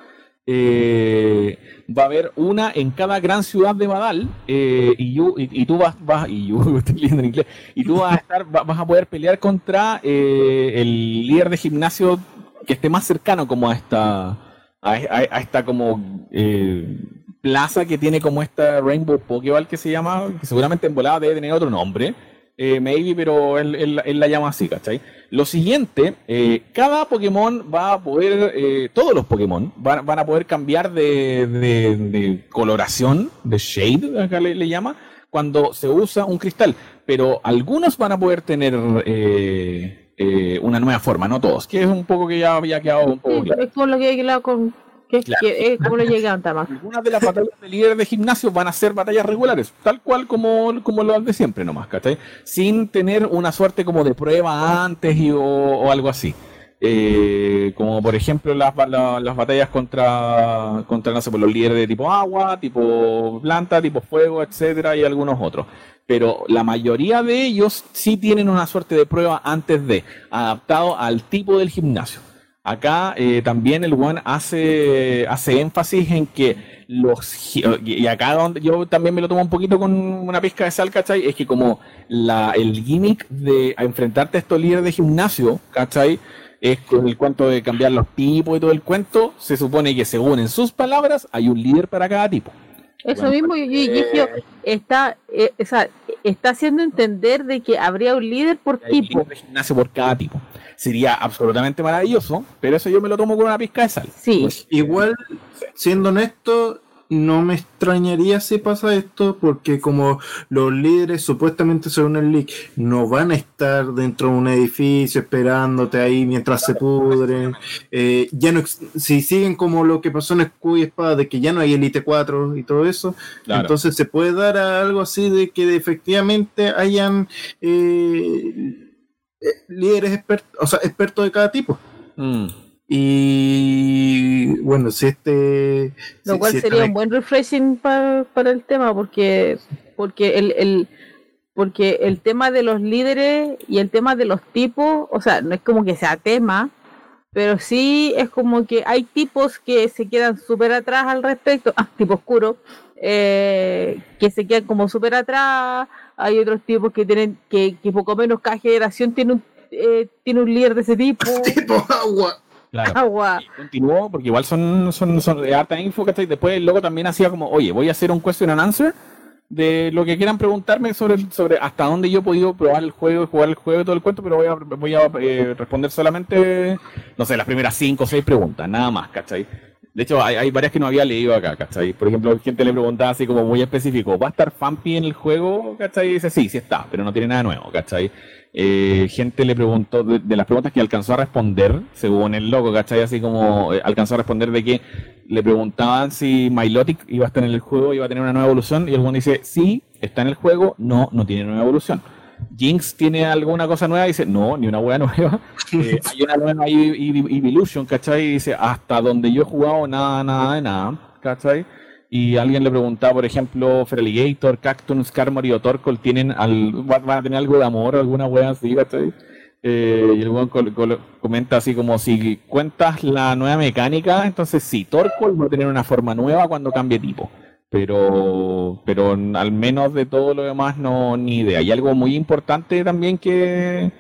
[0.48, 1.59] Eh,
[1.97, 5.97] va a haber una en cada gran ciudad de Badal eh, y, y- tú vas,
[6.05, 6.52] vas y
[7.74, 12.20] y tú vas a estar, va- vas a poder pelear contra el líder de gimnasio
[12.64, 14.38] que esté más cercano como a esta
[14.80, 14.97] a,
[15.40, 16.28] esta como
[17.47, 21.36] plaza que tiene como esta Rainbow Pokéball que se llama, que seguramente en volada debe
[21.36, 22.12] tener otro nombre,
[22.59, 25.01] eh, maybe, pero él, él- él la llama así, ¿cachai?
[25.31, 30.27] Lo siguiente, eh, cada Pokémon va a poder, eh, todos los Pokémon van, van a
[30.27, 34.97] poder cambiar de, de- de coloración, de shade, acá le, le llama,
[35.31, 36.74] cuando se usa un cristal,
[37.05, 38.74] pero algunos van a poder tener...
[39.05, 43.05] eh, eh, una nueva forma, no todos, que es un poco que ya había quedado
[43.05, 43.62] un poco Sí, claro.
[43.64, 44.74] es como lo que he hablado con.
[45.09, 45.41] Que, Claro.
[45.41, 46.70] que es como lo más.
[46.70, 50.27] Algunas de las batallas de líderes de gimnasio van a ser batallas regulares, tal cual
[50.27, 52.19] como, como las de siempre nomás, ¿cachai?
[52.45, 56.35] Sin tener una suerte como de prueba antes y, o, o algo así.
[56.78, 61.87] Eh, como por ejemplo las, las batallas contra, contra no sé, por los líderes de
[61.87, 65.66] tipo agua, tipo planta, tipo fuego, etcétera, y algunos otros.
[66.07, 71.23] Pero la mayoría de ellos sí tienen una suerte de prueba antes de, adaptado al
[71.23, 72.20] tipo del gimnasio.
[72.68, 76.56] Acá eh, también el One hace, hace énfasis en que
[76.88, 80.72] los y acá donde yo también me lo tomo un poquito con una pizca de
[80.72, 81.26] sal, ¿cachai?
[81.28, 81.78] Es que como
[82.09, 86.18] la, el gimmick de enfrentarte a estos líderes de gimnasio, ¿cachai?
[86.60, 90.05] Es con el cuento de cambiar los tipos y todo el cuento, se supone que
[90.05, 92.51] según en sus palabras hay un líder para cada tipo.
[93.05, 94.28] Eso Bueno, mismo, y, y- Gigio
[94.64, 95.88] está, eh, o sea,
[96.24, 99.18] está haciendo entender de que habría un líder por un tipo.
[99.20, 100.40] líder de gimnasio por cada tipo.
[100.77, 104.09] Sería absolutamente maravilloso, pero eso yo me lo tomo con una pizca de sal.
[104.20, 105.15] Sí, Igual,
[105.74, 112.32] siendo honesto, no me extrañaría si pasa esto, porque como los líderes supuestamente según el
[112.32, 117.55] leak no van a estar dentro de un edificio esperándote ahí mientras se pudren,
[117.93, 121.39] eh, ya no si siguen como lo que pasó en Escudo y Espada, de que
[121.39, 123.61] ya no hay Elite 4 y todo eso, Claro.
[123.61, 127.28] entonces se puede dar a algo así de que efectivamente hayan
[127.61, 128.82] eh,
[129.68, 131.78] líderes expertos, o sea, expertos de cada tipo.
[132.16, 132.46] Mm.
[132.88, 135.92] Y bueno, si este.
[136.24, 139.58] lo si- cual si sería un buen refreshing pa- para el tema, porque
[139.96, 140.88] porque el, el
[141.54, 145.54] porque el tema de los líderes y el tema de los tipos, o sea, no
[145.54, 146.70] es como que sea tema,
[147.32, 151.88] pero sí es como que hay tipos que se quedan súper atrás al respecto, ah,
[151.96, 152.56] tipo oscuro,
[152.96, 158.16] eh, que se quedan como súper atrás, hay otros tipos que tienen, que, que poco
[158.16, 162.38] menos cada generación tiene un, eh, tiene un líder de ese tipo, tipo agua.
[162.70, 162.93] Claro.
[162.94, 163.40] agua.
[163.43, 166.26] Y continuó, porque igual son, son, son de harta info, ¿cachai?
[166.26, 168.94] Después el loco también hacía como, oye, voy a hacer un question and answer
[169.48, 173.22] de lo que quieran preguntarme sobre, sobre hasta dónde yo he podido probar el juego
[173.22, 175.90] y jugar el juego y todo el cuento, pero voy a, voy a eh, responder
[175.90, 176.78] solamente,
[177.16, 179.47] no sé, las primeras cinco o seis preguntas, nada más, ¿cachai?
[179.97, 181.94] De hecho, hay, hay varias que no había leído acá, ¿cachai?
[181.94, 185.14] Por ejemplo, gente le preguntaba así como muy específico, ¿va a estar Fampi en el
[185.14, 185.74] juego?
[185.78, 186.10] ¿cachai?
[186.10, 188.10] Y dice, sí, sí está, pero no tiene nada nuevo, ¿cachai?
[188.52, 193.01] Eh, gente le preguntó, de, las preguntas que alcanzó a responder, según el loco, ¿cachai?
[193.01, 194.81] Así como eh, alcanzó a responder de que
[195.28, 198.48] le preguntaban si Milotic iba a estar en el juego, iba a tener una nueva
[198.48, 202.02] evolución, y el dice, sí, está en el juego, no, no tiene nueva evolución.
[202.56, 205.40] Jinx tiene alguna cosa nueva, dice, no, ni una hueá nueva.
[205.72, 208.22] Eh, hay una nueva Ev- Ev- Evolution, ¿cachai?
[208.22, 211.66] Y dice, hasta donde yo he jugado, nada, nada de nada, ¿cachai?
[212.08, 217.22] Y alguien le preguntaba, por ejemplo, Feraligator, Cactus, Skarmory o Torkoal tienen al, van a
[217.22, 219.12] tener algo de amor o alguna wea así, ¿cachai?
[219.62, 225.40] Eh, y el col- comenta así como si cuentas la nueva mecánica, entonces sí, Torkoal
[225.40, 227.28] va a tener una forma nueva cuando cambie tipo.
[227.68, 231.60] Pero, pero al menos de todo lo demás no ni idea.
[231.62, 233.93] Y algo muy importante también que,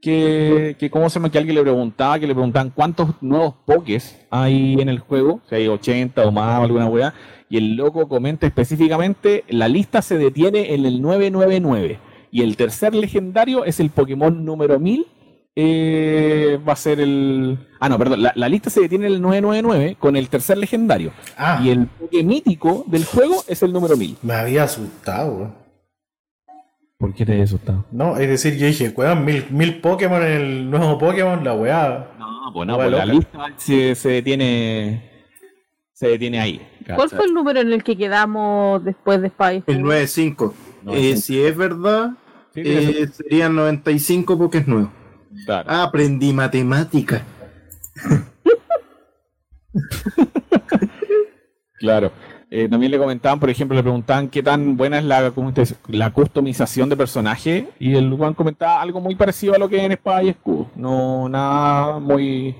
[0.00, 4.26] que, que cómo se llama que alguien le preguntaba, que le preguntaban cuántos nuevos pokés
[4.30, 7.14] hay en el juego, si hay 80 o más o alguna weá,
[7.48, 11.98] y el loco comenta específicamente, la lista se detiene en el 999,
[12.30, 15.06] y el tercer legendario es el Pokémon número 1000,
[15.56, 17.58] eh, va a ser el...
[17.80, 21.12] Ah, no, perdón, la, la lista se detiene en el 999 con el tercer legendario,
[21.36, 24.18] Ah, y el Poké mítico del juego es el número 1000.
[24.22, 25.54] me había asustado.
[26.98, 27.86] ¿Por qué te has asustado?
[27.90, 32.10] No, es decir, yo dije, weón, mil, mil Pokémon en el nuevo Pokémon, la weá.
[32.18, 35.08] No, pues no, pues la lista se, se detiene
[35.94, 36.66] se detiene ahí.
[36.94, 39.62] ¿Cuál fue el número en el que quedamos después de Spy?
[39.66, 40.52] El 9.5.
[40.82, 42.10] No, Eh, si es verdad,
[42.54, 44.90] Sí, eh, serían 95 pokés nuevos.
[45.44, 45.68] Claro.
[45.70, 47.22] Ah, aprendí matemática.
[51.78, 52.12] Claro.
[52.50, 55.62] Eh, también le comentaban, por ejemplo, le preguntaban qué tan buena es la, ¿cómo te
[55.62, 55.76] dice?
[55.86, 59.84] la customización de personaje y el Juan comentaba algo muy parecido a lo que es
[59.84, 60.68] en Espada y Escudo.
[60.74, 62.56] No, nada muy,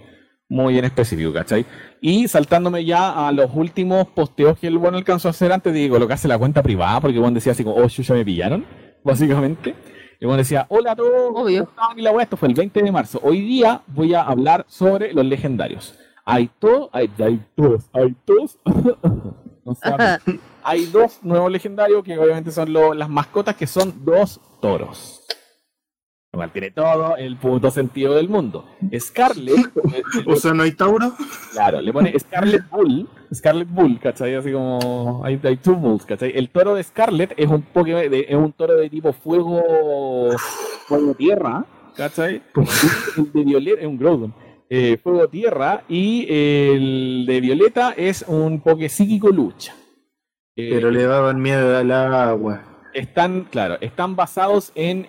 [0.49, 1.67] muy en específico, ¿cachai?
[2.01, 5.99] Y saltándome ya a los últimos posteos que el Juan alcanzó a hacer antes, digo,
[5.99, 8.65] lo que hace la cuenta privada, porque Juan decía así como, oh, ya me pillaron,
[9.03, 9.75] básicamente.
[10.21, 11.67] El Juan decía, hola a todos, Obvio.
[11.97, 13.19] Y la esto fue el 20 de marzo.
[13.23, 15.95] Hoy día voy a hablar sobre los legendarios.
[16.27, 18.59] Hay todos, hay, hay todos, hay todos.
[19.63, 19.77] No.
[20.63, 25.23] Hay dos nuevos legendarios que obviamente son lo- las mascotas que son dos toros.
[26.32, 28.65] Cual tiene todo el puto sentido del mundo.
[28.97, 29.57] Scarlet,
[29.93, 31.12] eh, O sea, no hay Tauro.
[31.52, 34.36] claro, le pone Scarlet Bull, Scarlet Bull, ¿cachai?
[34.36, 36.32] Así como hay, hay two bulls, ¿cachai?
[36.36, 40.31] El toro de Scarlet es un Pokémon de- es un toro de tipo fuego,
[40.86, 41.65] fuego tierra,
[41.97, 42.43] ¿cachai?
[43.16, 44.35] el de Violeta es un Groudon.
[44.73, 49.74] Eh, fuego Tierra y el de Violeta es un Poké Psíquico Lucha.
[50.55, 52.62] Eh, Pero le daban miedo al agua.
[52.93, 55.07] Están, claro, están basados en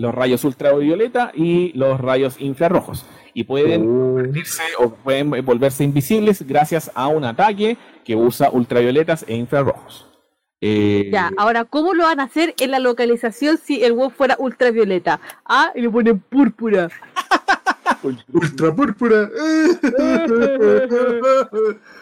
[0.00, 3.04] los rayos ultravioleta y los rayos infrarrojos.
[3.34, 4.84] Y pueden oh.
[4.84, 10.06] o pueden volverse invisibles gracias a un ataque que usa ultravioletas e infrarrojos.
[10.60, 14.36] Eh, ya, ahora, ¿cómo lo van a hacer en la localización si el web fuera
[14.38, 15.20] ultravioleta?
[15.44, 16.88] Ah, y le ponen púrpura.
[18.32, 19.28] Ultra púrpura.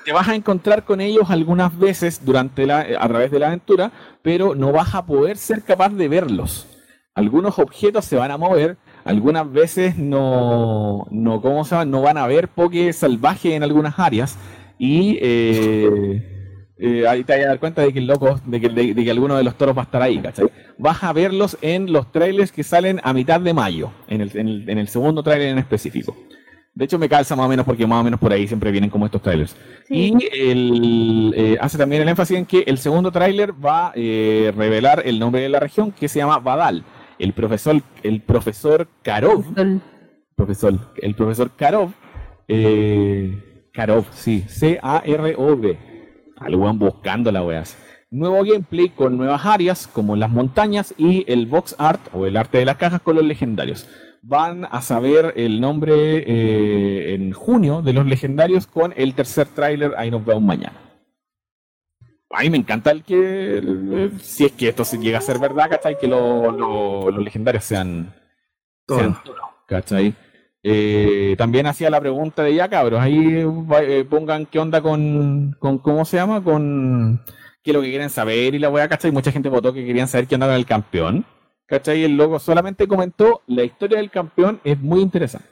[0.05, 3.93] Te vas a encontrar con ellos algunas veces durante la, a través de la aventura,
[4.23, 6.67] pero no vas a poder ser capaz de verlos.
[7.15, 11.85] Algunos objetos se van a mover, algunas veces no, no, ¿cómo se llama?
[11.85, 14.37] no van a ver porque salvaje en algunas áreas
[14.79, 16.34] y eh,
[16.77, 19.11] eh, ahí te vas a dar cuenta de que el loco, de que, de, que,
[19.11, 20.47] alguno de los toros va a estar ahí, ¿cachai?
[20.77, 24.31] Vas a verlos en los trailers que salen a mitad de mayo, en el,
[24.69, 26.17] en el, segundo trailer en específico.
[26.75, 28.91] De hecho, me calza más o menos porque más o menos por ahí siempre vienen
[28.91, 29.57] como estos trailers.
[29.89, 34.53] Y el, eh, hace también el énfasis en que el segundo trailer va a eh,
[34.57, 36.83] revelar el nombre de la región que se llama Badal.
[37.21, 39.45] El profesor, el profesor Karov.
[40.35, 41.93] Profesor, el profesor Karov.
[43.73, 44.45] Karov, sí.
[44.49, 45.94] C-A-R-O-V
[46.39, 47.77] algo van buscando la weas.
[48.11, 52.59] Nuevo gameplay con nuevas áreas como las montañas y el box art o el arte
[52.59, 53.89] de las cajas con los legendarios.
[54.23, 59.95] Van a saber el nombre eh, en junio de los legendarios con el tercer tráiler.
[59.97, 60.81] Ahí nos vemos mañana.
[62.31, 65.71] A mí me encanta el que, si es que esto se llega a ser verdad,
[65.71, 65.99] ¿cachai?
[65.99, 68.13] Que los legendarios sean,
[68.89, 69.17] sean
[69.69, 70.15] ¿cachai?
[70.67, 73.45] Eh, también hacía la pregunta de ya, cabros, ahí
[73.83, 76.43] eh, pongan qué onda con, con, ¿cómo se llama?
[76.43, 77.23] Con
[77.63, 79.13] qué es lo que quieren saber y la weá, ¿cachai?
[79.13, 81.27] Mucha gente votó que querían saber qué onda con el campeón,
[81.67, 82.05] ¿cachai?
[82.05, 85.49] El logo solamente comentó, la historia del campeón es muy interesante.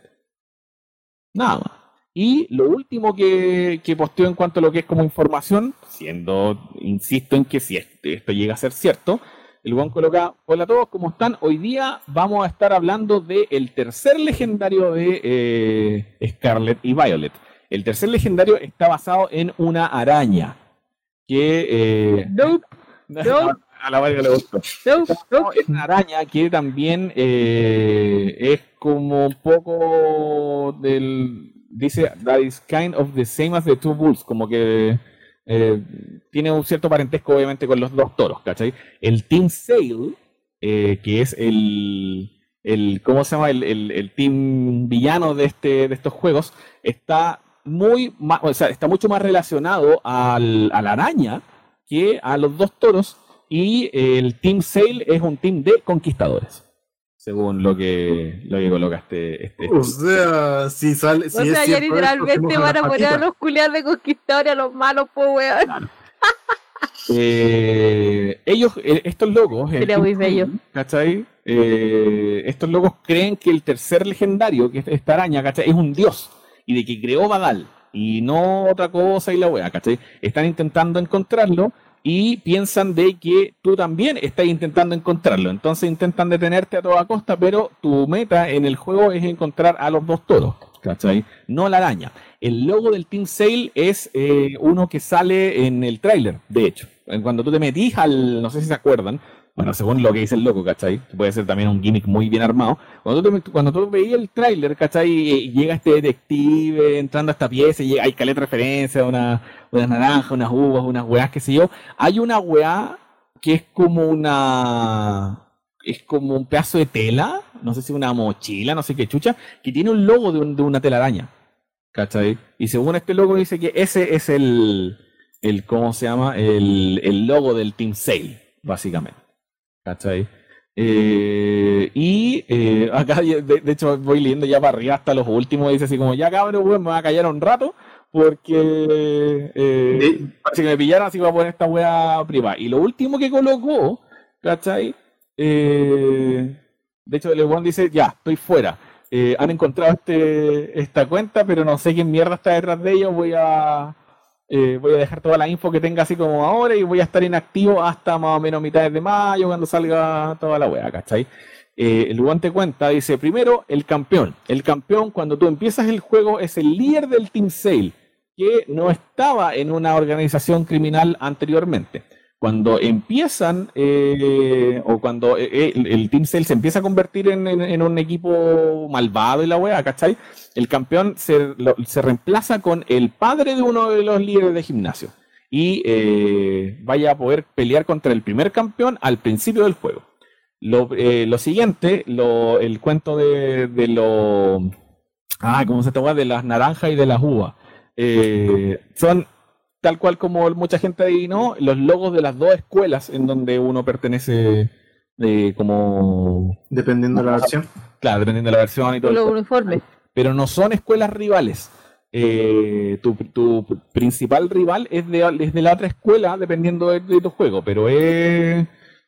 [1.34, 1.72] Nada más.
[2.14, 6.70] Y lo último que, que posteó en cuanto a lo que es como información, siendo,
[6.80, 9.20] insisto en que si esto llega a ser cierto,
[9.64, 11.36] el Juan coloca, hola a todos, ¿cómo están?
[11.40, 17.32] Hoy día vamos a estar hablando del tercer legendario de eh, Scarlet y Violet.
[17.70, 20.56] El tercer legendario está basado en una araña.
[21.28, 21.66] Que...
[21.70, 22.26] Eh,
[23.08, 24.58] no, A la le gustó.
[24.58, 31.52] Es una araña que también eh, es como un poco del...
[31.70, 34.98] Dice, that is kind of the same as the two bulls, como que
[35.46, 35.82] eh,
[36.30, 38.74] tiene un cierto parentesco obviamente con los dos toros, ¿cachai?
[39.00, 40.14] El Team Sale,
[40.60, 42.30] eh, que es el,
[42.62, 43.50] el, ¿cómo se llama?
[43.50, 46.52] El, team villano de, este, de estos juegos,
[46.82, 48.14] está muy
[48.68, 51.42] está mucho más relacionado al, a la araña
[51.86, 53.16] que a los dos toros
[53.48, 56.64] y el Team Sale es un team de conquistadores
[57.22, 59.46] según lo que, lo que colocaste.
[59.46, 61.30] Este, o sea, si sale.
[61.30, 64.74] Si o sea, ya literalmente van a poner a los culiados de conquistadores a los
[64.74, 65.88] malos, pues weón.
[67.08, 69.70] Eh, ellos, eh, estos locos.
[69.70, 70.48] Sería muy bello.
[70.72, 71.24] ¿Cachai?
[71.44, 75.68] Eh, estos locos creen que el tercer legendario, que es esta araña, ¿cachai?
[75.68, 76.30] Es un dios
[76.66, 79.98] y de que creó Badal y no otra cosa y la wea, ¿cachai?
[80.20, 81.72] Están intentando encontrarlo
[82.02, 85.50] y piensan de que tú también estás intentando encontrarlo.
[85.50, 89.90] Entonces intentan detenerte a toda costa, pero tu meta en el juego es encontrar a
[89.90, 91.24] los dos toros, ¿cachai?
[91.46, 92.12] No la araña.
[92.40, 96.88] El logo del Team Sale es eh, uno que sale en el tráiler, de hecho.
[97.22, 99.20] Cuando tú te metís al, no sé si se acuerdan,
[99.54, 100.98] bueno, según lo que dice el loco, ¿cachai?
[101.14, 102.78] Puede ser también un gimmick muy bien armado.
[103.02, 105.50] Cuando tú, cuando tú veías el tráiler, ¿cachai?
[105.52, 110.50] Llega este detective entrando a esta pieza y hay caleta referencia, una, una naranja, unas
[110.50, 111.70] uvas, unas weas, qué sé yo.
[111.98, 112.98] Hay una wea
[113.40, 115.48] que es como una...
[115.84, 119.36] Es como un pedazo de tela, no sé si una mochila, no sé qué chucha,
[119.64, 121.28] que tiene un logo de, una telaraña.
[121.90, 122.38] ¿Cachai?
[122.56, 124.96] Y según este logo dice que ese es el,
[125.42, 126.36] el ¿cómo se llama?
[126.36, 129.21] El, el logo del Team Sale, básicamente.
[129.84, 130.28] ¿Cachai?
[130.74, 135.72] Eh, y eh, acá, de, hecho, voy leyendo ya para arriba hasta los últimos.
[135.72, 137.74] Dice así como: Ya cabrón, me va a callar un rato.
[138.10, 142.58] Porque eh, si me pillaron, así va a poner esta wea privada.
[142.58, 144.00] Y lo último que colocó,
[144.42, 144.94] ¿cachai?
[145.36, 146.56] de
[147.10, 148.78] hecho, el dice: Ya, estoy fuera.
[149.38, 153.14] han encontrado este, esta cuenta, pero no sé quién mierda está detrás de ellos.
[153.14, 153.96] Voy a
[154.54, 157.04] eh, voy a dejar toda la info que tenga así como ahora y voy a
[157.04, 161.26] estar inactivo hasta más o menos mitad de mayo cuando salga toda la wea, ¿cachai?
[161.74, 164.34] Eh, el guante cuenta, dice, primero, el campeón.
[164.48, 167.92] El campeón, cuando tú empiezas el juego, es el líder del Team Sale,
[168.36, 172.02] que no estaba en una organización criminal anteriormente.
[172.42, 177.82] Cuando empiezan eh, o cuando eh, eh, el, Team Cell se empieza a convertir en,
[177.82, 180.16] un equipo malvado y la wea, ¿cachai?
[180.56, 184.62] El campeón se, lo- se reemplaza con el padre de uno de los líderes de
[184.64, 185.10] gimnasio
[185.52, 185.84] y
[186.82, 190.02] vaya a poder pelear contra el primer campeón al principio del juego.
[190.58, 190.88] Lo,
[191.38, 194.68] siguiente, lo- el cuento de, de lo...
[195.38, 196.12] Ah, ¿cómo se llama?
[196.14, 197.54] De las naranjas y de las uvas.
[198.96, 199.28] Son
[199.82, 203.84] tal cual como mucha gente adivinó, los logos de las dos escuelas en donde uno
[203.84, 204.70] pertenece
[205.18, 206.56] eh, como...
[206.70, 207.66] Dependiendo de la versión.
[208.00, 209.12] Claro, dependiendo de la versión y todo.
[209.12, 209.82] Los uniformes.
[210.14, 211.70] pero no son escuelas rivales.
[212.12, 217.20] Eh, tu, tu principal rival es de, es de la otra escuela, dependiendo de, de
[217.20, 218.66] tu juego, pero es,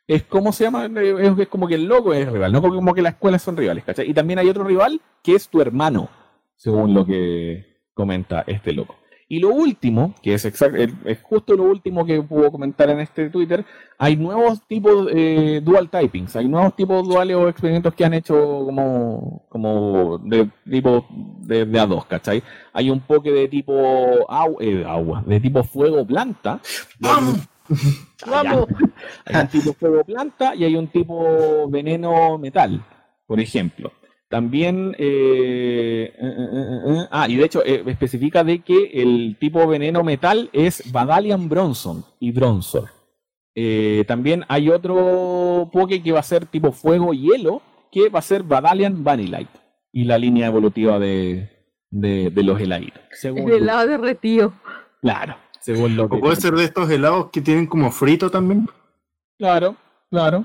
[0.08, 3.02] es como se llama, es, es como que el logo es rival, no como que
[3.02, 4.08] las escuelas son rivales, ¿cachai?
[4.08, 6.08] Y también hay otro rival que es tu hermano,
[6.56, 8.96] según lo que comenta este loco.
[9.34, 13.30] Y lo último, que es, exact- es justo lo último que puedo comentar en este
[13.30, 13.64] Twitter,
[13.98, 18.34] hay nuevos tipos eh, dual typings, hay nuevos tipos duales o experimentos que han hecho
[18.64, 21.04] como, como de tipo
[21.40, 22.44] de, de A2, ¿cachai?
[22.72, 23.72] Hay un poke de tipo
[24.28, 26.60] au- eh, agua, de tipo fuego planta.
[28.30, 28.68] Vamos.
[29.24, 32.84] Hay un tipo fuego planta y hay un tipo veneno metal,
[33.26, 33.90] por ejemplo.
[34.28, 39.66] También, eh, eh, eh, eh, ah, y de hecho eh, especifica de que el tipo
[39.66, 42.88] veneno metal es Badalian Bronson y Bronzor.
[43.54, 48.22] Eh, también hay otro Poke que va a ser tipo fuego hielo, que va a
[48.22, 49.60] ser Badalian Vanillite.
[49.92, 51.50] Y la línea evolutiva de,
[51.90, 53.00] de, de los heladitos.
[53.12, 54.54] Según El helado derretido.
[55.00, 56.16] Claro, según lo que.
[56.16, 58.66] O puede ser de estos helados que tienen como frito también.
[59.38, 59.76] Claro,
[60.10, 60.44] claro.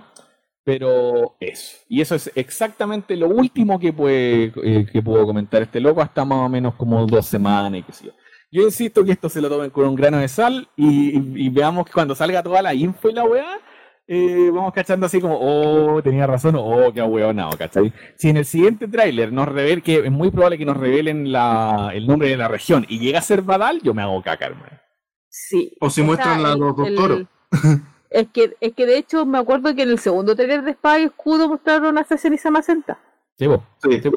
[0.78, 1.78] Pero eso.
[1.90, 6.24] Y eso es exactamente lo último que, puede, eh, que pudo comentar este loco hasta
[6.26, 8.12] más o menos como dos semanas y qué sé yo.
[8.52, 11.92] Yo insisto que esto se lo tomen con un grano de sal y, veamos que
[11.94, 13.60] cuando salga toda la info y la weá,
[14.08, 17.94] eh, vamos cachando así como, oh, tenía razón, oh, qué hueonado, ¿cachai?
[18.16, 21.92] Si en el siguiente tráiler nos revela, que es muy probable que nos revelen la,
[21.94, 24.80] el nombre de la región y llega a ser Badal, yo me hago caca, hermano.
[25.30, 25.76] Sí.
[25.80, 27.22] O si O muestran sea, a el- los dos el- toros.
[28.10, 31.00] Es que, es que de hecho me acuerdo que en el segundo trailer de Espada
[31.00, 32.98] y Escudo mostraron a César y Samacenta.
[33.38, 33.64] Sí, po.
[33.84, 34.02] Sí.
[34.02, 34.12] Sí.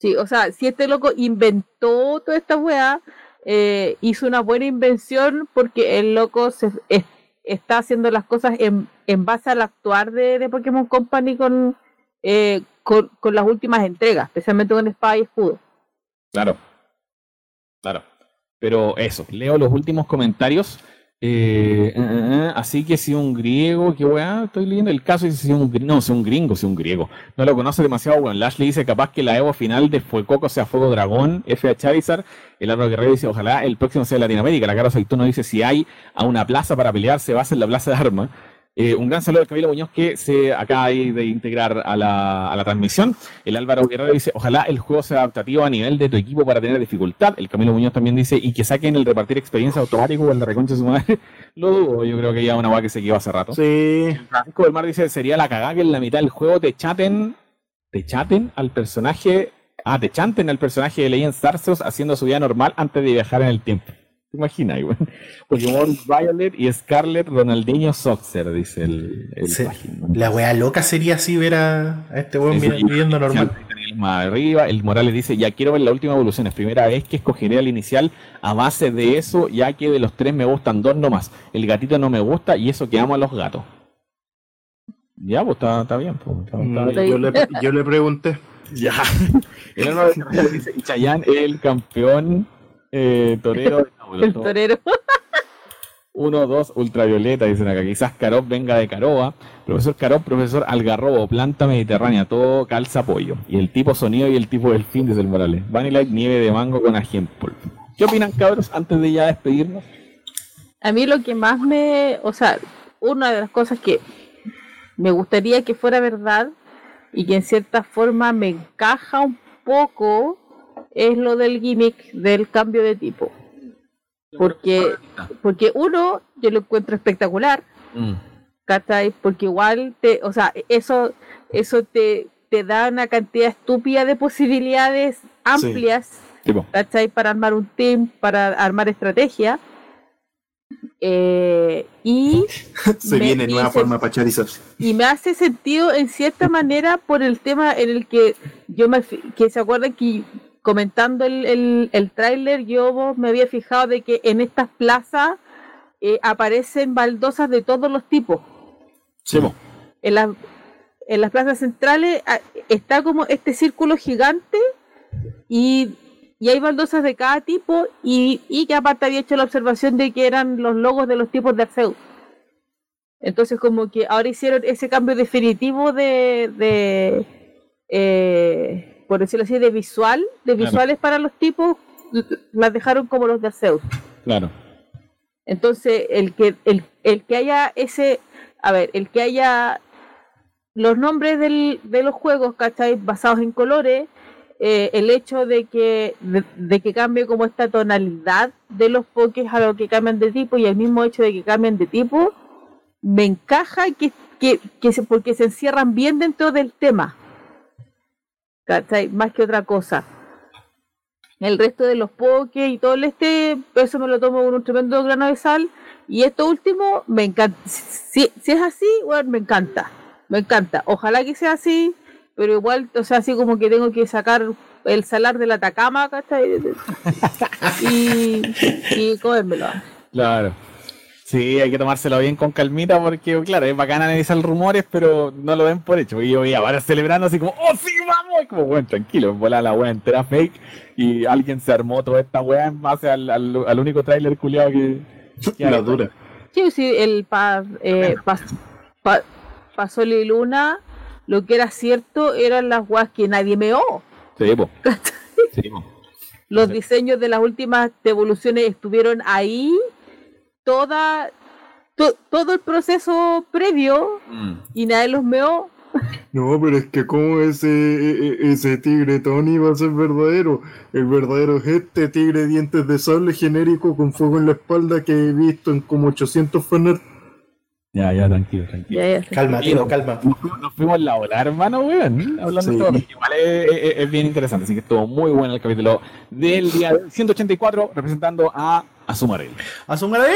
[0.00, 3.00] Sí, o sea, si este loco inventó toda esta weá,
[3.44, 7.04] eh, hizo una buena invención porque el loco se, es-
[7.42, 11.76] está haciendo las cosas en, en base al actuar de, de Pokémon Company con,
[12.22, 15.58] eh, con, con las últimas entregas, especialmente con Espada y Escudo.
[16.32, 16.56] Claro.
[17.82, 18.02] Claro.
[18.58, 20.78] Pero eso, leo los últimos comentarios.
[21.22, 25.32] Eh, eh, eh, así que si un griego, qué weá, estoy leyendo el caso y
[25.32, 27.10] si un no, si un gringo, si un griego.
[27.36, 28.38] No lo conoce demasiado, bueno.
[28.38, 32.24] Lash le dice capaz que la Evo final de Fuecoco sea Fuego Dragón, F a.
[32.58, 34.66] El árbol guerrero dice ojalá el próximo sea Latinoamérica.
[34.66, 37.66] La cara Aceituno dice si hay a una plaza para pelear, se va a la
[37.66, 38.30] plaza de armas.
[38.82, 42.50] Eh, un gran saludo al Camilo Muñoz que se acaba ahí de integrar a la,
[42.50, 43.14] a la transmisión.
[43.44, 46.62] El Álvaro Guerrero dice, ojalá el juego sea adaptativo a nivel de tu equipo para
[46.62, 47.34] tener dificultad.
[47.36, 50.46] El Camilo Muñoz también dice, y que saquen el repartir experiencia automático o el de
[50.46, 51.18] reconcha de su madre.
[51.56, 53.52] Lo dudo, yo creo que ya una guay que se quedó hace rato.
[53.52, 54.16] Sí.
[54.30, 57.36] Francisco del Mar dice, sería la cagada que en la mitad del juego te chaten,
[57.90, 59.52] te chaten al personaje,
[59.84, 63.42] ah, te chanten al personaje de Legends Arceus haciendo su vida normal antes de viajar
[63.42, 63.92] en el tiempo.
[64.30, 64.96] ¿Te imaginas, güey?
[65.48, 70.06] Pokémon Violet y Scarlet Ronaldinho Soxer, dice el, el página.
[70.14, 73.50] La wea loca sería así ver a, a este weón viviendo normal.
[73.96, 77.16] Más arriba, el Morales dice, ya quiero ver la última evolución, es primera vez que
[77.16, 80.94] escogeré al inicial a base de eso, ya que de los tres me gustan dos
[80.94, 81.32] nomás.
[81.52, 83.64] El gatito no me gusta y eso que amo a los gatos.
[85.16, 86.14] Ya, pues está, está bien.
[86.24, 87.08] pues, está- está bien.
[87.10, 87.32] Yo le,
[87.62, 88.38] yo le pregunté.
[88.72, 88.92] Ya.
[89.74, 92.46] El dice, es el campeón
[92.92, 94.24] eh, torero Tauro.
[94.24, 94.78] El torero.
[96.12, 97.82] 1, 2, ultravioleta, dicen acá.
[97.82, 99.34] Quizás Carop venga de Caroba.
[99.64, 103.36] Profesor Carop, profesor Algarrobo, planta mediterránea, todo calza pollo.
[103.48, 105.62] Y el tipo sonido y el tipo delfín, dice el Morales.
[105.70, 107.54] Vanilla nieve de mango con ajiempol.
[107.96, 109.84] ¿Qué opinan, cabros, antes de ya despedirnos?
[110.82, 112.58] A mí lo que más me, o sea,
[112.98, 114.00] una de las cosas que
[114.96, 116.48] me gustaría que fuera verdad
[117.12, 120.38] y que en cierta forma me encaja un poco
[120.90, 123.30] es lo del gimmick del cambio de tipo.
[124.36, 124.94] Porque,
[125.42, 127.62] porque uno, yo lo encuentro espectacular,
[127.94, 128.12] Mm.
[128.64, 129.10] ¿cachai?
[129.22, 131.12] Porque igual te, o sea, eso,
[131.50, 136.20] eso te, te da una cantidad estúpida de posibilidades amplias
[136.72, 137.08] ¿cachai?
[137.08, 139.58] Para armar un team, para armar estrategia.
[141.00, 142.44] Eh, y,
[142.98, 144.48] Se Me- viene nueva forma para Charizard.
[144.78, 148.36] y me hace sentido en cierta manera por el tema en el que
[148.68, 150.22] yo me que se acuerdan que
[150.62, 155.38] comentando el, el, el tráiler yo me había fijado de que en estas plazas
[156.00, 158.40] eh, aparecen baldosas de todos los tipos.
[159.24, 159.38] Sí.
[160.02, 160.30] En, las
[161.06, 164.58] en las plazas centrales ah, está como este círculo gigante
[165.48, 165.94] y,
[166.38, 170.12] y hay baldosas de cada tipo y, y que aparte había hecho la observación de
[170.12, 171.96] que eran los logos de los tipos de Arceus.
[173.20, 177.26] Entonces como que ahora hicieron ese cambio definitivo de, de
[177.88, 180.70] eh, por decirlo así, de visual, de Claro.
[180.70, 181.76] visuales para los tipos,
[182.52, 183.82] las dejaron como los de Arceus.
[184.22, 184.48] Claro.
[185.46, 188.20] Entonces, el que, el, el que haya ese,
[188.62, 189.80] a ver, el que haya
[190.76, 192.94] los nombres del, de los juegos, ¿cachai?
[192.94, 194.06] Basados en colores,
[194.60, 199.52] eh, el hecho de que, de, de que cambie como esta tonalidad de los pokés
[199.52, 202.32] a lo que cambian de tipo y el mismo hecho de que cambien de tipo,
[203.02, 207.16] me encaja que, que, que se, porque se encierran bien dentro del tema.
[209.12, 210.04] Más que otra cosa.
[211.38, 214.64] El resto de los pokés y todo el este, eso me lo tomo con un
[214.64, 215.70] tremendo grano de sal.
[216.06, 217.58] Y esto último, me encanta.
[217.66, 219.90] Si, si es así, bueno, me encanta.
[220.28, 220.82] Me encanta.
[220.84, 221.94] Ojalá que sea así,
[222.34, 224.46] pero igual, o sea, así como que tengo que sacar
[224.84, 226.60] el salar de la Atacama, ¿cachai?
[227.82, 228.42] Y,
[228.96, 229.66] y comérmelo.
[230.12, 230.52] Claro.
[231.30, 235.54] Sí, hay que tomárselo bien con calmita porque, claro, es bacán analizar rumores, pero no
[235.54, 236.20] lo den por hecho.
[236.20, 238.42] Y yo veía varios celebrando así como, ¡oh, sí, vamos!
[238.42, 240.52] Y como, bueno, tranquilo, bola la wea entera fake
[240.96, 244.72] y alguien se armó toda esta wea en base al, al, al único tráiler culiado
[244.72, 244.98] que...
[245.56, 246.10] que La dura.
[246.52, 248.36] Sí, sí, el pa, eh, pa,
[249.04, 249.22] pa-
[249.76, 250.80] pa Sol y Luna,
[251.28, 254.02] lo que era cierto eran las guas que nadie meó.
[254.36, 254.68] Sí, po.
[255.52, 255.84] Sí, po.
[256.48, 259.72] Los diseños de las últimas devoluciones estuvieron ahí,
[260.64, 261.30] toda,
[261.96, 264.52] to- todo el proceso previo Mm.
[264.74, 265.68] y nadie los meó.
[266.32, 270.62] No, pero es que como ese, e- e- ese tigre Tony va a ser verdadero.
[270.92, 275.12] El verdadero es este tigre dientes de sable genérico con fuego en la espalda que
[275.12, 277.02] he visto en como 800 fanart.
[277.92, 279.00] Ya, ya, tranquilo, tranquilo.
[279.00, 279.34] Ya, ya, sí.
[279.34, 280.20] Calma, tío, calma.
[280.62, 282.38] Nos fuimos- la ola, hermano, weón.
[282.40, 282.70] Hablando Sí.
[282.70, 284.62] de todo, igual es, es- es bien interesante.
[284.64, 286.00] Así que estuvo muy bueno el capítulo
[286.30, 289.50] del día 184, representando a Azumarel.
[289.88, 290.32] A su madre.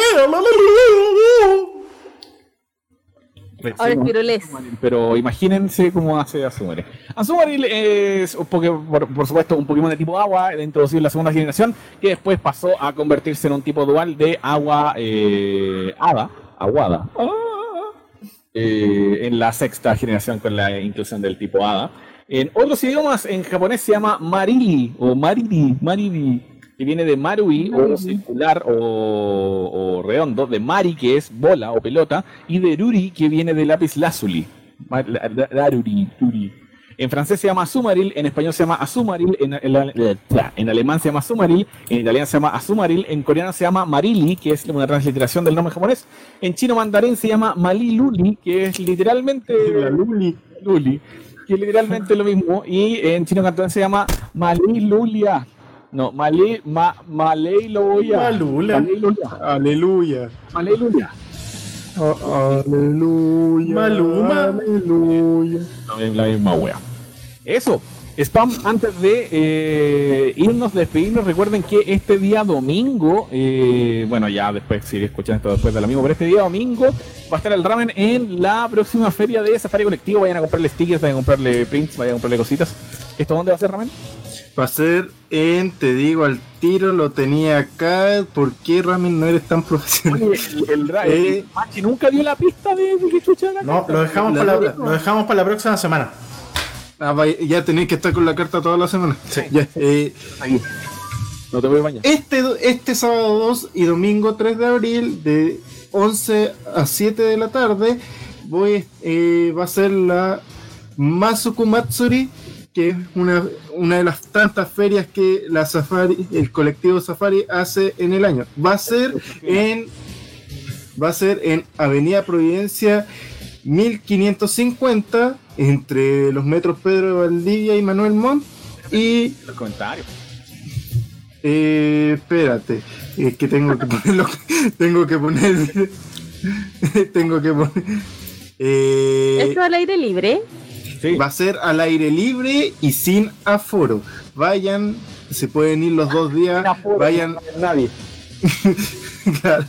[3.79, 4.45] Ahora es Piroles.
[4.81, 6.85] Pero imagínense cómo hace Azumaril.
[7.15, 11.33] Azumaril es, un por, por supuesto, un Pokémon de tipo agua, introducido en la segunda
[11.33, 16.29] generación, que después pasó a convertirse en un tipo dual de agua eh, hada,
[16.59, 17.09] aguada.
[17.17, 17.29] Ah.
[18.57, 21.91] Eh, en la sexta generación con la inclusión del tipo hada.
[22.29, 26.41] En otros idiomas, en japonés se llama Marili o Mariri, Mariri,
[26.79, 31.81] que viene de Marui o circular o, o redondo, de Mari que es bola o
[31.81, 34.47] pelota, y de Ruri que viene de lápiz lazuli.
[36.97, 40.19] En francés se llama Azumaril, en español se llama Azumaril, en, en-
[40.57, 44.37] en alemán se llama Azumaril, en italiano se llama Azumaril, en coreano se llama Marili,
[44.37, 46.07] que es una transliteración del nombre japonés,
[46.41, 50.37] en chino mandarín se llama Maliluli, que es literalmente La Luli.
[50.63, 51.01] Luli,
[51.47, 55.47] que es literalmente lo mismo, y en chino cantón se llama Malilulia.
[55.93, 58.19] No, Mali, ma, Maleilulia.
[58.19, 58.81] Malula.
[58.81, 60.29] Maleilulia.
[60.55, 61.11] Aleluya.
[61.97, 63.75] A- Aleluya.
[63.75, 64.45] Maluma.
[64.45, 65.61] Aleluya.
[65.89, 66.77] La, mi- la misma wea.
[67.45, 67.81] Eso.
[68.17, 74.85] Spam, antes de eh, irnos, despedirnos, recuerden que este día domingo, eh, bueno, ya después,
[74.85, 77.91] si escuchan esto después del domingo, pero este día domingo va a estar el ramen
[77.97, 80.21] en la próxima feria de Safari Colectivo.
[80.21, 82.73] Vayan a comprarle stickers, vayan a comprarle prints, vayan a comprarle cositas.
[83.19, 83.91] ¿Esto dónde va a ser ramen?
[84.59, 88.25] Va a ser en, te digo al tiro, lo tenía acá.
[88.33, 90.23] ¿Por qué Ramen no eres tan profesional?
[90.23, 90.39] Oye,
[90.73, 91.39] el, el, Eh.
[91.39, 93.93] el Machi nunca dio la pista de, de que chucha la No, carta.
[93.93, 96.11] lo dejamos, La para la, lo dejamos para la próxima semana.
[97.01, 99.17] Ah, vaya, ya tenéis que estar con la carta toda la semana.
[99.29, 99.41] Sí.
[99.51, 100.61] Ya, eh, Ahí.
[101.53, 102.07] No te voy a bañar.
[102.07, 105.61] este, este sábado 2 y domingo 3 de abril, de
[105.91, 107.99] 11 a 7 de la tarde,
[108.45, 110.41] voy, eh, va a ser la
[110.97, 112.29] Masuku Matsuri,
[112.75, 117.95] que es una, una de las tantas ferias que la Safari, el colectivo Safari hace
[117.99, 118.47] en el año.
[118.63, 119.87] Va a ser en
[121.01, 123.07] va a ser en Avenida Providencia
[123.65, 128.45] 1550 entre los metros Pedro de Valdivia y Manuel Montt
[128.93, 130.07] y Los comentarios.
[131.43, 132.83] eh, espérate,
[133.17, 134.27] es que tengo que ponerlo,
[134.79, 135.91] tengo que poner,
[137.13, 137.85] tengo que poner,
[138.59, 140.43] eh, Esto al aire libre.
[141.05, 141.17] Sí.
[141.17, 144.01] va a ser al aire libre y sin aforo.
[144.35, 144.97] Vayan,
[145.31, 146.65] se pueden ir los dos días,
[146.99, 147.91] vayan, Nadie.
[149.43, 149.65] claro,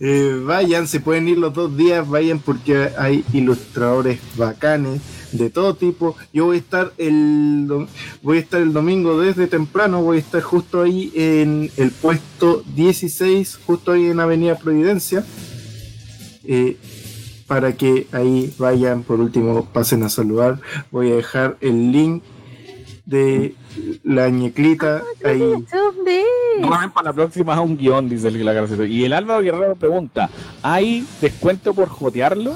[0.00, 5.00] eh, vayan, se pueden ir los dos días, vayan porque hay ilustradores bacanes
[5.30, 6.16] de todo tipo.
[6.32, 7.86] Yo voy a estar el
[8.20, 12.64] voy a estar el domingo desde temprano, voy a estar justo ahí en el puesto
[12.74, 15.24] 16, justo ahí en Avenida Providencia.
[16.44, 16.76] Eh,
[17.50, 20.60] para que ahí vayan, por último, pasen a saludar.
[20.92, 22.22] Voy a dejar el link
[23.04, 23.56] de
[24.04, 25.56] la ñeclita ahí.
[26.94, 30.30] para la próxima un guion, dice el la Y el Álvaro Guerrero pregunta:
[30.62, 32.54] ¿hay descuento por jotearlo?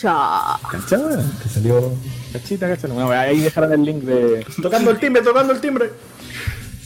[0.00, 0.56] Ya.
[0.70, 1.00] ¿Cachai?
[1.42, 1.94] Que salió.
[2.32, 2.94] Cachita, cachita.
[2.94, 4.46] Bueno, ahí dejarán el link de.
[4.62, 5.90] Tocando el timbre, tocando el timbre.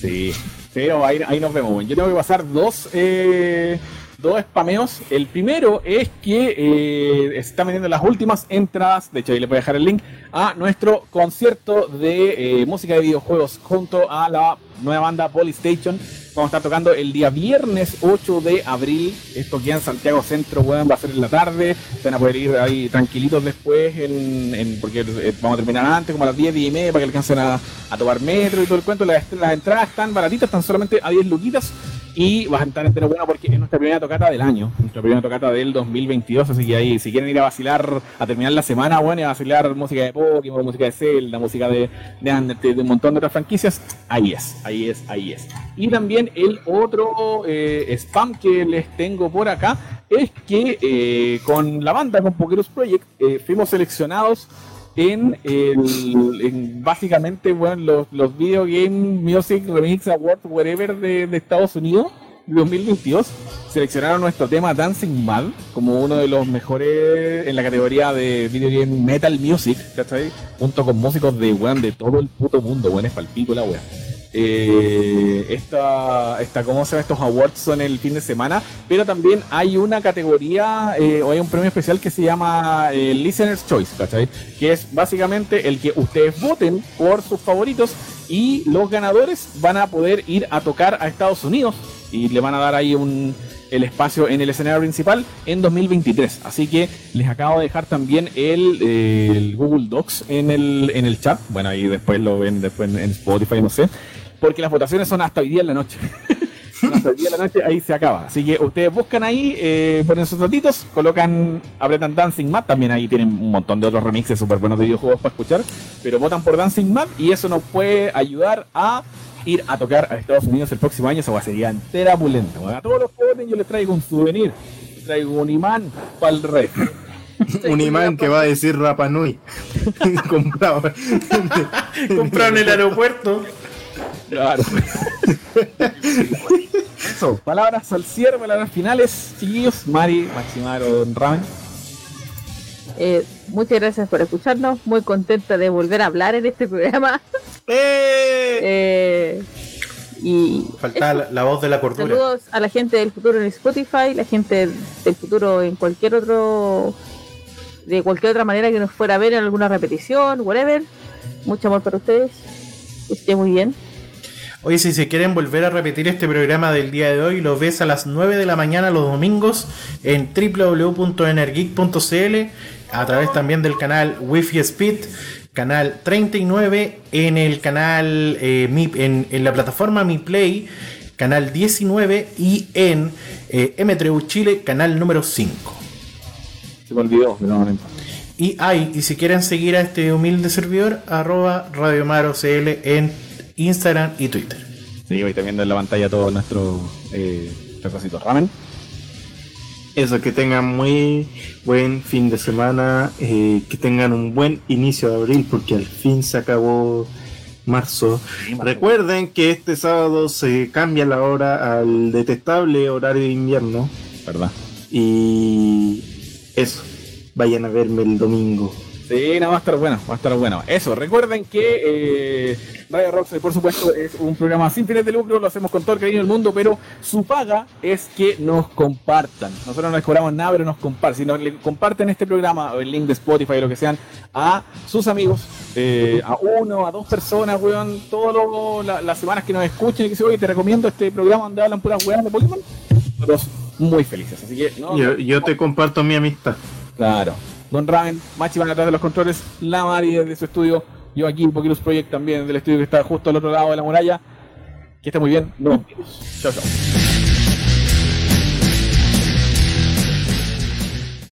[0.01, 0.33] Sí.
[0.73, 1.87] Pero ahí, ahí nos vemos.
[1.87, 2.89] Yo tengo que pasar dos.
[2.95, 3.79] Eh,
[4.19, 5.01] dos spameos.
[5.11, 9.47] El primero es que eh, se están vendiendo las últimas entradas, de hecho ahí le
[9.47, 14.29] voy a dejar el link, a nuestro concierto de eh, música de videojuegos junto a
[14.29, 15.99] la nueva banda Polystation.
[16.39, 19.13] Vamos a estar tocando el día viernes 8 de abril.
[19.35, 21.75] Esto queda en Santiago Centro, va a ser en la tarde.
[22.05, 26.23] Van a poder ir ahí tranquilitos después, en, porque eh, vamos a terminar antes, como
[26.23, 27.59] a las 10, 10 y media, para que alcancen a,
[27.99, 29.05] tomar metro y todo el cuento.
[29.05, 31.73] Las, entradas están baratitas, están solamente a 10 luquitas.
[32.15, 35.23] Y vas a estar entero bueno porque es nuestra primera tocata del año, nuestra primera
[35.23, 36.51] tocata del 2022.
[36.51, 39.29] Así que ahí, si quieren ir a vacilar, a terminar la semana, bueno, y a
[39.29, 41.89] vacilar música de Pokémon, música de Zelda, música de,
[42.21, 45.47] de, un montón de otras franquicias, ahí es, ahí es, ahí es.
[45.77, 51.85] Y también el otro eh, spam que les tengo por acá es que eh, con
[51.85, 54.49] la banda, con Pokerus Project, eh, fuimos seleccionados
[54.97, 61.77] en, el, básicamente bueno, los, los Video Game Music Remix Awards, whatever, de, de Estados
[61.77, 62.13] Unidos.
[62.49, 63.27] 2022
[63.71, 65.45] seleccionaron nuestro tema Dancing Mad
[65.75, 70.33] como uno de los mejores en la categoría de video game metal music, ¿cachai?
[70.59, 74.08] Junto con músicos de weón de todo el puto mundo, weón, es palpito la weón.
[74.33, 77.01] Eh, esta, esta, ¿cómo se llama?
[77.01, 81.41] Estos awards son el fin de semana, pero también hay una categoría eh, o hay
[81.41, 84.29] un premio especial que se llama eh, Listener's Choice, ¿cachai?
[84.59, 87.93] Que es básicamente el que ustedes voten por sus favoritos
[88.29, 91.75] y los ganadores van a poder ir a tocar a Estados Unidos
[92.13, 93.35] y le van a dar ahí un,
[93.71, 96.41] el espacio en el escenario principal en 2023.
[96.45, 101.21] Así que les acabo de dejar también el, el, Google Docs en el, en el
[101.21, 101.41] chat.
[101.49, 103.89] Bueno, ahí después lo ven después en Spotify, no sé
[104.41, 105.99] porque las votaciones son hasta hoy día en la noche.
[106.95, 108.27] hasta hoy día en la noche, ahí se acaba.
[108.27, 113.09] Así que ustedes buscan ahí, eh, ponen sus ratitos, colocan, apretan Dancing Mad, también ahí
[113.09, 115.63] tienen un montón de otros remixes súper buenos de videojuegos para escuchar,
[116.03, 119.03] pero votan por Dancing Mad y eso nos puede ayudar a
[119.49, 122.77] ir a tocar a Estados Unidos el próximo año, esa sería entera pulenta.
[122.77, 124.53] a todos los que yo les traigo un souvenir,
[124.95, 126.69] les traigo un imán para el rey.
[127.65, 129.39] un imán que va a decir Rapa Nui.
[130.29, 130.83] comprado.
[132.17, 133.43] comprado en el aeropuerto.
[134.29, 134.63] Claro.
[136.99, 139.87] Eso, palabras al cierre, palabras finales, chiquillos.
[139.87, 141.41] Mari, Maximaro, Ramen.
[142.99, 144.79] Eh, muchas gracias por escucharnos.
[144.87, 147.21] Muy contenta de volver a hablar en este programa.
[147.67, 148.61] ¡Eh!
[148.63, 149.43] eh
[150.23, 152.09] y Falta la, voz de la cordura.
[152.09, 154.69] Saludos a la gente del futuro en Spotify, la gente
[155.05, 156.93] del futuro en cualquier otro,
[157.87, 160.83] de cualquier otra manera que nos fuera a ver en alguna repetición, whatever.
[161.45, 162.33] Mucho amor para ustedes.
[163.07, 163.75] Que esté muy bien.
[164.63, 167.81] Oye, si se quieren volver a repetir este programa del día de hoy, lo ves
[167.81, 169.69] a las 9 de la mañana los domingos
[170.03, 172.51] en www.energeek.cl,
[172.91, 174.97] a través también del canal Wi-Fi Speed,
[175.53, 180.67] canal 39, en el canal, eh, en, la plataforma Mi Play,
[181.15, 183.13] canal 19, y en
[183.51, 185.73] eh, M3U Chile, canal número 5.
[186.89, 187.39] Se me olvidó,
[188.37, 193.28] Y hay, y si quieren seguir a este humilde servidor, arroba RadioMaroCL en
[193.59, 194.59] Instagram y Twitter.
[195.07, 196.81] Sí, voy viendo en la pantalla todo nuestro
[197.13, 197.53] eh,
[198.25, 198.49] ramen.
[199.95, 201.27] Eso, que tengan muy
[201.65, 206.23] buen fin de semana, eh, que tengan un buen inicio de abril, porque al fin
[206.23, 207.07] se acabó
[207.67, 208.21] marzo.
[208.63, 213.91] Recuerden que este sábado se cambia la hora al detestable horario de invierno.
[214.25, 214.53] ¿Verdad?
[214.91, 216.05] Y
[216.55, 216.83] eso,
[217.35, 218.73] vayan a verme el domingo.
[219.09, 220.63] Sí, no, va a estar bueno, va a estar bueno.
[220.67, 221.81] Eso, recuerden que
[222.53, 222.59] eh,
[222.91, 225.95] Radio Rockstar, por supuesto, es un programa sin fines de lucro, lo hacemos con todo
[225.95, 229.51] el cariño del mundo, pero su paga es que nos compartan.
[229.67, 231.17] Nosotros no les cobramos nada, pero nos comparten.
[231.17, 233.97] Si nos le comparten este programa, o el link de Spotify, o lo que sean,
[234.35, 235.41] a sus amigos,
[235.75, 240.17] eh, a uno, a dos personas, weón, todas las semanas que nos escuchen y que
[240.17, 242.59] se oye, te recomiendo este programa donde hablan puras weas de Pokémon.
[243.19, 243.49] Nosotros
[243.79, 244.43] muy felices.
[244.45, 246.57] Así que, yo, yo te comparto mi amistad.
[246.95, 247.33] Claro.
[247.71, 250.85] Don Raven, Machi van atrás de los controles, la Mari desde su estudio,
[251.15, 253.77] yo aquí en Pokémon Project también del estudio que está justo al otro lado de
[253.77, 254.21] la muralla.
[255.03, 255.81] Que esté muy bien, vemos.
[256.41, 257.08] Chao, chao.